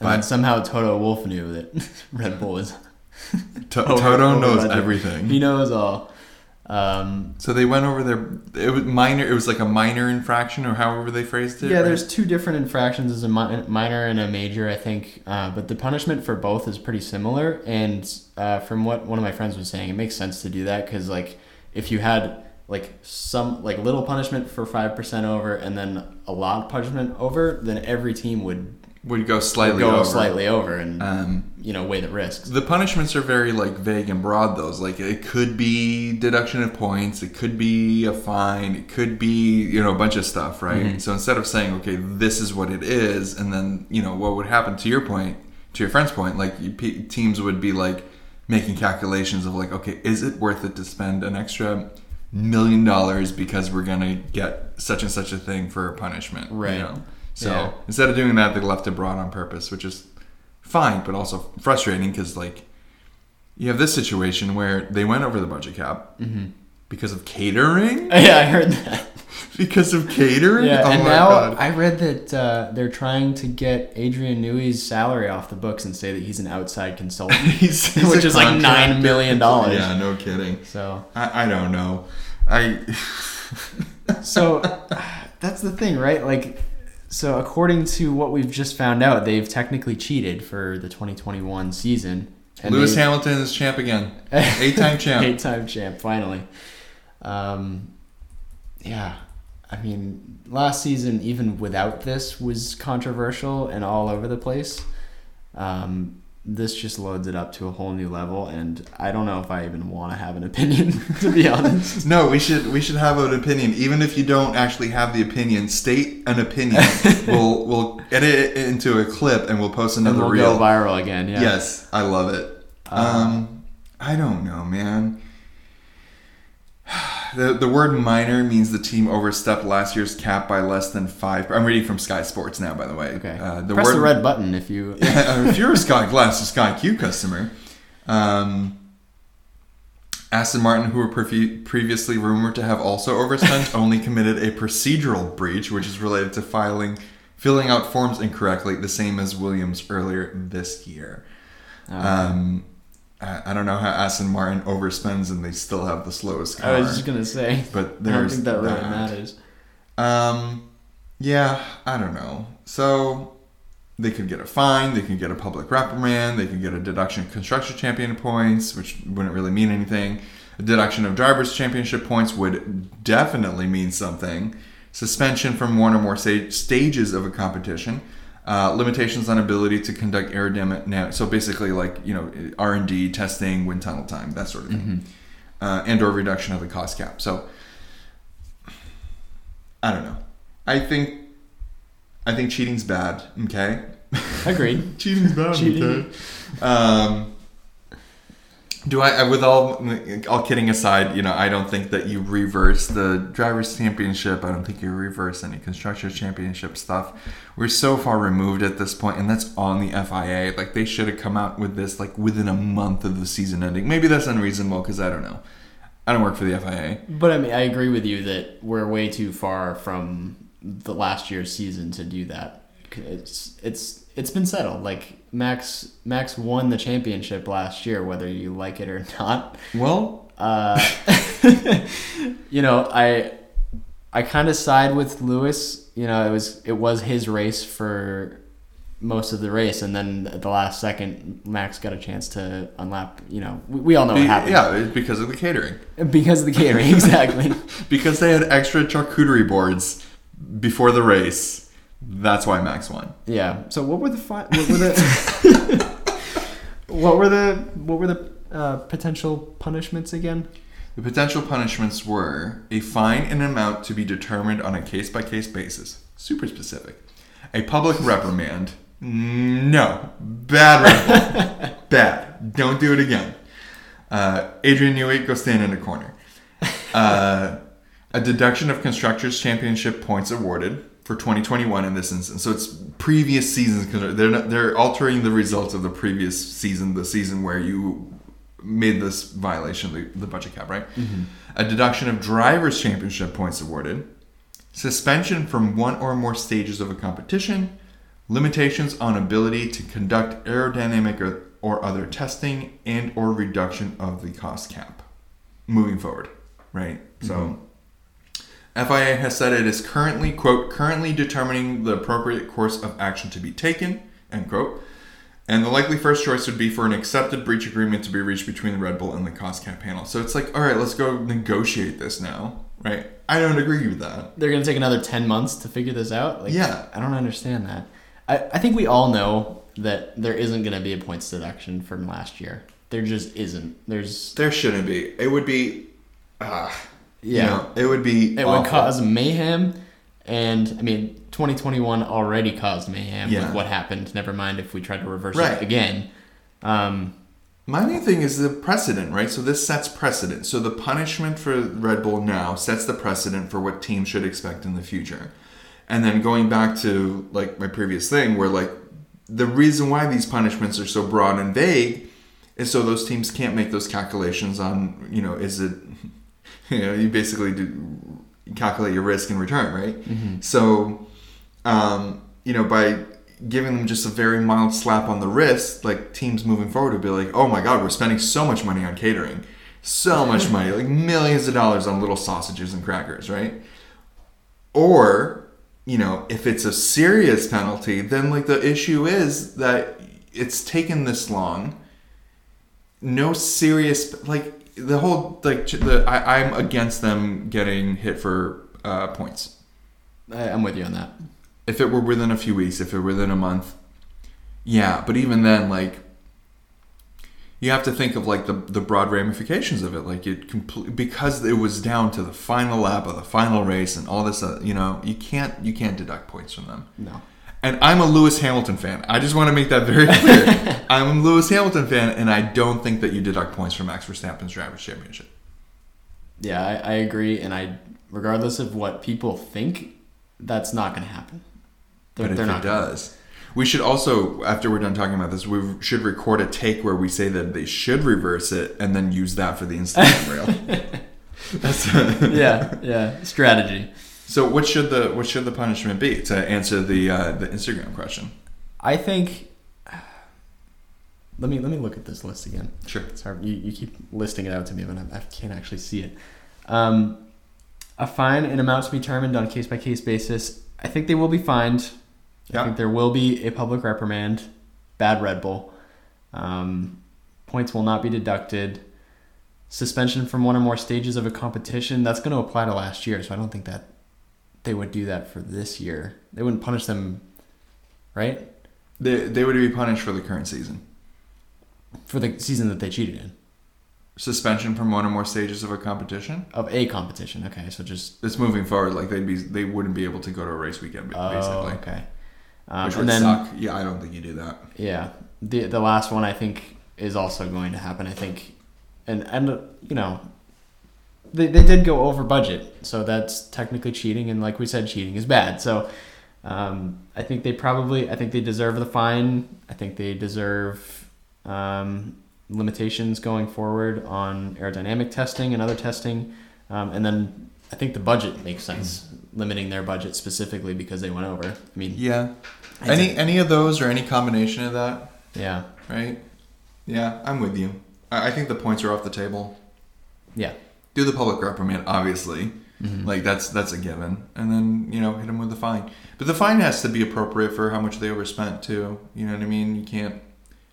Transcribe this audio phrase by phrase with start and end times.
[0.00, 2.74] And But- then somehow Toto Wolff knew that Red Bull was.
[3.70, 4.76] To- over- Toto over knows budget.
[4.76, 5.28] everything.
[5.28, 6.12] He knows all.
[6.66, 8.28] Um, So they went over their.
[8.54, 9.26] It was minor.
[9.26, 11.70] It was like a minor infraction, or however they phrased it.
[11.70, 11.82] yeah, right?
[11.84, 13.10] there's two different infractions.
[13.10, 15.22] There's a mi- minor and a major, I think.
[15.26, 17.60] Uh, but the punishment for both is pretty similar.
[17.66, 20.64] And uh, from what one of my friends was saying, it makes sense to do
[20.64, 21.38] that because, like,
[21.74, 26.32] if you had like some like little punishment for five percent over and then a
[26.32, 28.77] lot punishment over, then every team would
[29.08, 30.04] would go slightly go over.
[30.04, 32.48] slightly over and Um, you know weigh the risks.
[32.48, 34.56] the punishments are very like vague and broad.
[34.56, 39.18] Those like it could be deduction of points, it could be a fine, it could
[39.18, 40.86] be you know a bunch of stuff, right?
[40.96, 41.00] Mhm.
[41.00, 44.36] So instead of saying okay, this is what it is, and then you know what
[44.36, 45.36] would happen to your point,
[45.74, 46.54] to your friend's point, like
[47.08, 48.04] teams would be like
[48.46, 51.90] making calculations of like okay, is it worth it to spend an extra
[52.32, 56.74] million dollars because we're gonna get such and such a thing for a punishment, Right.
[56.74, 57.02] You know?
[57.38, 57.70] So Yeah.
[57.86, 60.06] instead of doing that, they left it broad on purpose, which is
[60.60, 62.62] fine, but also frustrating because like
[63.56, 66.46] you have this situation where they went over the budget cap hmm
[66.88, 69.06] because of catering, Yeah, I heard that.
[69.58, 70.64] because of catering.
[70.64, 71.56] Yeah, oh and my now God.
[71.58, 75.94] I read that uh, they're trying to get Adrian Newey's salary off the books and
[75.94, 79.74] say that he's an outside consultant, He's- he's which is like nine million dollars.
[79.78, 80.64] Yeah, no kidding.
[80.64, 82.06] So, I, I don't know.
[82.48, 82.78] I
[84.22, 84.60] so
[85.40, 86.24] that's the thing, right?
[86.24, 86.58] Like,
[87.08, 92.34] so according to what we've just found out, they've technically cheated for the 2021 season.
[92.68, 95.24] Lewis they- Hamilton is champ again, eight-time champ.
[95.24, 96.42] Eight-time champ, finally.
[97.22, 97.94] Um,
[98.80, 99.16] yeah,
[99.70, 104.84] I mean, last season, even without this, was controversial and all over the place.
[105.54, 109.38] Um, this just loads it up to a whole new level, and I don't know
[109.40, 112.06] if I even want to have an opinion, to be honest.
[112.06, 113.74] No, we should we should have an opinion.
[113.74, 116.82] Even if you don't actually have the opinion, state an opinion.
[117.28, 120.56] we'll we'll edit it into a clip and we'll post another And we'll reel.
[120.56, 121.28] go viral again.
[121.28, 121.42] Yeah.
[121.42, 122.64] Yes, I love it.
[122.90, 122.94] Uh,
[123.26, 123.64] Um,
[124.00, 125.20] I don't know, man.
[127.36, 131.50] The the word minor means the team overstepped last year's cap by less than five.
[131.50, 133.08] I'm reading from Sky Sports now, by the way.
[133.14, 133.38] Okay.
[133.38, 134.96] Uh, the Press word, the red button if you.
[135.00, 137.50] if you're a Sky Glass or Sky Q customer,
[138.06, 138.78] um,
[140.30, 145.34] Aston Martin, who were previ- previously rumored to have also overspent, only committed a procedural
[145.36, 146.98] breach, which is related to filing,
[147.36, 151.24] filling out forms incorrectly, the same as Williams earlier this year.
[151.88, 152.64] Um,
[153.20, 156.74] I, don't know how Aston Martin overspends and they still have the slowest car.
[156.74, 157.64] I was just gonna say.
[157.72, 158.90] but I don't think that really that.
[158.90, 159.34] matters.
[159.96, 160.70] Um,
[161.18, 162.46] yeah, I don't know.
[162.64, 163.36] So
[163.98, 166.78] they could get a fine, they could get a public reprimand, they could get a
[166.78, 170.20] deduction of construction champion points, which wouldn't really mean anything.
[170.58, 174.54] A deduction of drivers' championship points would definitely mean something.
[174.92, 178.00] Suspension from one or more sta- stages of a competition.
[178.48, 181.12] Uh, limitations on ability to conduct aerodynamic.
[181.12, 184.70] So basically, like you know, R and D testing, wind tunnel time, that sort of
[184.70, 185.04] thing,
[185.60, 187.20] uh, and or reduction of the cost cap.
[187.20, 187.46] So
[189.82, 190.16] I don't know.
[190.66, 191.20] I think
[192.26, 193.22] I think cheating's bad.
[193.44, 193.82] Okay,
[194.46, 194.98] Agreed.
[194.98, 195.54] cheating's bad.
[195.54, 195.82] Cheating.
[195.82, 196.10] Okay.
[196.62, 197.34] Um,
[198.86, 199.28] do I?
[199.28, 199.84] With all
[200.28, 204.44] all kidding aside, you know, I don't think that you reverse the drivers' championship.
[204.44, 207.12] I don't think you reverse any constructors' championship stuff.
[207.56, 210.54] We're so far removed at this point, and that's on the FIA.
[210.56, 213.62] Like they should have come out with this like within a month of the season
[213.62, 213.88] ending.
[213.88, 215.40] Maybe that's unreasonable because I don't know.
[216.06, 216.98] I don't work for the FIA.
[217.08, 221.30] But I mean, I agree with you that we're way too far from the last
[221.30, 222.70] year's season to do that.
[222.92, 224.82] It's it's it's been settled.
[224.82, 229.56] Like Max Max won the championship last year, whether you like it or not.
[229.74, 230.78] Well, Uh,
[232.50, 233.32] you know, I
[234.12, 235.90] I kind of side with Lewis.
[235.94, 238.40] You know, it was it was his race for
[239.00, 242.68] most of the race, and then at the last second, Max got a chance to
[242.78, 243.20] unlap.
[243.28, 244.52] You know, we, we all know be- what happened.
[244.52, 245.74] yeah, because of the catering.
[246.10, 247.52] because of the catering, exactly.
[247.88, 250.04] Because they had extra charcuterie boards
[250.60, 251.67] before the race.
[252.00, 253.12] That's why Max won.
[253.26, 253.64] Yeah.
[253.68, 255.98] So what were the fi- what were the
[256.88, 260.48] what were the what were the uh, potential punishments again?
[260.96, 265.10] The potential punishments were a fine in an amount to be determined on a case
[265.10, 266.02] by case basis.
[266.16, 266.96] Super specific.
[267.54, 268.72] A public reprimand.
[269.00, 270.10] No.
[270.20, 271.76] Bad reprimand.
[271.88, 272.52] Bad.
[272.54, 273.34] Don't do it again.
[274.10, 276.14] Uh, Adrian Newey, go stand in a corner.
[276.94, 277.58] uh,
[278.12, 282.42] a deduction of constructors championship points awarded for 2021 in this instance.
[282.42, 282.66] So it's
[282.98, 287.42] previous seasons because they're not, they're altering the results of the previous season, the season
[287.42, 288.12] where you
[288.62, 290.86] made this violation of the, the budget cap, right?
[290.96, 291.22] Mm-hmm.
[291.56, 294.06] A deduction of drivers championship points awarded,
[294.74, 297.78] suspension from one or more stages of a competition,
[298.28, 304.30] limitations on ability to conduct aerodynamic or, or other testing, and or reduction of the
[304.30, 305.02] cost cap.
[305.66, 306.28] Moving forward,
[306.74, 307.00] right?
[307.22, 307.34] So.
[307.34, 307.64] Mm-hmm.
[308.78, 313.40] FIA has said it is currently, quote, currently determining the appropriate course of action to
[313.40, 314.82] be taken, end quote.
[315.48, 318.46] And the likely first choice would be for an accepted breach agreement to be reached
[318.46, 320.04] between the Red Bull and the cost cap panel.
[320.04, 323.06] So it's like, all right, let's go negotiate this now, right?
[323.28, 324.38] I don't agree with that.
[324.38, 326.42] They're gonna take another ten months to figure this out.
[326.42, 326.86] Like, Yeah.
[326.94, 327.86] I don't understand that.
[328.28, 332.06] I, I think we all know that there isn't gonna be a points deduction from
[332.06, 332.64] last year.
[332.90, 333.76] There just isn't.
[333.88, 335.14] There's There shouldn't be.
[335.18, 335.86] It would be,
[336.42, 336.74] ah,
[337.28, 337.42] yeah.
[337.42, 338.34] you know, it would be.
[338.38, 338.62] It awful.
[338.62, 339.74] would cause mayhem,
[340.26, 343.46] and I mean, 2021 already caused mayhem Yeah.
[343.46, 344.14] with what happened.
[344.14, 345.52] Never mind if we tried to reverse Right.
[345.52, 346.08] it again.
[346.62, 347.14] Um,
[347.66, 349.28] My main thing is the precedent, right?
[349.28, 350.46] So this sets precedent.
[350.46, 354.64] So the punishment for Red Bull now sets the precedent for what teams should expect
[354.64, 355.30] in the future.
[355.86, 358.70] And then going back to like my previous thing where like
[359.28, 362.06] the reason why these punishments are so broad and vague
[362.56, 365.72] is so those teams can't make those calculations on, you know, is it
[366.70, 367.74] you know, you basically do
[368.56, 369.96] calculate your risk and return, right?
[370.44, 371.06] So
[371.64, 373.04] um, you know, by
[373.48, 377.02] giving them just a very mild slap on the wrist, like teams moving forward would
[377.02, 379.44] be like, oh my god, we're spending so much money on catering,
[379.82, 383.54] so much money, like millions of dollars on little sausages and crackers, right?
[384.72, 385.48] Or,
[385.84, 390.00] you know, if it's a serious penalty, then like the issue is that
[390.32, 391.78] it's taken this long.
[393.00, 399.08] No serious, like the whole like the I, I'm against them getting hit for uh,
[399.08, 399.56] points
[400.32, 401.10] I, I'm with you on that.
[401.66, 403.74] if it were within a few weeks, if it were within a month,
[404.64, 405.02] yeah.
[405.06, 406.00] But even then, like,
[407.60, 410.00] you have to think of like the the broad ramifications of it.
[410.00, 413.96] Like it complete because it was down to the final lap of the final race
[413.96, 414.42] and all this.
[414.42, 416.86] Uh, you know, you can't you can't deduct points from them.
[416.96, 417.22] No.
[417.62, 419.04] And I'm a Lewis Hamilton fan.
[419.08, 420.84] I just want to make that very clear.
[420.90, 424.06] I'm a Lewis Hamilton fan, and I don't think that you deduct points from Max
[424.06, 425.26] Verstappen's drivers' championship.
[426.40, 427.78] Yeah, I, I agree, and I,
[428.10, 429.96] regardless of what people think,
[430.38, 431.42] that's not going to happen.
[432.14, 433.16] They're, But if it does,
[433.56, 436.94] we should also, after we're done talking about this, we should record a take where
[436.94, 440.78] we say that they should reverse it and then use that for the Instagram reel.
[441.54, 443.22] That's yeah, yeah.
[443.22, 443.90] Strategy.
[444.28, 444.48] So.
[444.48, 448.30] What should the what should the punishment be to answer the uh, the Instagram question?
[448.80, 449.46] I think.
[451.40, 452.72] Let me let me look at this list again.
[452.86, 453.04] Sure.
[453.14, 456.02] Sorry, you, you keep listing it out to me, but I, I can't actually see
[456.02, 456.16] it.
[456.66, 457.28] Um,
[457.96, 460.62] a fine and amount to be determined on a case by case basis.
[460.80, 461.90] I think they will be fined.
[462.48, 462.62] Yeah.
[462.62, 464.42] I think there will be a public reprimand.
[464.98, 465.72] Bad Red Bull.
[466.32, 467.02] Um,
[467.46, 468.80] points will not be deducted.
[469.68, 472.02] Suspension from one or more stages of a competition.
[472.02, 473.84] That's going to apply to last year, so I don't think that
[474.68, 476.14] they would do that for this year.
[476.30, 477.22] They wouldn't punish them,
[478.14, 478.46] right?
[479.00, 480.86] They they would be punished for the current season.
[482.04, 483.32] For the season that they cheated in.
[484.18, 486.44] Suspension from one or more stages of a competition.
[486.52, 487.46] Of a competition.
[487.46, 488.92] Okay, so just It's moving forward.
[488.92, 491.72] Like they'd be they wouldn't be able to go to a race weekend Oh, basically,
[491.80, 492.04] okay.
[492.68, 493.48] Um, which and would then, suck.
[493.56, 494.58] Yeah, I don't think you do that.
[494.76, 498.06] yeah, the the last one I think is also going to happen.
[498.06, 498.54] I think,
[499.06, 499.48] and and
[499.88, 500.20] you know,
[501.32, 505.14] they they did go over budget, so that's technically cheating, and like we said, cheating
[505.16, 505.60] is bad.
[505.60, 505.88] So,
[506.44, 509.48] um, I think they probably, I think they deserve the fine.
[509.68, 511.08] I think they deserve
[511.44, 512.16] um,
[512.50, 516.34] limitations going forward on aerodynamic testing and other testing,
[516.70, 521.10] um, and then I think the budget makes sense, limiting their budget specifically because they
[521.10, 521.48] went over.
[521.48, 522.34] I mean, Yeah.
[522.80, 526.18] I Any think- any of those or any combination of that, yeah, right?
[526.86, 527.74] Yeah, I'm with you.
[528.12, 529.58] I, I think the points are off the table.
[530.36, 530.52] yeah.
[530.94, 532.52] Do the public reprimand, obviously.
[532.82, 533.04] Mhm.
[533.06, 535.90] Like that's that's a given, and then you know hit them with the fine.
[536.16, 538.98] But the fine has to be appropriate for how much they overspent too.
[539.16, 539.74] You know what I mean?
[539.74, 540.20] You can't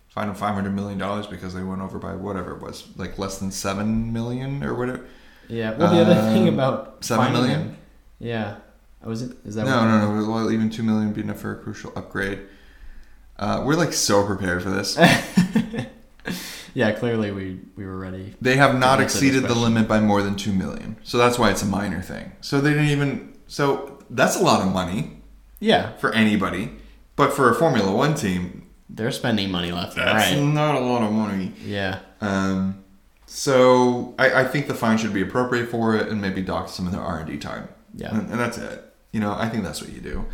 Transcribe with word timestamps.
fine 0.08 0.28
them 0.28 0.36
five 0.36 0.54
hundred 0.54 0.72
million 0.74 0.98
dollars 0.98 1.26
because 1.26 1.52
they 1.52 1.62
went 1.64 1.82
over 1.82 1.98
by 1.98 2.14
whatever 2.14 2.52
it 2.54 2.62
was, 2.62 2.84
like 2.96 3.18
less 3.18 3.38
than 3.38 3.50
seven 3.50 4.12
million 4.12 4.62
or 4.62 4.74
whatever. 4.74 5.04
Yeah. 5.48 5.76
Well, 5.76 5.92
the 5.92 6.00
other 6.00 6.14
thing 6.32 6.46
Um, 6.46 6.54
about 6.54 7.04
seven 7.04 7.32
million? 7.32 7.60
them- 7.60 7.76
Yeah. 8.20 8.56
Was 9.04 9.22
is 9.22 9.30
it? 9.30 9.36
Is 9.44 9.54
that 9.56 9.66
No, 9.66 9.78
what 9.78 9.84
no, 9.86 10.20
no. 10.20 10.30
Well, 10.32 10.50
even 10.52 10.70
two 10.70 10.82
million 10.84 11.06
would 11.06 11.14
be 11.16 11.22
enough 11.22 11.38
for 11.40 11.52
a 11.52 11.56
crucial 11.56 11.92
upgrade. 11.96 12.40
Uh, 13.38 13.62
we're 13.66 13.74
like 13.74 13.92
so 13.92 14.24
prepared 14.24 14.62
for 14.62 14.70
this. 14.70 14.96
yeah. 16.80 16.92
Clearly, 16.92 17.30
we 17.38 17.46
we 17.78 17.84
were 17.90 17.98
ready. 18.06 18.34
They 18.40 18.56
have 18.56 18.74
not 18.74 18.96
To 18.96 19.02
answer 19.02 19.04
this 19.04 19.14
exceeded 19.14 19.42
the 19.50 19.54
limit 19.66 19.84
by 19.88 20.00
more 20.00 20.22
than 20.26 20.36
two 20.36 20.52
million, 20.52 20.96
so 21.02 21.14
that's 21.18 21.38
why 21.40 21.50
it's 21.52 21.62
a 21.62 21.70
minor 21.80 22.02
thing. 22.12 22.32
So 22.40 22.60
they 22.60 22.70
didn't 22.76 22.88
even. 22.98 23.10
So 23.48 23.66
that's 24.10 24.36
a 24.36 24.42
lot 24.50 24.60
of 24.64 24.72
money 24.72 25.00
Yeah, 25.60 25.96
for 25.96 26.12
anybody, 26.12 26.64
but 27.16 27.32
for 27.32 27.44
a 27.50 27.54
Formula 27.54 27.90
One 28.04 28.14
team, 28.14 28.66
they're 28.96 29.12
spending 29.22 29.50
money 29.50 29.72
left 29.72 29.96
and 29.96 30.06
that's 30.06 30.30
right. 30.32 30.40
not 30.42 30.74
a 30.74 30.80
lot 30.80 31.02
of 31.02 31.12
money. 31.12 31.52
Yeah. 31.64 32.00
Um, 32.20 32.84
So 33.26 34.14
I, 34.18 34.42
I 34.42 34.44
think 34.44 34.68
the 34.68 34.74
fine 34.74 34.98
should 34.98 35.12
be 35.14 35.22
appropriate 35.22 35.68
for 35.68 35.96
it, 35.96 36.08
and 36.08 36.20
maybe 36.20 36.42
dock 36.42 36.68
some 36.68 36.86
of 36.86 36.92
their 36.92 37.02
R 37.02 37.18
and 37.20 37.28
D 37.28 37.36
time. 37.38 37.68
Yeah. 37.94 38.10
and, 38.14 38.30
and 38.30 38.38
that's 38.38 38.58
it. 38.58 38.82
You 39.12 39.20
know, 39.20 39.32
I 39.32 39.48
think 39.48 39.64
that's 39.64 39.80
what 39.80 39.92
you 39.92 40.00
do. 40.00 40.26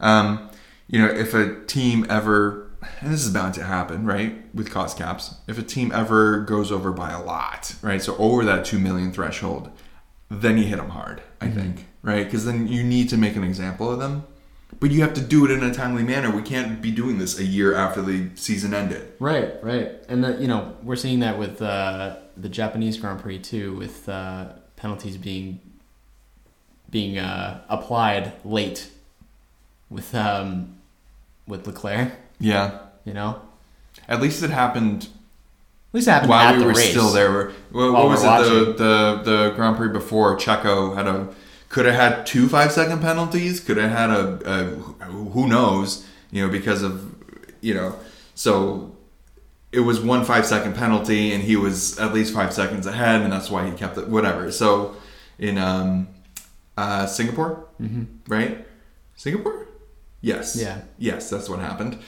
Um, 0.00 0.50
you 0.88 0.98
know, 1.00 1.08
if 1.08 1.34
a 1.34 1.64
team 1.66 2.04
ever, 2.10 2.65
and 3.00 3.12
this 3.12 3.24
is 3.24 3.32
bound 3.32 3.54
to 3.54 3.64
happen, 3.64 4.04
right, 4.04 4.34
with 4.54 4.70
cost 4.70 4.98
caps. 4.98 5.36
If 5.46 5.58
a 5.58 5.62
team 5.62 5.92
ever 5.92 6.40
goes 6.40 6.72
over 6.72 6.92
by 6.92 7.12
a 7.12 7.22
lot, 7.22 7.74
right, 7.82 8.02
so 8.02 8.16
over 8.16 8.44
that 8.44 8.64
two 8.64 8.78
million 8.78 9.12
threshold, 9.12 9.70
then 10.30 10.58
you 10.58 10.64
hit 10.64 10.76
them 10.76 10.90
hard. 10.90 11.22
I 11.40 11.48
think, 11.48 11.86
right, 12.02 12.24
because 12.24 12.44
then 12.44 12.66
you 12.66 12.82
need 12.82 13.08
to 13.10 13.16
make 13.16 13.36
an 13.36 13.44
example 13.44 13.90
of 13.90 13.98
them. 13.98 14.24
But 14.80 14.90
you 14.90 15.00
have 15.02 15.14
to 15.14 15.20
do 15.20 15.44
it 15.44 15.50
in 15.50 15.62
a 15.62 15.72
timely 15.72 16.02
manner. 16.02 16.30
We 16.34 16.42
can't 16.42 16.82
be 16.82 16.90
doing 16.90 17.18
this 17.18 17.38
a 17.38 17.44
year 17.44 17.74
after 17.74 18.02
the 18.02 18.30
season 18.34 18.74
ended. 18.74 19.12
Right, 19.20 19.62
right, 19.62 19.92
and 20.08 20.24
the, 20.24 20.36
you 20.40 20.48
know 20.48 20.76
we're 20.82 20.96
seeing 20.96 21.20
that 21.20 21.38
with 21.38 21.62
uh, 21.62 22.16
the 22.36 22.48
Japanese 22.48 22.96
Grand 22.98 23.20
Prix 23.20 23.38
too, 23.38 23.76
with 23.76 24.08
uh, 24.08 24.52
penalties 24.76 25.16
being 25.16 25.60
being 26.90 27.18
uh, 27.18 27.60
applied 27.68 28.32
late 28.44 28.90
with 29.90 30.14
um, 30.14 30.76
with 31.46 31.66
Leclerc. 31.66 32.12
Yeah. 32.38 32.80
You 33.06 33.14
know, 33.14 33.40
At 34.08 34.20
least 34.20 34.42
it 34.42 34.50
happened 34.50 35.04
at 35.04 35.94
least 35.94 36.08
it 36.08 36.10
happened 36.10 36.28
while 36.30 36.54
we 36.58 36.62
were 36.64 36.72
race. 36.72 36.90
still 36.90 37.10
there. 37.12 37.52
What, 37.70 37.92
While 37.92 37.92
what 37.92 38.04
we're 38.04 38.10
was 38.10 38.50
it? 38.50 38.76
The, 38.76 38.84
the 38.84 39.22
the 39.30 39.52
Grand 39.56 39.76
Prix 39.78 39.88
before 39.88 40.36
Checo 40.36 40.94
had 40.94 41.06
a 41.06 41.28
could 41.70 41.86
have 41.86 41.94
had 41.94 42.26
two 42.26 42.48
five 42.48 42.72
second 42.72 43.00
penalties. 43.00 43.60
Could 43.60 43.78
have 43.78 43.90
had 43.90 44.10
a, 44.10 44.22
a 44.44 44.64
who 45.06 45.48
knows? 45.48 46.04
You 46.32 46.44
know 46.44 46.50
because 46.52 46.82
of 46.82 47.14
you 47.62 47.72
know 47.72 47.96
so. 48.34 48.92
It 49.72 49.80
was 49.80 50.00
one 50.00 50.24
five 50.24 50.46
second 50.46 50.74
penalty, 50.74 51.32
and 51.34 51.42
he 51.44 51.54
was 51.56 51.98
at 51.98 52.14
least 52.14 52.32
five 52.32 52.52
seconds 52.54 52.86
ahead, 52.86 53.20
and 53.22 53.32
that's 53.32 53.50
why 53.50 53.68
he 53.68 53.72
kept 53.76 53.98
it. 53.98 54.08
Whatever. 54.08 54.50
So, 54.50 54.96
in 55.38 55.58
um, 55.58 56.08
uh, 56.78 57.06
Singapore, 57.06 57.66
hmm 57.76 58.04
right? 58.26 58.66
Singapore? 59.16 59.65
Yes. 60.26 60.56
Yeah. 60.56 60.80
Yes, 60.98 61.30
that's 61.30 61.48
what 61.48 61.60
happened. 61.60 61.98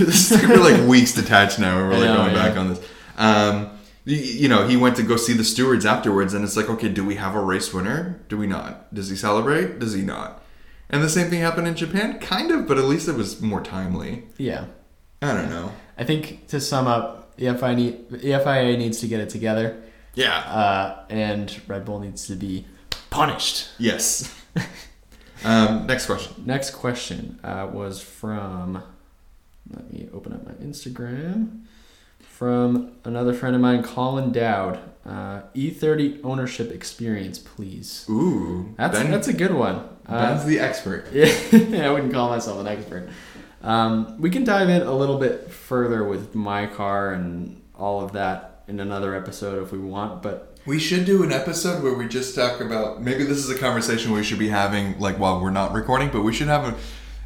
we're 0.00 0.56
like 0.56 0.88
weeks 0.88 1.12
detached 1.12 1.58
now. 1.58 1.76
We're 1.76 1.84
I 1.84 1.88
really 1.88 2.06
know, 2.06 2.16
going 2.16 2.34
yeah. 2.34 2.48
back 2.48 2.56
on 2.56 2.68
this. 2.70 2.88
Um, 3.18 3.70
you 4.06 4.48
know, 4.48 4.66
he 4.66 4.78
went 4.78 4.96
to 4.96 5.02
go 5.02 5.16
see 5.16 5.34
the 5.34 5.44
stewards 5.44 5.84
afterwards, 5.84 6.32
and 6.32 6.44
it's 6.44 6.56
like, 6.56 6.70
okay, 6.70 6.88
do 6.88 7.04
we 7.04 7.16
have 7.16 7.34
a 7.34 7.40
race 7.40 7.74
winner? 7.74 8.22
Do 8.30 8.38
we 8.38 8.46
not? 8.46 8.92
Does 8.94 9.10
he 9.10 9.16
celebrate? 9.16 9.78
Does 9.78 9.92
he 9.92 10.00
not? 10.00 10.42
And 10.88 11.02
the 11.02 11.10
same 11.10 11.28
thing 11.28 11.40
happened 11.40 11.68
in 11.68 11.74
Japan, 11.74 12.18
kind 12.20 12.50
of, 12.50 12.66
but 12.66 12.78
at 12.78 12.84
least 12.84 13.06
it 13.06 13.16
was 13.16 13.42
more 13.42 13.60
timely. 13.60 14.24
Yeah, 14.38 14.64
I 15.20 15.34
don't 15.34 15.50
know. 15.50 15.72
I 15.98 16.04
think 16.04 16.48
to 16.48 16.58
sum 16.58 16.86
up, 16.86 17.36
the 17.36 17.54
FIA, 17.54 17.74
need, 17.76 18.08
the 18.08 18.40
FIA 18.42 18.78
needs 18.78 18.98
to 19.00 19.08
get 19.08 19.20
it 19.20 19.28
together, 19.28 19.82
Yeah. 20.14 20.38
uh, 20.38 21.04
and 21.10 21.60
Red 21.68 21.84
Bull 21.84 22.00
needs 22.00 22.26
to 22.28 22.34
be 22.34 22.66
punished. 23.10 23.68
Yes. 23.78 24.34
um, 25.44 25.86
next 25.86 26.06
question. 26.06 26.34
Next 26.46 26.70
question 26.70 27.38
uh, 27.42 27.68
was 27.72 28.00
from. 28.02 28.82
Let 29.70 29.92
me 29.92 30.08
open 30.12 30.32
up 30.32 30.44
my 30.44 30.52
Instagram. 30.54 31.62
From 32.20 32.92
another 33.04 33.32
friend 33.32 33.54
of 33.54 33.60
mine, 33.62 33.82
Colin 33.82 34.32
Dowd. 34.32 34.80
Uh, 35.06 35.42
E30 35.54 36.20
ownership 36.24 36.70
experience, 36.70 37.38
please. 37.38 38.06
Ooh, 38.08 38.72
That's 38.76 38.98
Ben, 38.98 39.10
that's 39.10 39.28
a 39.28 39.32
good 39.32 39.52
one. 39.52 39.76
Ben's 40.08 40.42
Uh, 40.42 40.46
the 40.46 40.60
expert. 40.60 41.06
yeah, 41.12 41.86
I 41.86 41.90
wouldn't 41.90 42.12
call 42.12 42.28
myself 42.30 42.60
an 42.60 42.68
expert. 42.68 43.08
Um, 43.62 44.20
we 44.20 44.30
can 44.30 44.44
dive 44.44 44.68
in 44.68 44.82
a 44.82 44.92
little 44.92 45.18
bit 45.18 45.50
further 45.50 46.04
with 46.04 46.34
my 46.34 46.66
car 46.66 47.12
and 47.12 47.60
all 47.76 48.00
of 48.00 48.12
that 48.12 48.62
in 48.68 48.80
another 48.80 49.14
episode 49.14 49.62
if 49.62 49.72
we 49.72 49.78
want, 49.78 50.22
but 50.22 50.51
We 50.64 50.78
should 50.78 51.04
do 51.04 51.24
an 51.24 51.32
episode 51.32 51.82
where 51.82 51.94
we 51.94 52.06
just 52.06 52.36
talk 52.36 52.60
about 52.60 53.02
maybe 53.02 53.24
this 53.24 53.38
is 53.38 53.50
a 53.50 53.58
conversation 53.58 54.12
we 54.12 54.22
should 54.22 54.38
be 54.38 54.48
having 54.48 54.98
like 55.00 55.18
while 55.18 55.40
we're 55.40 55.50
not 55.50 55.72
recording, 55.72 56.10
but 56.10 56.22
we 56.22 56.32
should 56.32 56.46
have 56.46 56.64
a 56.64 56.76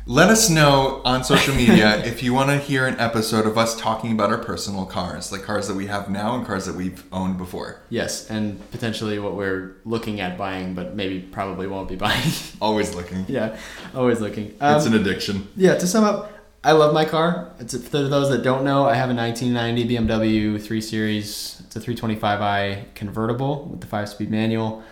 let 0.09 0.30
us 0.30 0.49
know 0.49 1.03
on 1.05 1.24
social 1.24 1.53
media 1.55 1.99
if 2.05 2.22
you 2.22 2.32
want 2.32 2.49
to 2.49 2.59
hear 2.59 2.87
an 2.87 2.99
episode 3.01 3.45
of 3.45 3.59
us 3.59 3.78
talking 3.78 4.12
about 4.12 4.30
our 4.30 4.39
personal 4.39 4.87
cars, 4.87 5.32
like 5.32 5.43
cars 5.43 5.66
that 5.66 5.74
we 5.74 5.89
have 5.89 6.09
now 6.09 6.37
and 6.37 6.47
cars 6.47 6.64
that 6.66 6.76
we've 6.76 7.05
owned 7.12 7.37
before. 7.37 7.82
yes, 7.91 8.30
and 8.30 8.70
potentially 8.70 9.18
what 9.18 9.34
we're 9.34 9.76
looking 9.84 10.20
at 10.20 10.39
buying, 10.39 10.74
but 10.74 10.95
maybe 10.95 11.20
probably 11.20 11.66
won't 11.66 11.89
be 11.89 11.97
buying. 11.97 12.30
Always 12.61 12.95
looking. 12.95 13.24
yeah, 13.28 13.59
always 13.95 14.20
looking. 14.20 14.55
Um, 14.61 14.76
it's 14.76 14.87
an 14.87 14.95
addiction. 14.95 15.49
Yeah, 15.57 15.74
to 15.76 15.87
sum 15.87 16.05
up, 16.05 16.32
I 16.66 16.72
love 16.72 16.92
my 16.92 17.04
car. 17.04 17.52
It's 17.60 17.76
for 17.88 18.02
those 18.02 18.28
that 18.30 18.42
don't 18.42 18.64
know, 18.64 18.86
I 18.86 18.94
have 18.94 19.08
a 19.08 19.14
1990 19.14 19.96
BMW 19.96 20.60
3 20.60 20.80
Series. 20.80 21.62
It's 21.64 21.76
a 21.76 21.80
325i 21.80 22.92
convertible 22.96 23.66
with 23.66 23.80
the 23.80 23.86
5-speed 23.86 24.30
manual. 24.32 24.82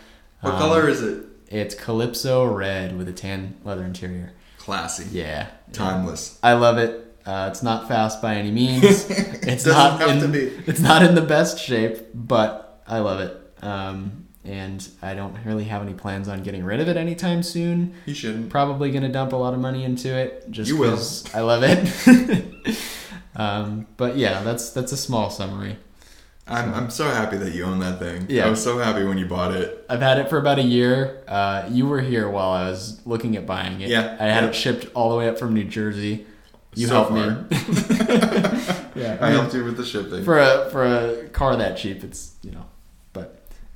What 0.40 0.54
Um, 0.54 0.58
color 0.60 0.88
is 0.88 1.02
it? 1.02 1.24
It's 1.48 1.74
Calypso 1.74 2.44
red 2.44 2.96
with 2.96 3.08
a 3.08 3.12
tan 3.12 3.56
leather 3.64 3.82
interior. 3.82 4.30
Classy. 4.58 5.04
Yeah, 5.10 5.48
Timeless. 5.72 6.38
I 6.44 6.52
love 6.52 6.78
it. 6.78 7.00
Uh, 7.26 7.48
it's 7.50 7.62
not 7.62 7.88
fast 7.88 8.22
by 8.22 8.36
any 8.36 8.52
means. 8.52 8.84
It's 9.46 9.66
not 9.66 10.00
in. 10.00 10.34
It's 10.66 10.80
not 10.80 11.02
in 11.02 11.14
the 11.16 11.22
best 11.22 11.58
shape, 11.58 11.98
but 12.14 12.82
I 12.86 13.00
love 13.00 13.18
it. 13.20 13.36
Um, 13.62 14.23
and 14.45 14.86
I 15.03 15.14
don't 15.14 15.36
really 15.45 15.64
have 15.64 15.82
any 15.82 15.95
plans 15.95 16.28
on 16.28 16.42
getting 16.42 16.64
rid 16.64 16.80
of 16.80 16.88
it 16.88 16.97
anytime 16.97 17.42
soon 17.42 17.95
You 18.07 18.14
shouldn't. 18.14 18.51
probably 18.51 18.90
gonna 18.90 19.09
dump 19.11 19.32
a 19.32 19.36
lot 19.36 19.55
of 19.55 19.61
money 19.61 19.84
into 19.84 20.14
it 20.14 20.51
just 20.51 20.68
You 20.70 20.76
will. 20.76 20.99
I 21.34 21.40
love 21.40 21.62
it. 21.64 22.78
um, 23.36 23.86
but 23.97 24.16
yeah, 24.16 24.42
that's 24.42 24.70
that's 24.70 24.92
a 24.92 24.97
small 24.97 25.30
summary. 25.30 25.76
I'm, 26.47 26.74
I'm 26.74 26.90
so 26.90 27.07
happy 27.09 27.38
that 27.38 27.55
you 27.55 27.64
own 27.64 27.78
that 27.78 27.99
thing. 27.99 28.26
Yeah. 28.28 28.47
I 28.47 28.51
was 28.51 28.62
so 28.62 28.76
happy 28.76 29.03
when 29.03 29.16
you 29.16 29.24
bought 29.24 29.55
it. 29.55 29.82
I've 29.88 30.03
had 30.03 30.18
it 30.18 30.28
for 30.28 30.36
about 30.36 30.59
a 30.59 30.62
year. 30.62 31.22
Uh, 31.26 31.66
you 31.70 31.86
were 31.86 32.03
here 32.03 32.28
while 32.28 32.51
I 32.51 32.68
was 32.68 33.01
looking 33.07 33.34
at 33.38 33.47
buying 33.47 33.80
it. 33.80 33.88
Yeah, 33.88 34.14
I 34.20 34.24
had 34.24 34.42
yeah. 34.45 34.49
it 34.51 34.55
shipped 34.55 34.88
all 34.95 35.09
the 35.11 35.16
way 35.16 35.26
up 35.26 35.38
from 35.38 35.55
New 35.55 35.64
Jersey. 35.64 36.26
You 36.74 36.86
So 36.88 36.92
helped 36.92 37.12
me. 37.12 37.22
yeah, 38.95 39.16
I 39.22 39.30
mean, 39.30 39.38
helped 39.38 39.55
you 39.55 39.64
with 39.64 39.78
the 39.78 39.86
shipping. 39.86 40.22
for 40.22 40.38
a 40.38 40.68
for 40.70 40.84
a 40.84 41.28
car 41.30 41.57
that 41.57 41.78
cheap, 41.78 42.05
it's 42.05 42.34
you 42.42 42.51
know. 42.51 42.66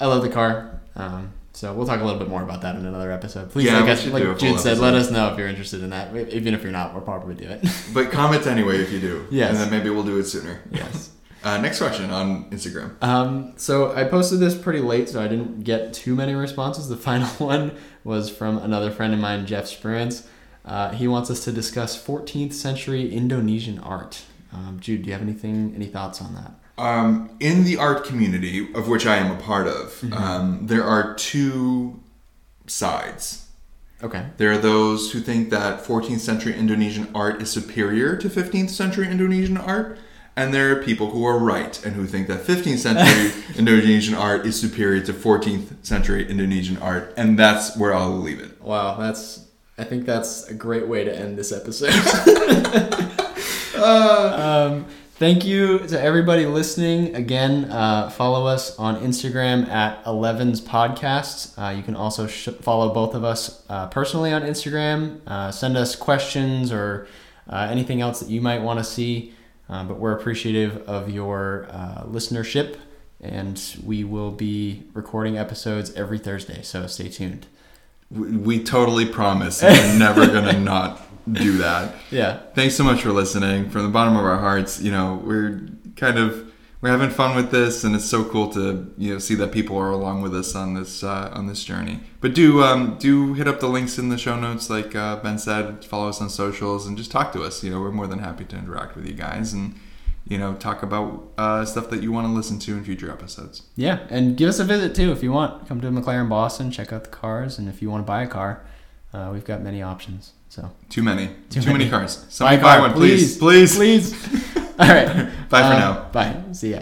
I 0.01 0.07
love 0.07 0.23
the 0.23 0.29
car. 0.31 0.81
Um, 0.97 1.33
so 1.53 1.75
we'll 1.75 1.87
talk 1.87 2.01
a 2.01 2.05
little 2.05 2.19
bit 2.21 2.29
more 2.29 2.43
about 2.43 2.63
that 2.63 2.77
in 2.77 2.87
another 2.87 3.11
episode. 3.11 3.51
Please, 3.51 3.67
Yeah, 3.67 3.81
like, 3.81 3.89
us- 3.91 4.07
like 4.07 4.23
do 4.23 4.31
a 4.31 4.37
full 4.37 4.49
Jude 4.51 4.61
said, 4.61 4.79
let 4.79 4.95
us 4.95 5.11
know 5.11 5.33
if 5.33 5.39
you're 5.39 5.49
interested 5.49 5.83
in 5.83 5.91
that. 5.91 6.15
Even 6.33 6.55
if 6.55 6.63
you're 6.63 6.71
not, 6.73 6.93
we'll 6.95 7.03
probably 7.03 7.35
do 7.35 7.47
it. 7.49 7.65
But 7.95 8.11
comment 8.13 8.47
anyway 8.47 8.79
if 8.79 8.93
you 8.93 9.01
do. 9.01 9.27
Yes. 9.31 9.51
And 9.51 9.59
then 9.59 9.71
maybe 9.71 9.91
we'll 9.91 10.05
do 10.05 10.19
it 10.19 10.25
sooner. 10.25 10.61
yes. 10.71 11.11
Uh, 11.43 11.57
next 11.59 11.79
question 11.79 12.11
on 12.11 12.51
Instagram. 12.51 13.01
Um, 13.03 13.53
so 13.57 13.93
I 13.93 14.03
posted 14.05 14.41
this 14.41 14.57
pretty 14.57 14.81
late, 14.81 15.09
so 15.09 15.23
I 15.23 15.29
didn't 15.29 15.63
get 15.63 15.93
too 15.95 16.17
many 16.17 16.35
responses. 16.35 16.89
The 16.89 16.97
final 17.11 17.29
one 17.39 17.77
was 18.05 18.29
from 18.29 18.59
another 18.59 18.91
friend 18.91 19.15
of 19.15 19.21
mine, 19.21 19.47
Jeff 19.47 19.65
Spruance. 19.67 20.27
Uh, 20.65 20.91
he 20.91 21.07
wants 21.09 21.31
us 21.31 21.45
to 21.45 21.53
discuss 21.53 21.97
14th 22.01 22.53
century 22.53 23.13
Indonesian 23.13 23.79
art. 23.79 24.23
Um, 24.53 24.79
Jude, 24.81 25.03
do 25.03 25.07
you 25.09 25.13
have 25.13 25.23
anything, 25.23 25.73
any 25.75 25.87
thoughts 25.87 26.21
on 26.21 26.35
that? 26.35 26.53
Um, 26.79 27.37
in 27.41 27.65
the 27.65 27.77
art 27.77 28.05
community, 28.05 28.73
of 28.75 28.89
which 28.89 29.07
I 29.07 29.17
am 29.17 29.31
a 29.31 29.41
part 29.41 29.67
of, 29.67 30.05
um, 30.13 30.67
there 30.67 30.85
are 30.85 31.15
two 31.15 32.01
sides. 32.67 33.49
Okay. 34.03 34.27
There 34.37 34.53
are 34.53 34.59
those 34.59 35.13
who 35.13 35.21
think 35.21 35.51
that 35.51 35.83
14th 35.83 36.21
century 36.21 36.55
Indonesian 36.55 37.09
art 37.15 37.43
is 37.43 37.51
superior 37.51 38.17
to 38.17 38.29
15th 38.29 38.71
century 38.71 39.09
Indonesian 39.09 39.57
art, 39.57 39.99
and 40.37 40.55
there 40.55 40.71
are 40.71 40.83
people 40.83 41.11
who 41.11 41.27
are 41.27 41.37
right 41.37 41.85
and 41.85 41.97
who 41.97 42.07
think 42.07 42.29
that 42.29 42.45
15th 42.45 42.79
century 42.79 43.43
Indonesian 43.59 44.15
art 44.15 44.47
is 44.47 44.61
superior 44.61 45.05
to 45.05 45.13
14th 45.13 45.85
century 45.85 46.31
Indonesian 46.31 46.77
art, 46.79 47.13
and 47.17 47.37
that's 47.37 47.77
where 47.77 47.93
I'll 47.93 48.17
leave 48.17 48.41
it. 48.41 48.61
Wow, 48.63 48.97
that's. 48.97 49.47
I 49.77 49.85
think 49.85 50.07
that's 50.07 50.49
a 50.49 50.55
great 50.55 50.89
way 50.89 51.05
to 51.05 51.17
end 51.17 51.39
this 51.39 51.53
episode. 51.53 51.91
um, 53.83 54.87
thank 55.19 55.45
you 55.45 55.81
to 55.81 56.01
everybody 56.01 56.47
listening. 56.47 57.15
Again, 57.15 57.65
uh, 57.67 58.09
follow 58.11 58.47
us 58.47 58.79
on 58.79 59.01
Instagram 59.03 59.69
at 59.69 60.03
11's 60.05 60.61
Podcasts. 60.61 61.59
Uh, 61.59 61.71
you 61.77 61.83
can 61.83 61.97
also 61.97 62.27
sh- 62.27 62.49
follow 62.63 62.95
both 62.95 63.15
of 63.15 63.25
us 63.25 63.65
uh, 63.69 63.89
personally 63.89 64.33
on 64.33 64.43
Instagram. 64.43 65.21
Uh, 65.27 65.51
send 65.51 65.77
us 65.77 65.97
questions 65.97 66.73
or 66.73 67.09
uh, 67.51 67.69
anything 67.71 68.01
else 68.01 68.21
that 68.21 68.29
you 68.29 68.41
might 68.41 68.63
want 68.63 68.79
to 68.79 68.85
see. 68.85 69.35
Uh, 69.69 69.85
but 69.85 69.99
we're 69.99 70.13
appreciative 70.13 70.79
of 70.89 71.11
your 71.11 71.67
uh, 71.71 72.05
listenership, 72.05 72.77
and 73.21 73.77
we 73.85 74.03
will 74.03 74.31
be 74.31 74.85
recording 74.95 75.37
episodes 75.37 75.93
every 75.95 76.19
Thursday. 76.19 76.63
So 76.63 76.87
stay 76.87 77.09
tuned. 77.09 77.47
We, 78.11 78.37
we 78.37 78.65
totally 78.65 79.05
promise 79.05 79.63
we're 79.63 79.99
never 79.99 80.27
gonna 80.27 80.59
not 80.61 81.08
do 81.33 81.59
that. 81.59 81.95
Yeah. 82.11 82.41
Thanks 82.55 82.75
so 82.75 82.85
much 82.85 83.03
for 83.03 83.13
listening 83.13 83.71
from 83.71 83.83
the 83.83 83.91
bottom 83.91 84.17
of 84.17 84.25
our 84.25 84.39
hearts. 84.39 84.81
You 84.81 84.91
know, 84.91 85.21
we're 85.25 85.69
kind 85.97 86.19
of 86.19 86.51
we're 86.81 86.91
having 86.91 87.11
fun 87.11 87.35
with 87.35 87.51
this, 87.51 87.83
and 87.83 87.95
it's 87.95 88.05
so 88.05 88.25
cool 88.25 88.49
to 88.51 88.93
you 88.97 89.13
know 89.13 89.19
see 89.19 89.35
that 89.35 89.51
people 89.53 89.77
are 89.77 89.91
along 89.91 90.23
with 90.23 90.35
us 90.35 90.55
on 90.55 90.75
this 90.75 91.03
uh, 91.03 91.31
on 91.35 91.47
this 91.47 91.65
journey. 91.65 92.01
But 92.21 92.35
do 92.35 92.63
um, 92.63 92.97
do 92.99 93.35
hit 93.35 93.49
up 93.49 93.61
the 93.61 93.69
links 93.69 93.99
in 93.99 94.09
the 94.09 94.19
show 94.19 94.39
notes, 94.39 94.71
like 94.71 94.95
uh, 94.95 95.17
Ben 95.17 95.39
said. 95.39 95.85
Follow 95.85 96.09
us 96.09 96.21
on 96.21 96.31
socials 96.31 96.87
and 96.87 96.97
just 96.97 97.11
talk 97.11 97.33
to 97.33 97.43
us. 97.43 97.65
You 97.65 97.71
know, 97.71 97.81
we're 97.81 97.91
more 97.91 98.07
than 98.07 98.21
happy 98.21 98.45
to 98.45 98.57
interact 98.57 98.95
with 98.95 99.07
you 99.07 99.15
guys, 99.15 99.53
and 99.53 99.75
you 100.29 100.39
know, 100.39 100.55
talk 100.55 100.83
about 100.83 101.33
uh, 101.37 101.65
stuff 101.65 101.91
that 101.91 102.03
you 102.03 102.13
want 102.13 102.27
to 102.27 102.33
listen 102.33 102.59
to 102.61 102.77
in 102.77 102.85
future 102.85 103.11
episodes. 103.11 103.63
Yeah, 103.77 104.07
and 104.09 104.37
give 104.37 104.49
us 104.49 104.61
a 104.61 104.65
visit 104.65 104.95
too 104.95 105.11
if 105.11 105.23
you 105.23 105.33
want. 105.33 105.67
Come 105.67 105.81
to 105.81 105.89
McLaren 105.89 106.29
Boston, 106.29 106.71
check 106.71 106.93
out 106.93 107.05
the 107.05 107.11
cars, 107.11 107.59
and 107.59 107.69
if 107.69 107.83
you 107.83 107.91
want 107.91 108.03
to 108.03 108.07
buy 108.07 108.23
a 108.23 108.29
car, 108.29 108.65
uh, 109.13 109.31
we've 109.33 109.45
got 109.45 109.63
many 109.63 109.83
options. 109.83 110.35
So 110.49 110.71
Too 110.89 111.03
many. 111.03 111.29
Too 111.51 111.61
Too, 111.61 111.67
many. 111.73 111.79
many. 111.79 111.91
cars. 111.91 112.17
buy 112.17 112.27
Somebody 112.31 112.57
a 112.57 112.63
buy, 112.63 112.77
car, 112.77 112.81
one, 112.89 112.93
please. 112.95 113.37
Please. 113.39 113.77
please. 113.77 114.15
All 114.79 114.89
right. 114.89 115.09
Bye 115.51 115.61
for 115.63 115.75
Uh, 115.75 115.79
now. 115.79 116.09
Bye. 116.13 116.35
See 116.53 116.73
ya. 116.73 116.81